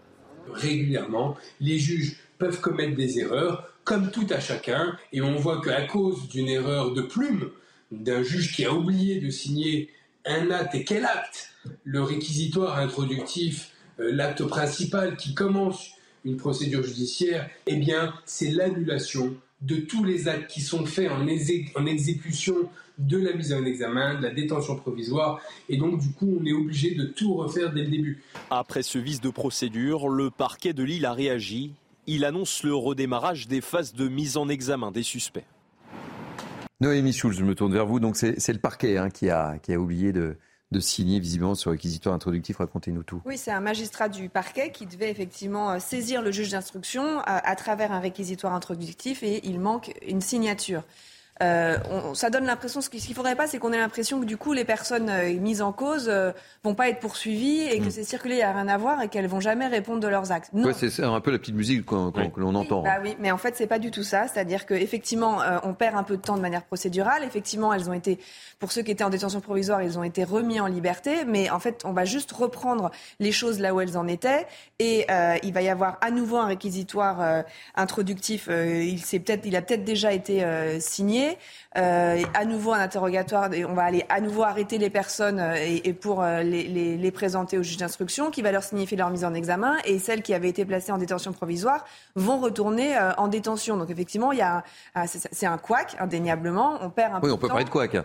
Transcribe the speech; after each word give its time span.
Régulièrement, 0.53 1.35
les 1.63 1.79
juges 1.79 2.19
peuvent 2.37 2.61
commettre 2.61 2.95
des 2.95 3.21
erreurs, 3.21 3.73
comme 3.85 4.11
tout 4.11 4.27
à 4.29 4.39
chacun, 4.39 4.99
et 5.15 5.23
on 5.23 5.37
voit 5.37 5.63
qu'à 5.63 5.87
cause 5.87 6.29
d'une 6.29 6.49
erreur 6.49 6.93
de 6.93 7.01
plume, 7.01 7.49
d'un 7.91 8.23
juge 8.23 8.55
qui 8.55 8.67
a 8.67 8.75
oublié 8.75 9.19
de 9.19 9.31
signer 9.31 9.89
un 10.27 10.51
acte, 10.51 10.75
et 10.75 10.85
quel 10.85 11.07
acte? 11.07 11.53
Le 11.85 12.03
réquisitoire 12.03 12.79
introductif, 12.79 13.73
euh, 13.99 14.13
l'acte 14.13 14.45
principal 14.45 15.17
qui 15.17 15.33
commence 15.33 15.91
une 16.25 16.37
procédure 16.37 16.83
judiciaire, 16.83 17.49
eh 17.67 17.77
bien, 17.77 18.15
c'est 18.25 18.51
l'annulation 18.51 19.35
de 19.63 19.77
tous 19.77 20.05
les 20.05 20.29
actes 20.29 20.51
qui 20.51 20.61
sont 20.61 20.87
faits 20.87 21.11
en, 21.11 21.23
en, 21.23 21.87
exécution 21.87 22.55
de 22.99 23.19
la 23.19 23.35
mise 23.35 23.53
en 23.53 23.65
examen, 23.65 24.15
de 24.15 24.23
la 24.23 24.31
détention 24.31 24.77
provisoire, 24.77 25.41
et 25.69 25.77
donc 25.77 26.01
du 26.01 26.13
coup 26.13 26.39
on 26.41 26.47
est 26.47 26.53
obligé 26.53 26.95
de 26.95 27.05
tout 27.05 27.35
refaire 27.35 27.73
dès 27.73 27.83
le 27.83 27.91
début. 27.91 28.23
Après 28.51 28.83
ce 28.83 28.99
vice 28.99 29.21
de 29.21 29.29
procédure, 29.29 30.09
le 30.09 30.31
parquet 30.31 30.73
de 30.73 30.83
Lille 30.83 31.05
a 31.05 31.13
réagi 31.13 31.75
il 32.07 32.25
annonce 32.25 32.65
le 32.65 32.75
redémarrage 32.75 33.47
des 33.47 33.61
phases 33.61 33.95
de 33.95 34.09
mise 34.09 34.37
en 34.37 34.49
examen 34.49 34.91
des 34.91 35.05
suspects. 35.05 35.45
Noémie 36.81 37.13
Schulz, 37.13 37.39
je 37.39 37.45
me 37.45 37.55
tourne 37.55 37.73
vers 37.73 37.87
vous. 37.87 38.01
Donc 38.01 38.17
c'est 38.17 38.53
le 38.53 38.59
parquet 38.59 38.97
hein, 38.97 39.11
qui, 39.11 39.31
a, 39.31 39.59
qui 39.59 39.73
a 39.73 39.79
oublié 39.79 40.13
de, 40.13 40.37
de 40.73 40.81
signer 40.81 41.19
visiblement 41.19 41.55
ce 41.55 41.69
réquisitoire 41.69 42.15
introductif. 42.15 42.59
Racontez-nous 42.59 43.03
tout. 43.03 43.21
Oui, 43.25 43.37
c'est 43.37 43.51
un 43.51 43.61
magistrat 43.61 44.09
du 44.09 44.29
parquet 44.29 44.71
qui 44.71 44.87
devait 44.87 45.11
effectivement 45.11 45.73
euh, 45.73 45.79
saisir 45.79 46.23
le 46.23 46.31
juge 46.31 46.51
d'instruction 46.51 47.21
à, 47.21 47.49
à, 47.49 47.57
travers 47.57 47.93
un 47.93 48.01
réquisitoire 48.01 48.55
introductif 48.55 49.23
et 49.23 49.47
il 49.47 49.61
manque 49.61 49.93
une 50.07 50.21
signature. 50.21 50.85
Euh, 51.43 51.79
ça 52.15 52.29
donne 52.29 52.45
l'impression, 52.45 52.81
ce 52.81 52.91
qu'il 52.91 53.01
ne 53.09 53.15
faudrait 53.15 53.35
pas, 53.35 53.47
c'est 53.47 53.59
qu'on 53.59 53.73
ait 53.73 53.79
l'impression 53.79 54.21
que 54.21 54.27
du 54.27 54.37
coup, 54.37 54.53
les 54.53 54.65
personnes 54.65 55.09
euh, 55.09 55.33
mises 55.41 55.63
en 55.63 55.73
cause 55.73 56.09
euh, 56.09 56.33
vont 56.65 56.75
pas 56.75 56.91
être 56.91 57.01
poursuivies 57.01 57.63
et 57.63 57.79
que 57.79 57.87
mm. 57.87 57.91
c'est 57.91 58.05
circulé, 58.05 58.35
il 58.35 58.39
n'y 58.39 58.43
a 58.43 58.53
rien 58.53 58.69
à 58.69 58.77
voir 58.77 59.01
et 59.01 59.09
qu'elles 59.09 59.27
vont 59.27 59.41
jamais 59.41 59.67
répondre 59.67 60.01
de 60.01 60.09
leurs 60.09 60.33
actes. 60.33 60.51
Ouais, 60.53 60.73
c'est 60.75 61.03
un 61.03 61.21
peu 61.21 61.31
la 61.31 61.39
petite 61.39 61.55
musique 61.55 61.87
que 61.87 61.95
l'on 62.41 62.55
entend. 62.55 62.83
Bah 62.83 62.99
oui, 63.03 63.17
mais 63.21 63.31
en 63.31 63.39
fait, 63.39 63.57
c'est 63.57 63.67
pas 63.67 63.79
du 63.79 63.91
tout 63.91 64.03
ça. 64.03 64.29
C'est-à-dire 64.29 64.67
qu'effectivement, 64.67 65.39
on 65.63 65.73
perd 65.73 65.97
un 65.97 66.03
peu 66.03 66.17
de 66.17 66.23
temps 66.23 66.37
de 66.37 66.43
manière 66.43 66.65
procédurale. 66.65 67.25
Effectivement, 67.25 67.73
elles 67.73 67.89
ont 67.89 67.95
été, 67.95 68.19
pour 68.59 68.73
ceux 68.73 68.83
qui 68.83 68.91
étaient 68.91 69.05
en 69.05 69.11
détention 69.11 69.41
provisoire, 69.41 69.83
ils 69.83 69.99
ont 69.99 70.05
été 70.05 70.25
remis 70.25 70.61
en 70.61 70.67
liberté. 70.67 71.25
Mais 71.27 71.49
en 71.51 71.59
fait, 71.59 71.83
on 71.85 71.93
va 71.93 72.05
juste 72.05 72.33
reprendre 72.33 72.91
les 73.19 73.33
choses 73.33 73.61
là 73.61 73.75
où 73.75 73.81
elles 73.81 73.97
en 73.97 74.07
étaient. 74.07 74.47
Et 74.79 75.07
il 75.43 75.53
va 75.53 75.63
y 75.63 75.69
avoir 75.69 75.97
à 76.03 76.11
nouveau 76.11 76.37
un 76.37 76.47
réquisitoire 76.47 77.45
introductif. 77.77 78.49
il, 78.49 79.01
il 79.45 79.57
a 79.57 79.63
peut-être 79.63 79.85
déjà 79.85 80.13
été 80.13 80.45
signé. 80.81 81.30
okay 81.31 81.39
Euh, 81.77 82.21
à 82.35 82.45
nouveau 82.47 82.73
un 82.73 82.81
interrogatoire, 82.81 83.55
et 83.55 83.65
on 83.65 83.75
va 83.75 83.85
aller 83.85 84.05
à 84.09 84.21
nouveau 84.21 84.43
arrêter 84.43 84.77
les 84.77 84.91
personnes 84.91 85.39
euh, 85.39 85.55
et, 85.55 85.93
pour 85.93 86.21
euh, 86.21 86.43
les, 86.43 87.11
présenter 87.13 87.59
au 87.59 87.63
juge 87.63 87.77
d'instruction, 87.77 88.33
qui 88.33 88.43
va 88.43 88.51
leur 88.51 88.65
signifier 88.65 88.97
leur 88.97 89.11
mise 89.11 89.25
en 89.25 89.35
examen, 89.35 89.77
et 89.85 90.01
celles 90.01 90.23
qui 90.23 90.35
avaient 90.35 90.49
été 90.49 90.65
placées 90.65 90.91
en 90.91 90.99
détention 90.99 91.33
provisoire 91.33 91.85
vont 92.17 92.41
retourner 92.41 92.97
en 93.19 93.29
détention. 93.29 93.77
Donc 93.77 93.91
effectivement, 93.91 94.33
il 94.33 94.39
y 94.39 94.43
a, 94.43 94.65
c'est 95.07 95.47
un 95.47 95.59
couac, 95.59 95.97
indéniablement. 95.99 96.79
On 96.83 96.91
perd 96.91 97.15
un 97.15 97.21
oui, 97.23 97.31
on 97.31 97.37
peut 97.37 97.49
parler 97.49 97.65
de 97.65 97.71
couac. 97.71 97.97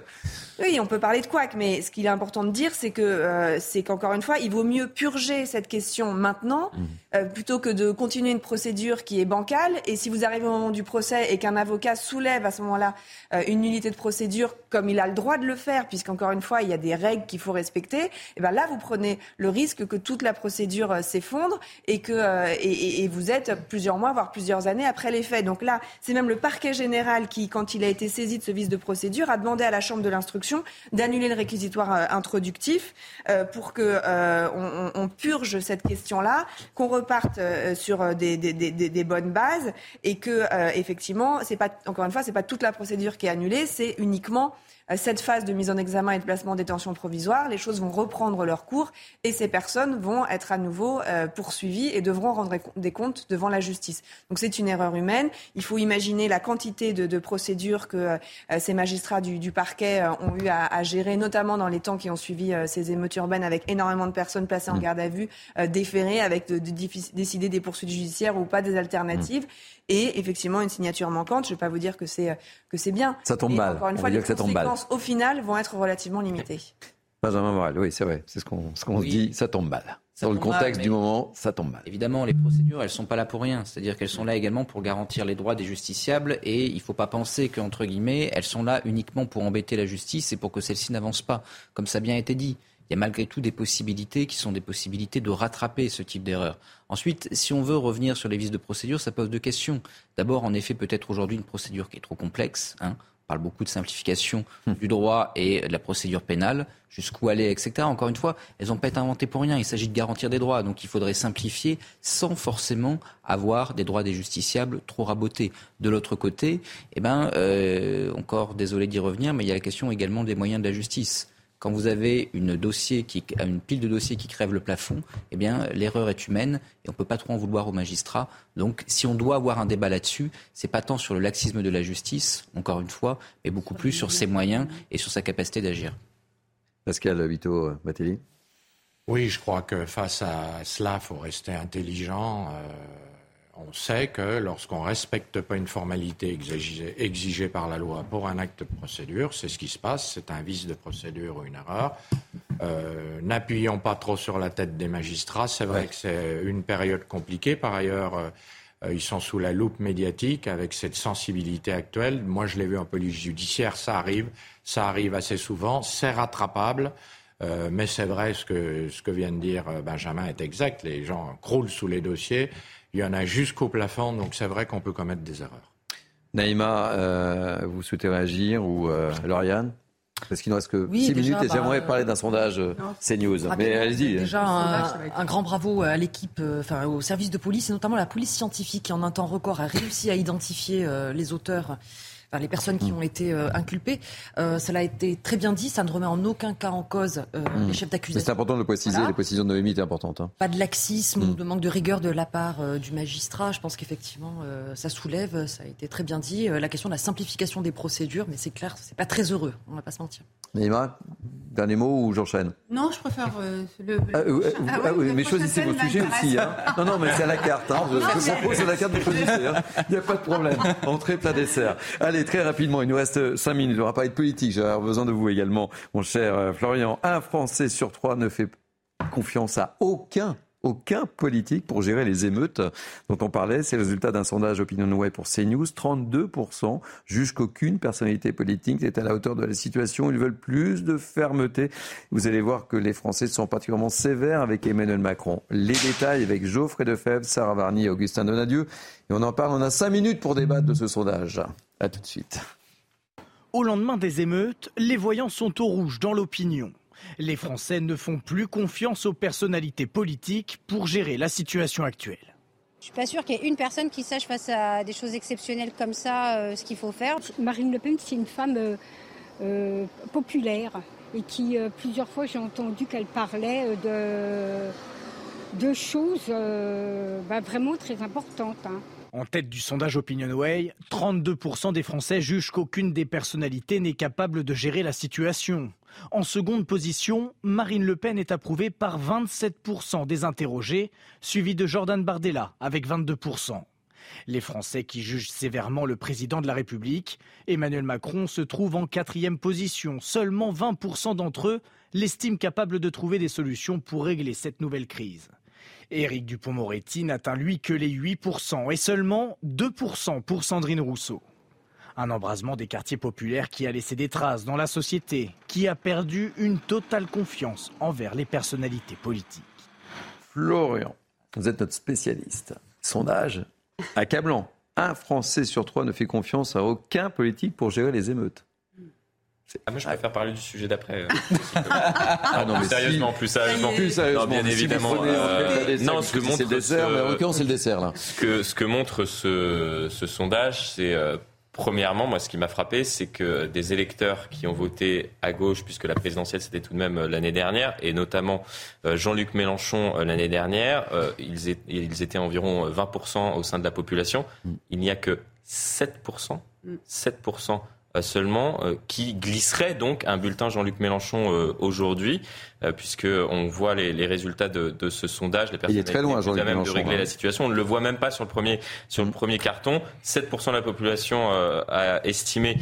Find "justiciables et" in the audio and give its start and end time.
85.65-86.67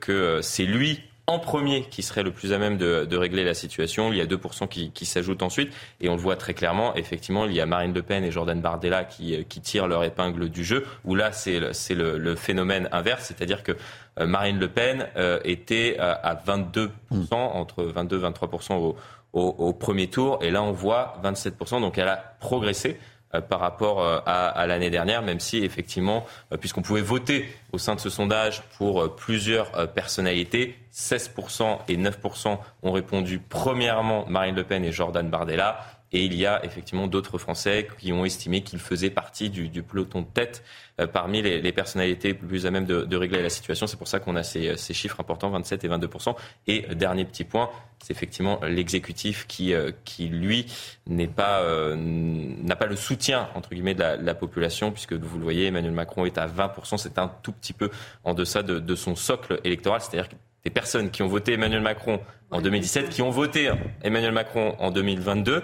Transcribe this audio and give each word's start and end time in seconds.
que 0.00 0.38
c'est 0.40 0.64
lui 0.64 1.02
en 1.26 1.38
premier 1.38 1.84
qui 1.84 2.02
serait 2.02 2.22
le 2.22 2.32
plus 2.32 2.52
à 2.52 2.58
même 2.58 2.76
de, 2.76 3.16
régler 3.16 3.44
la 3.44 3.54
situation. 3.54 4.12
Il 4.12 4.18
y 4.18 4.20
a 4.20 4.26
2% 4.26 4.68
qui, 4.68 4.90
qui 4.90 5.06
s'ajoutent 5.06 5.42
ensuite. 5.42 5.72
Et 6.00 6.08
on 6.08 6.16
le 6.16 6.20
voit 6.20 6.36
très 6.36 6.54
clairement, 6.54 6.94
effectivement, 6.96 7.44
il 7.46 7.52
y 7.52 7.60
a 7.60 7.66
Marine 7.66 7.94
Le 7.94 8.02
Pen 8.02 8.24
et 8.24 8.30
Jordan 8.30 8.60
Bardella 8.60 9.04
qui, 9.04 9.44
qui 9.48 9.60
tirent 9.60 9.86
leur 9.86 10.02
épingle 10.02 10.48
du 10.48 10.64
jeu, 10.64 10.84
où 11.04 11.14
là, 11.14 11.32
c'est 11.32 11.60
le, 11.60 12.18
le, 12.18 12.34
phénomène 12.34 12.88
inverse, 12.92 13.26
c'est-à-dire 13.26 13.62
que 13.62 13.72
euh, 13.72 13.76
Marine 14.18 14.58
Le 14.58 14.68
Pen 14.68 15.06
euh, 15.16 15.40
était 15.44 15.96
à 15.98 16.34
22%, 16.34 16.88
entre 17.32 17.84
22 17.84 18.18
et 18.18 18.28
23% 18.28 18.74
au, 18.74 18.96
au, 19.32 19.40
au, 19.40 19.72
premier 19.72 20.08
tour. 20.08 20.38
Et 20.42 20.50
là, 20.50 20.62
on 20.62 20.72
voit 20.72 21.18
27%. 21.24 21.80
Donc 21.80 21.98
elle 21.98 22.08
a 22.08 22.16
progressé. 22.40 22.98
Euh, 23.34 23.40
par 23.40 23.60
rapport 23.60 24.02
euh, 24.02 24.18
à, 24.26 24.66
l'année 24.66 24.90
dernière, 24.90 25.22
même 25.22 25.40
si 25.40 25.64
effectivement, 25.64 26.26
euh, 26.52 26.58
puisqu'on 26.58 26.82
pouvait 26.82 27.00
voter 27.00 27.48
au 27.72 27.78
sein 27.78 27.94
de 27.94 28.00
ce 28.00 28.10
sondage 28.10 28.62
pour 28.76 29.14
plusieurs 29.16 29.70
personnalités, 29.92 30.76
16% 30.92 31.78
et 31.88 31.96
9% 31.96 32.58
ont 32.82 32.92
répondu 32.92 33.38
premièrement 33.38 34.26
Marine 34.28 34.54
Le 34.54 34.64
Pen 34.64 34.84
et 34.84 34.92
Jordan 34.92 35.28
Bardella. 35.28 35.80
Et 36.12 36.24
il 36.24 36.34
y 36.34 36.46
a 36.46 36.64
effectivement 36.64 37.06
d'autres 37.06 37.38
Français 37.38 37.88
qui 37.98 38.12
ont 38.12 38.24
estimé 38.24 38.62
qu'il 38.62 38.78
faisait 38.78 39.10
partie 39.10 39.50
du, 39.50 39.68
du, 39.68 39.82
peloton 39.82 40.20
de 40.20 40.26
tête 40.26 40.62
euh, 41.00 41.06
parmi 41.06 41.40
les, 41.40 41.62
les, 41.62 41.72
personnalités 41.72 42.34
plus 42.34 42.66
à 42.66 42.70
même 42.70 42.84
de, 42.84 43.02
de 43.02 43.16
régler 43.16 43.42
la 43.42 43.48
situation. 43.48 43.86
C'est 43.86 43.96
pour 43.96 44.08
ça 44.08 44.20
qu'on 44.20 44.36
a 44.36 44.42
ces, 44.42 44.76
ces, 44.76 44.92
chiffres 44.92 45.20
importants, 45.20 45.50
27 45.50 45.84
et 45.84 45.88
22% 45.88 46.36
Et 46.66 46.86
euh, 46.90 46.94
dernier 46.94 47.24
petit 47.24 47.44
point, 47.44 47.70
c'est 48.02 48.12
effectivement 48.12 48.60
l'exécutif 48.64 49.46
qui, 49.46 49.72
euh, 49.72 49.92
qui 50.04 50.28
lui, 50.28 50.66
n'est 51.06 51.28
pas, 51.28 51.60
euh, 51.60 51.96
n'a 51.96 52.76
pas 52.76 52.86
le 52.86 52.96
soutien 52.96 53.48
entre 53.54 53.70
guillemets 53.70 53.94
de 53.94 54.00
la, 54.00 54.16
de 54.16 54.26
la, 54.26 54.34
population, 54.34 54.90
puisque 54.90 55.12
vous 55.12 55.38
le 55.38 55.44
voyez, 55.44 55.66
Emmanuel 55.66 55.92
Macron 55.92 56.26
est 56.26 56.36
à 56.36 56.46
20% 56.46 56.98
C'est 56.98 57.18
un 57.18 57.30
tout 57.42 57.52
petit 57.52 57.72
peu 57.72 57.90
en 58.24 58.34
deçà 58.34 58.62
de, 58.62 58.78
de 58.80 58.94
son 58.94 59.14
socle 59.14 59.60
électoral, 59.64 60.00
c'est-à-dire 60.00 60.28
des 60.64 60.70
personnes 60.70 61.10
qui 61.10 61.22
ont 61.22 61.28
voté 61.28 61.54
Emmanuel 61.54 61.80
Macron 61.80 62.20
en 62.50 62.60
2017, 62.60 63.08
qui 63.08 63.22
ont 63.22 63.30
voté 63.30 63.70
Emmanuel 64.02 64.32
Macron 64.32 64.76
en 64.78 64.90
2022, 64.90 65.62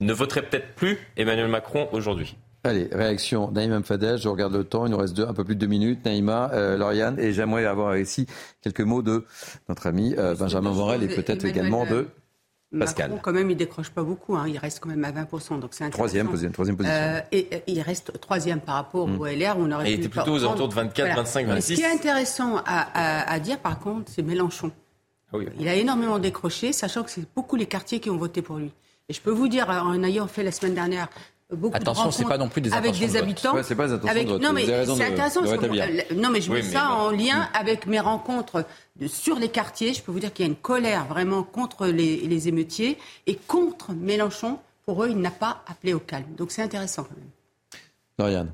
ne 0.00 0.12
voterait 0.12 0.42
peut-être 0.42 0.74
plus 0.74 0.98
Emmanuel 1.16 1.48
Macron 1.48 1.88
aujourd'hui. 1.92 2.36
Allez, 2.64 2.88
réaction. 2.90 3.50
Naïma 3.50 3.78
Mfadel, 3.78 4.18
je 4.18 4.28
regarde 4.28 4.52
le 4.52 4.64
temps, 4.64 4.86
il 4.86 4.90
nous 4.90 4.98
reste 4.98 5.14
deux, 5.14 5.26
un 5.26 5.32
peu 5.32 5.44
plus 5.44 5.54
de 5.54 5.60
deux 5.60 5.66
minutes. 5.66 6.04
Naïma, 6.04 6.50
euh, 6.52 6.76
Lauriane, 6.76 7.18
et 7.18 7.32
j'aimerais 7.32 7.64
avoir 7.64 7.96
ici 7.96 8.26
quelques 8.62 8.80
mots 8.80 9.02
de 9.02 9.24
notre 9.68 9.86
ami 9.86 10.14
euh, 10.18 10.34
Benjamin 10.34 10.72
Morel 10.72 11.02
et 11.02 11.08
peut-être 11.08 11.44
également 11.44 11.86
de 11.86 12.08
Pascal. 12.76 13.08
Macron, 13.08 13.22
quand 13.22 13.32
même, 13.32 13.50
il 13.50 13.56
décroche 13.56 13.90
pas 13.90 14.02
beaucoup. 14.02 14.36
Hein. 14.36 14.46
Il 14.46 14.58
reste 14.58 14.80
quand 14.80 14.90
même 14.90 15.04
à 15.04 15.12
20%. 15.12 15.58
Donc 15.60 15.70
c'est 15.72 15.88
troisième, 15.88 16.26
troisième, 16.26 16.52
troisième 16.52 16.76
position. 16.76 16.98
Euh, 16.98 17.20
et, 17.32 17.54
et, 17.54 17.62
il 17.66 17.80
reste 17.80 18.20
troisième 18.20 18.60
par 18.60 18.74
rapport 18.74 19.08
mmh. 19.08 19.20
au 19.20 19.24
LR. 19.24 19.58
Où 19.58 19.62
on 19.62 19.72
aurait 19.72 19.90
et 19.90 19.94
il 19.94 20.00
était 20.00 20.08
plutôt 20.08 20.32
aux 20.32 20.44
alentours 20.44 20.68
de 20.68 20.74
24, 20.74 21.06
voilà. 21.06 21.22
25, 21.22 21.46
26. 21.46 21.72
Et 21.72 21.76
ce 21.76 21.80
qui 21.80 21.86
est 21.86 21.90
intéressant 21.90 22.56
à, 22.58 22.62
à, 22.66 23.32
à 23.32 23.40
dire, 23.40 23.58
par 23.60 23.78
contre, 23.78 24.12
c'est 24.14 24.22
Mélenchon. 24.22 24.70
Ah 25.32 25.38
oui. 25.38 25.46
Il 25.58 25.68
a 25.68 25.74
énormément 25.74 26.18
décroché, 26.18 26.72
sachant 26.72 27.04
que 27.04 27.10
c'est 27.10 27.24
beaucoup 27.34 27.56
les 27.56 27.66
quartiers 27.66 28.00
qui 28.00 28.10
ont 28.10 28.18
voté 28.18 28.42
pour 28.42 28.56
lui. 28.56 28.72
Et 29.08 29.14
je 29.14 29.20
peux 29.20 29.30
vous 29.30 29.48
dire, 29.48 29.68
en 29.70 30.02
ayant 30.02 30.26
fait 30.26 30.42
la 30.42 30.52
semaine 30.52 30.74
dernière 30.74 31.08
beaucoup 31.56 31.76
Attention, 31.76 32.10
c'est 32.10 32.24
pas 32.24 32.38
non 32.38 32.48
plus 32.48 32.60
des 32.60 32.72
avec 32.72 32.98
des 32.98 33.16
habitants. 33.16 33.54
Ouais, 33.54 33.62
c'est 33.62 33.74
pas 33.74 33.88
des 33.88 34.08
avec, 34.08 34.28
de. 34.28 34.38
Non, 34.38 34.52
mais 34.52 34.66
c'est 34.66 35.04
intéressant. 35.04 35.42
De 35.42 35.56
que, 35.56 36.14
non, 36.14 36.30
mais 36.30 36.40
je 36.40 36.52
mets 36.52 36.62
oui, 36.62 36.70
ça 36.70 36.88
bon. 36.88 36.94
en 36.94 37.10
lien 37.10 37.40
mmh. 37.40 37.48
avec 37.54 37.86
mes 37.86 38.00
rencontres 38.00 38.66
de, 38.96 39.06
sur 39.06 39.38
les 39.38 39.48
quartiers. 39.48 39.94
Je 39.94 40.02
peux 40.02 40.12
vous 40.12 40.20
dire 40.20 40.32
qu'il 40.32 40.44
y 40.44 40.48
a 40.48 40.50
une 40.50 40.56
colère 40.58 41.06
vraiment 41.06 41.42
contre 41.42 41.86
les, 41.86 42.18
les 42.26 42.48
émeutiers 42.48 42.98
et 43.26 43.36
contre 43.36 43.92
Mélenchon. 43.92 44.58
Pour 44.84 45.04
eux, 45.04 45.08
il 45.10 45.18
n'a 45.18 45.30
pas 45.30 45.62
appelé 45.66 45.94
au 45.94 46.00
calme. 46.00 46.34
Donc 46.36 46.50
c'est 46.50 46.62
intéressant 46.62 47.04
quand 47.04 47.16
même. 47.16 47.30
Doriane. 48.18 48.52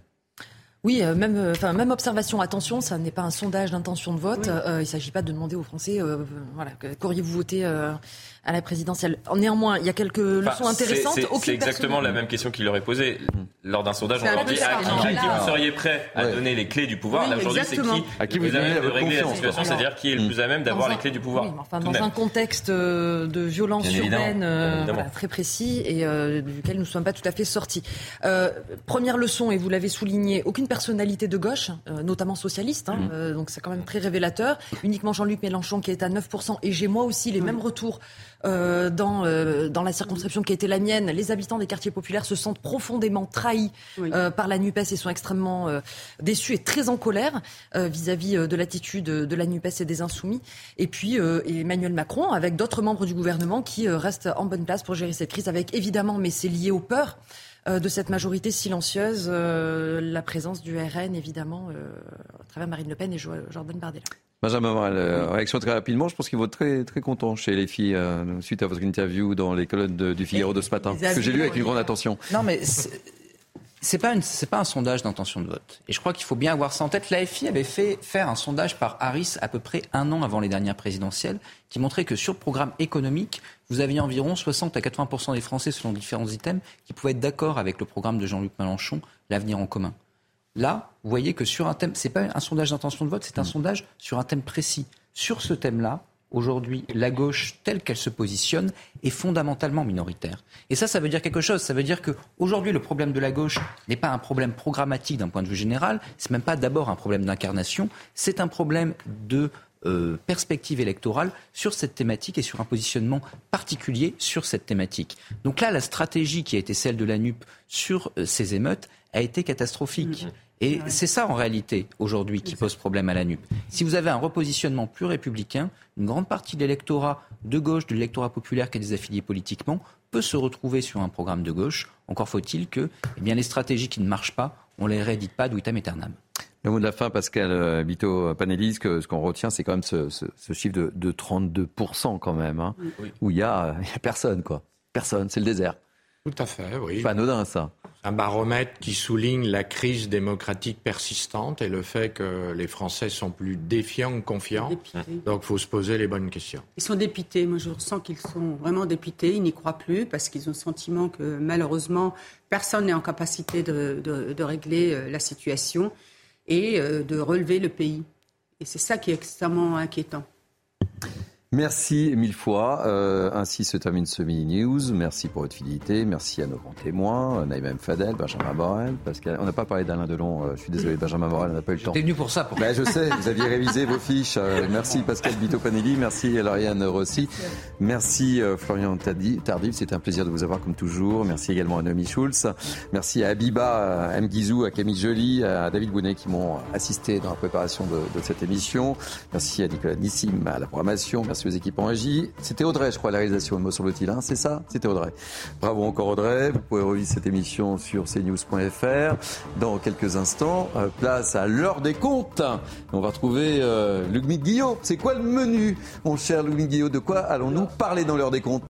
Oui, 0.84 1.00
euh, 1.02 1.14
même, 1.14 1.36
euh, 1.36 1.52
enfin, 1.52 1.72
même 1.72 1.90
observation. 1.90 2.40
Attention, 2.42 2.82
ça 2.82 2.98
n'est 2.98 3.10
pas 3.10 3.22
un 3.22 3.30
sondage 3.30 3.70
d'intention 3.70 4.12
de 4.12 4.20
vote. 4.20 4.46
Oui. 4.46 4.50
Euh, 4.50 4.76
il 4.76 4.80
ne 4.80 4.84
s'agit 4.84 5.10
pas 5.10 5.22
de 5.22 5.32
demander 5.32 5.56
aux 5.56 5.62
Français, 5.62 6.00
euh, 6.00 6.18
voilà, 6.54 6.72
qu'auriez-vous 7.00 7.32
voté 7.32 7.66
à 8.44 8.52
la 8.52 8.62
présidentielle. 8.62 9.18
Néanmoins, 9.34 9.78
il 9.78 9.86
y 9.86 9.88
a 9.88 9.92
quelques 9.92 10.18
leçons 10.18 10.50
enfin, 10.60 10.70
intéressantes. 10.70 11.18
C'est 11.42 11.54
exactement 11.54 12.00
la 12.00 12.12
même 12.12 12.26
question 12.26 12.50
qu'il 12.50 12.68
aurait 12.68 12.80
posée 12.80 13.18
lors 13.62 13.82
d'un 13.82 13.92
sondage. 13.92 14.20
On 14.22 14.24
leur 14.24 14.44
dit 14.44 14.60
à 14.60 14.82
qui, 14.82 14.90
à 14.90 15.12
qui 15.12 15.26
vous 15.26 15.46
seriez 15.46 15.72
prêt 15.72 16.10
à 16.14 16.24
ouais. 16.24 16.34
donner 16.34 16.54
les 16.54 16.68
clés 16.68 16.86
du 16.86 16.98
pouvoir? 16.98 17.24
Oui, 17.24 17.30
Là 17.30 17.36
aujourd'hui, 17.38 17.62
c'est 17.64 17.80
qui, 17.80 18.04
à 18.18 18.26
qui 18.26 18.38
vous, 18.38 18.48
vous 18.48 18.56
avez 18.56 18.80
de 18.80 18.86
régler 18.86 19.20
la 19.20 19.34
situation, 19.34 19.64
c'est-à-dire 19.64 19.94
qui 19.94 20.12
est 20.12 20.16
le 20.16 20.26
plus 20.26 20.40
à 20.40 20.46
même 20.46 20.62
d'avoir 20.62 20.88
les 20.88 20.96
clés 20.96 21.10
du 21.10 21.20
pouvoir. 21.20 21.44
Oui, 21.44 21.50
enfin, 21.58 21.80
dans 21.80 21.94
un 22.02 22.10
contexte 22.10 22.70
de 22.70 23.40
violence 23.40 23.92
urbaine 23.94 24.42
euh, 24.42 24.84
voilà, 24.86 25.10
très 25.10 25.28
précis 25.28 25.82
et 25.84 26.04
euh, 26.04 26.40
duquel 26.40 26.76
nous 26.76 26.82
ne 26.82 26.86
sommes 26.86 27.04
pas 27.04 27.12
tout 27.12 27.26
à 27.26 27.32
fait 27.32 27.44
sortis. 27.44 27.82
Euh, 28.24 28.50
première 28.86 29.16
leçon, 29.16 29.50
et 29.50 29.56
vous 29.56 29.68
l'avez 29.68 29.88
souligné, 29.88 30.42
aucune 30.44 30.68
personnalité 30.68 31.28
de 31.28 31.36
gauche, 31.36 31.70
euh, 31.88 32.02
notamment 32.02 32.34
socialiste, 32.34 32.88
hein, 32.88 32.96
mmh. 32.96 33.32
donc 33.32 33.50
c'est 33.50 33.60
quand 33.60 33.70
même 33.70 33.84
très 33.84 33.98
révélateur. 33.98 34.58
Uniquement 34.82 35.12
Jean-Luc 35.12 35.42
Mélenchon 35.42 35.80
qui 35.80 35.90
est 35.90 36.02
à 36.02 36.08
9%, 36.08 36.58
et 36.62 36.72
j'ai 36.72 36.88
moi 36.88 37.04
aussi 37.04 37.30
les 37.30 37.40
mmh. 37.40 37.44
mêmes 37.44 37.60
retours 37.60 38.00
euh, 38.44 38.90
dans, 38.90 39.24
euh, 39.24 39.68
dans 39.68 39.82
la 39.82 39.92
circonscription 39.92 40.42
qui 40.42 40.52
a 40.52 40.54
été 40.54 40.66
la 40.66 40.78
mienne, 40.78 41.06
les 41.06 41.30
habitants 41.30 41.58
des 41.58 41.66
quartiers 41.66 41.90
populaires 41.90 42.24
se 42.24 42.34
sentent 42.34 42.58
profondément 42.58 43.26
trahis 43.26 43.72
oui. 43.98 44.10
euh, 44.12 44.30
par 44.30 44.48
la 44.48 44.58
NUPES 44.58 44.92
et 44.92 44.96
sont 44.96 45.10
extrêmement 45.10 45.68
euh, 45.68 45.80
déçus 46.22 46.54
et 46.54 46.58
très 46.58 46.88
en 46.88 46.96
colère 46.96 47.40
euh, 47.74 47.88
vis-à-vis 47.88 48.36
-vis 48.36 48.46
de 48.46 48.56
l'attitude 48.56 49.04
de 49.04 49.36
la 49.36 49.46
NUPES 49.46 49.80
et 49.80 49.84
des 49.84 50.02
Insoumis. 50.02 50.40
Et 50.78 50.86
puis 50.86 51.16
et 51.16 51.60
Emmanuel 51.60 51.92
Macron, 51.92 52.32
avec 52.32 52.56
d'autres 52.56 52.82
membres 52.82 53.06
du 53.06 53.14
gouvernement 53.14 53.62
qui 53.62 53.88
restent 53.88 54.28
en 54.36 54.44
bonne 54.44 54.64
place 54.64 54.82
pour 54.82 54.94
gérer 54.94 55.12
cette 55.12 55.30
crise, 55.30 55.48
avec 55.48 55.74
évidemment, 55.74 56.18
mais 56.18 56.30
c'est 56.30 56.48
lié 56.48 56.70
aux 56.70 56.80
peurs, 56.80 57.18
de 57.66 57.88
cette 57.88 58.10
majorité 58.10 58.50
silencieuse, 58.50 59.28
euh, 59.32 60.00
la 60.00 60.20
présence 60.20 60.62
du 60.62 60.76
RN, 60.78 61.14
évidemment, 61.14 61.70
euh, 61.70 61.94
à 62.40 62.44
travers 62.44 62.68
Marine 62.68 62.88
Le 62.88 62.94
Pen 62.94 63.12
et 63.12 63.18
Jordan 63.18 63.78
Bardella. 63.78 64.04
Benjamin 64.44 64.74
Morel, 64.74 64.96
euh, 64.96 65.30
réaction 65.30 65.58
très 65.58 65.72
rapidement. 65.72 66.08
Je 66.08 66.14
pense 66.14 66.28
qu'il 66.28 66.38
va 66.38 66.44
être 66.44 66.50
très, 66.50 66.84
très 66.84 67.00
content 67.00 67.34
chez 67.34 67.56
les 67.56 67.66
filles 67.66 67.94
euh, 67.94 68.42
suite 68.42 68.62
à 68.62 68.66
votre 68.66 68.82
interview 68.82 69.34
dans 69.34 69.54
les 69.54 69.66
colonnes 69.66 69.96
de, 69.96 70.12
du 70.12 70.26
Figaro 70.26 70.52
de 70.52 70.60
ce 70.60 70.70
matin, 70.70 70.94
que 70.94 71.22
j'ai 71.22 71.32
lu 71.32 71.40
avec 71.40 71.56
une 71.56 71.62
grande 71.62 71.78
attention. 71.78 72.18
Non, 72.30 72.42
mais 72.42 72.60
c'est 73.80 73.98
pas, 73.98 74.14
une, 74.14 74.20
pas 74.50 74.58
un 74.58 74.64
sondage 74.64 75.02
d'intention 75.02 75.40
de 75.40 75.46
vote. 75.46 75.80
Et 75.88 75.94
je 75.94 76.00
crois 76.00 76.12
qu'il 76.12 76.26
faut 76.26 76.36
bien 76.36 76.52
avoir 76.52 76.74
ça 76.74 76.84
en 76.84 76.90
tête. 76.90 77.08
L'AFI 77.08 77.48
avait 77.48 77.64
fait 77.64 77.98
faire 78.02 78.28
un 78.28 78.34
sondage 78.34 78.78
par 78.78 78.98
Harris 79.00 79.36
à 79.40 79.48
peu 79.48 79.60
près 79.60 79.80
un 79.94 80.12
an 80.12 80.22
avant 80.22 80.40
les 80.40 80.50
dernières 80.50 80.76
présidentielles 80.76 81.38
qui 81.70 81.78
montrait 81.78 82.04
que 82.04 82.14
sur 82.14 82.34
le 82.34 82.38
programme 82.38 82.72
économique, 82.78 83.40
vous 83.70 83.80
aviez 83.80 84.00
environ 84.00 84.36
60 84.36 84.76
à 84.76 84.80
80% 84.80 85.32
des 85.32 85.40
Français, 85.40 85.70
selon 85.70 85.94
différents 85.94 86.28
items, 86.28 86.60
qui 86.84 86.92
pouvaient 86.92 87.12
être 87.12 87.20
d'accord 87.20 87.56
avec 87.56 87.80
le 87.80 87.86
programme 87.86 88.18
de 88.18 88.26
Jean-Luc 88.26 88.52
Mélenchon, 88.58 89.00
l'avenir 89.30 89.58
en 89.58 89.66
commun. 89.66 89.94
Là, 90.56 90.90
vous 91.02 91.10
voyez 91.10 91.34
que 91.34 91.44
sur 91.44 91.66
un 91.66 91.74
thème, 91.74 91.94
c'est 91.94 92.10
pas 92.10 92.28
un 92.34 92.40
sondage 92.40 92.70
d'intention 92.70 93.04
de 93.04 93.10
vote, 93.10 93.24
c'est 93.24 93.38
un 93.38 93.42
mmh. 93.42 93.46
sondage 93.46 93.86
sur 93.98 94.18
un 94.18 94.24
thème 94.24 94.42
précis. 94.42 94.86
Sur 95.12 95.40
ce 95.40 95.54
thème-là, 95.54 96.04
aujourd'hui, 96.30 96.84
la 96.92 97.10
gauche 97.10 97.58
telle 97.64 97.80
qu'elle 97.80 97.96
se 97.96 98.10
positionne 98.10 98.72
est 99.02 99.10
fondamentalement 99.10 99.84
minoritaire. 99.84 100.44
Et 100.70 100.74
ça, 100.74 100.86
ça 100.86 101.00
veut 101.00 101.08
dire 101.08 101.22
quelque 101.22 101.40
chose. 101.40 101.62
Ça 101.62 101.74
veut 101.74 101.82
dire 101.82 102.02
que 102.02 102.16
aujourd'hui, 102.38 102.72
le 102.72 102.80
problème 102.80 103.12
de 103.12 103.20
la 103.20 103.32
gauche 103.32 103.60
n'est 103.88 103.96
pas 103.96 104.08
un 104.10 104.18
problème 104.18 104.52
programmatique 104.52 105.18
d'un 105.18 105.28
point 105.28 105.42
de 105.42 105.48
vue 105.48 105.56
général. 105.56 106.00
C'est 106.18 106.30
même 106.30 106.42
pas 106.42 106.56
d'abord 106.56 106.88
un 106.88 106.96
problème 106.96 107.24
d'incarnation. 107.24 107.88
C'est 108.14 108.40
un 108.40 108.48
problème 108.48 108.94
de 109.06 109.50
euh, 109.86 110.16
perspective 110.26 110.80
électorale 110.80 111.30
sur 111.52 111.74
cette 111.74 111.94
thématique 111.94 112.38
et 112.38 112.42
sur 112.42 112.60
un 112.60 112.64
positionnement 112.64 113.20
particulier 113.50 114.14
sur 114.18 114.46
cette 114.46 114.66
thématique. 114.66 115.18
Donc 115.44 115.60
là, 115.60 115.70
la 115.70 115.80
stratégie 115.80 116.42
qui 116.42 116.56
a 116.56 116.58
été 116.58 116.74
celle 116.74 116.96
de 116.96 117.04
la 117.04 117.18
NUP 117.18 117.44
sur 117.68 118.10
euh, 118.18 118.24
ces 118.24 118.54
émeutes 118.54 118.88
a 119.14 119.20
été 119.20 119.42
catastrophique. 119.44 120.26
Mmh. 120.26 120.30
Et 120.60 120.80
c'est 120.86 121.06
ça 121.06 121.28
en 121.28 121.34
réalité 121.34 121.86
aujourd'hui 121.98 122.40
qui 122.42 122.56
pose 122.56 122.74
problème 122.74 123.08
à 123.08 123.14
la 123.14 123.24
NUP. 123.24 123.40
Si 123.68 123.84
vous 123.84 123.96
avez 123.96 124.10
un 124.10 124.16
repositionnement 124.16 124.86
plus 124.86 125.04
républicain, 125.04 125.70
une 125.96 126.06
grande 126.06 126.28
partie 126.28 126.56
de 126.56 126.60
l'électorat 126.60 127.22
de 127.44 127.58
gauche, 127.58 127.86
de 127.86 127.94
l'électorat 127.94 128.32
populaire 128.32 128.70
qui 128.70 128.78
est 128.78 128.80
désaffilié 128.80 129.20
politiquement, 129.20 129.80
peut 130.10 130.22
se 130.22 130.36
retrouver 130.36 130.80
sur 130.80 131.00
un 131.00 131.08
programme 131.08 131.42
de 131.42 131.50
gauche. 131.50 131.90
Encore 132.08 132.28
faut-il 132.28 132.68
que 132.68 132.88
eh 133.16 133.20
bien, 133.20 133.34
les 133.34 133.42
stratégies 133.42 133.88
qui 133.88 134.00
ne 134.00 134.06
marchent 134.08 134.36
pas, 134.36 134.68
on 134.78 134.86
les 134.86 135.02
réédite 135.02 135.32
pas 135.32 135.48
d'Ouitam 135.48 135.76
Eternam. 135.76 136.12
Le 136.62 136.70
mot 136.70 136.78
de 136.78 136.84
la 136.84 136.92
fin, 136.92 137.10
Pascal 137.10 137.50
euh, 137.50 137.84
Bito 137.84 138.34
Panelis, 138.34 138.78
que 138.78 139.02
ce 139.02 139.08
qu'on 139.08 139.20
retient, 139.20 139.50
c'est 139.50 139.64
quand 139.64 139.72
même 139.72 139.82
ce, 139.82 140.08
ce, 140.08 140.24
ce 140.34 140.52
chiffre 140.54 140.74
de, 140.74 140.92
de, 140.94 141.12
32% 141.12 142.18
quand 142.18 142.32
même, 142.32 142.58
hein, 142.58 142.74
oui. 143.00 143.12
où 143.20 143.30
il 143.30 143.36
n'y 143.36 143.42
a, 143.42 143.76
y 143.82 143.94
a 143.94 143.98
personne, 143.98 144.42
quoi. 144.42 144.62
Personne, 144.94 145.28
c'est 145.28 145.40
le 145.40 145.46
désert. 145.46 145.74
Tout 146.26 146.42
à 146.42 146.46
fait, 146.46 146.78
oui. 146.80 146.96
C'est 146.96 147.02
pas 147.02 147.10
anodin, 147.10 147.44
ça. 147.44 147.70
Un 148.02 148.12
baromètre 148.12 148.78
qui 148.80 148.94
souligne 148.94 149.46
la 149.46 149.62
crise 149.62 150.08
démocratique 150.08 150.78
persistante 150.82 151.60
et 151.60 151.68
le 151.68 151.82
fait 151.82 152.14
que 152.14 152.52
les 152.52 152.66
Français 152.66 153.10
sont 153.10 153.30
plus 153.30 153.56
défiants 153.56 154.20
que 154.20 154.24
confiants. 154.24 154.70
Donc, 155.26 155.42
il 155.42 155.46
faut 155.46 155.58
se 155.58 155.66
poser 155.66 155.98
les 155.98 156.06
bonnes 156.06 156.30
questions. 156.30 156.62
Ils 156.78 156.82
sont 156.82 156.94
dépités. 156.94 157.44
Moi, 157.44 157.58
je 157.58 157.68
ressens 157.68 158.00
qu'ils 158.00 158.16
sont 158.16 158.54
vraiment 158.54 158.86
dépités. 158.86 159.34
Ils 159.34 159.42
n'y 159.42 159.52
croient 159.52 159.76
plus 159.76 160.06
parce 160.06 160.30
qu'ils 160.30 160.48
ont 160.48 160.52
le 160.52 160.54
sentiment 160.54 161.10
que, 161.10 161.22
malheureusement, 161.22 162.14
personne 162.48 162.86
n'est 162.86 162.94
en 162.94 163.02
capacité 163.02 163.62
de, 163.62 164.00
de, 164.02 164.32
de 164.32 164.44
régler 164.44 165.10
la 165.10 165.18
situation 165.18 165.92
et 166.46 166.80
de 166.80 167.18
relever 167.18 167.58
le 167.58 167.68
pays. 167.68 168.02
Et 168.60 168.64
c'est 168.64 168.78
ça 168.78 168.96
qui 168.96 169.10
est 169.10 169.14
extrêmement 169.14 169.76
inquiétant. 169.76 170.24
Merci 171.54 172.14
mille 172.16 172.32
fois. 172.32 172.82
Euh, 172.84 173.30
ainsi 173.32 173.64
se 173.64 173.76
termine 173.76 174.06
ce 174.06 174.24
mini-news. 174.24 174.92
Merci 174.92 175.28
pour 175.28 175.42
votre 175.42 175.54
fidélité. 175.54 176.04
Merci 176.04 176.42
à 176.42 176.46
nos 176.46 176.56
grands 176.56 176.74
témoins, 176.82 177.46
Naïma 177.46 177.68
M. 177.68 177.78
Fadel, 177.78 178.16
Benjamin 178.16 178.52
Morel, 178.54 178.94
Pascal. 179.04 179.38
On 179.40 179.44
n'a 179.44 179.52
pas 179.52 179.64
parlé 179.64 179.84
d'Alain 179.84 180.06
Delon. 180.06 180.42
Euh, 180.42 180.56
je 180.56 180.62
suis 180.62 180.72
désolé, 180.72 180.96
Benjamin 180.96 181.28
Morel, 181.28 181.52
on 181.52 181.54
n'a 181.54 181.62
pas 181.62 181.72
eu 181.72 181.76
le 181.76 181.82
temps. 181.82 181.92
T'es 181.92 182.00
venu 182.00 182.14
pour 182.14 182.32
ça. 182.32 182.42
Pour... 182.42 182.58
Ben, 182.58 182.74
je 182.74 182.82
sais, 182.82 183.08
vous 183.08 183.28
aviez 183.28 183.44
révisé 183.44 183.84
vos 183.84 183.98
fiches. 184.00 184.34
Euh, 184.36 184.66
merci 184.68 185.02
Pascal 185.02 185.34
Bito-Panelli. 185.34 185.94
Merci 185.96 186.32
Lauriane 186.32 186.82
Rossi. 186.82 187.28
Merci 187.78 188.42
euh, 188.42 188.56
Florian 188.56 188.96
Tardif. 188.96 189.74
C'était 189.74 189.94
un 189.94 190.00
plaisir 190.00 190.24
de 190.24 190.30
vous 190.30 190.42
avoir 190.42 190.60
comme 190.60 190.74
toujours. 190.74 191.24
Merci 191.24 191.52
également 191.52 191.78
à 191.78 191.82
Noémie 191.82 192.06
Schulz. 192.06 192.48
Merci 192.92 193.22
à 193.22 193.28
Abiba, 193.28 194.08
à 194.08 194.18
M. 194.18 194.26
Guizou, 194.26 194.64
à 194.64 194.72
Camille 194.72 194.96
Joly, 194.96 195.44
à 195.44 195.70
David 195.70 195.92
Bounet 195.92 196.16
qui 196.16 196.28
m'ont 196.28 196.56
assisté 196.72 197.20
dans 197.20 197.30
la 197.30 197.36
préparation 197.36 197.86
de, 197.86 198.18
de 198.18 198.24
cette 198.24 198.42
émission. 198.42 198.96
Merci 199.32 199.62
à 199.62 199.68
Nicolas 199.68 199.94
Nissim 199.94 200.32
à 200.46 200.58
la 200.58 200.66
programmation. 200.66 201.22
Merci 201.24 201.43
équipes 201.50 201.78
en 201.78 201.86
régie. 201.86 202.30
C'était 202.38 202.64
Audrey, 202.64 202.92
je 202.92 202.98
crois, 202.98 203.10
la 203.10 203.18
réalisation, 203.18 203.58
me 203.58 203.70
semble-t-il. 203.70 204.10
Hein 204.10 204.20
c'est 204.20 204.36
ça 204.36 204.62
C'était 204.68 204.88
Audrey. 204.88 205.12
Bravo 205.60 205.84
encore 205.84 206.08
Audrey. 206.08 206.50
Vous 206.50 206.60
pouvez 206.60 206.82
revivre 206.82 207.08
cette 207.08 207.26
émission 207.26 207.78
sur 207.78 208.04
cnews.fr. 208.04 209.16
Dans 209.60 209.78
quelques 209.78 210.16
instants, 210.16 210.68
euh, 210.76 210.88
place 211.00 211.34
à 211.36 211.46
l'heure 211.46 211.80
des 211.80 211.94
comptes. 211.94 212.42
On 212.92 213.00
va 213.00 213.08
retrouver 213.08 213.58
euh, 213.60 214.06
Luc 214.08 214.24
Guillot. 214.26 214.78
C'est 214.82 214.96
quoi 214.96 215.14
le 215.14 215.22
menu, 215.22 215.76
mon 216.04 216.16
cher 216.16 216.42
Luc 216.42 216.68
Guillot? 216.68 216.88
De 216.88 216.98
quoi 216.98 217.20
allons-nous 217.20 217.66
parler 217.78 218.04
dans 218.04 218.16
l'heure 218.16 218.30
des 218.30 218.40
comptes? 218.40 218.64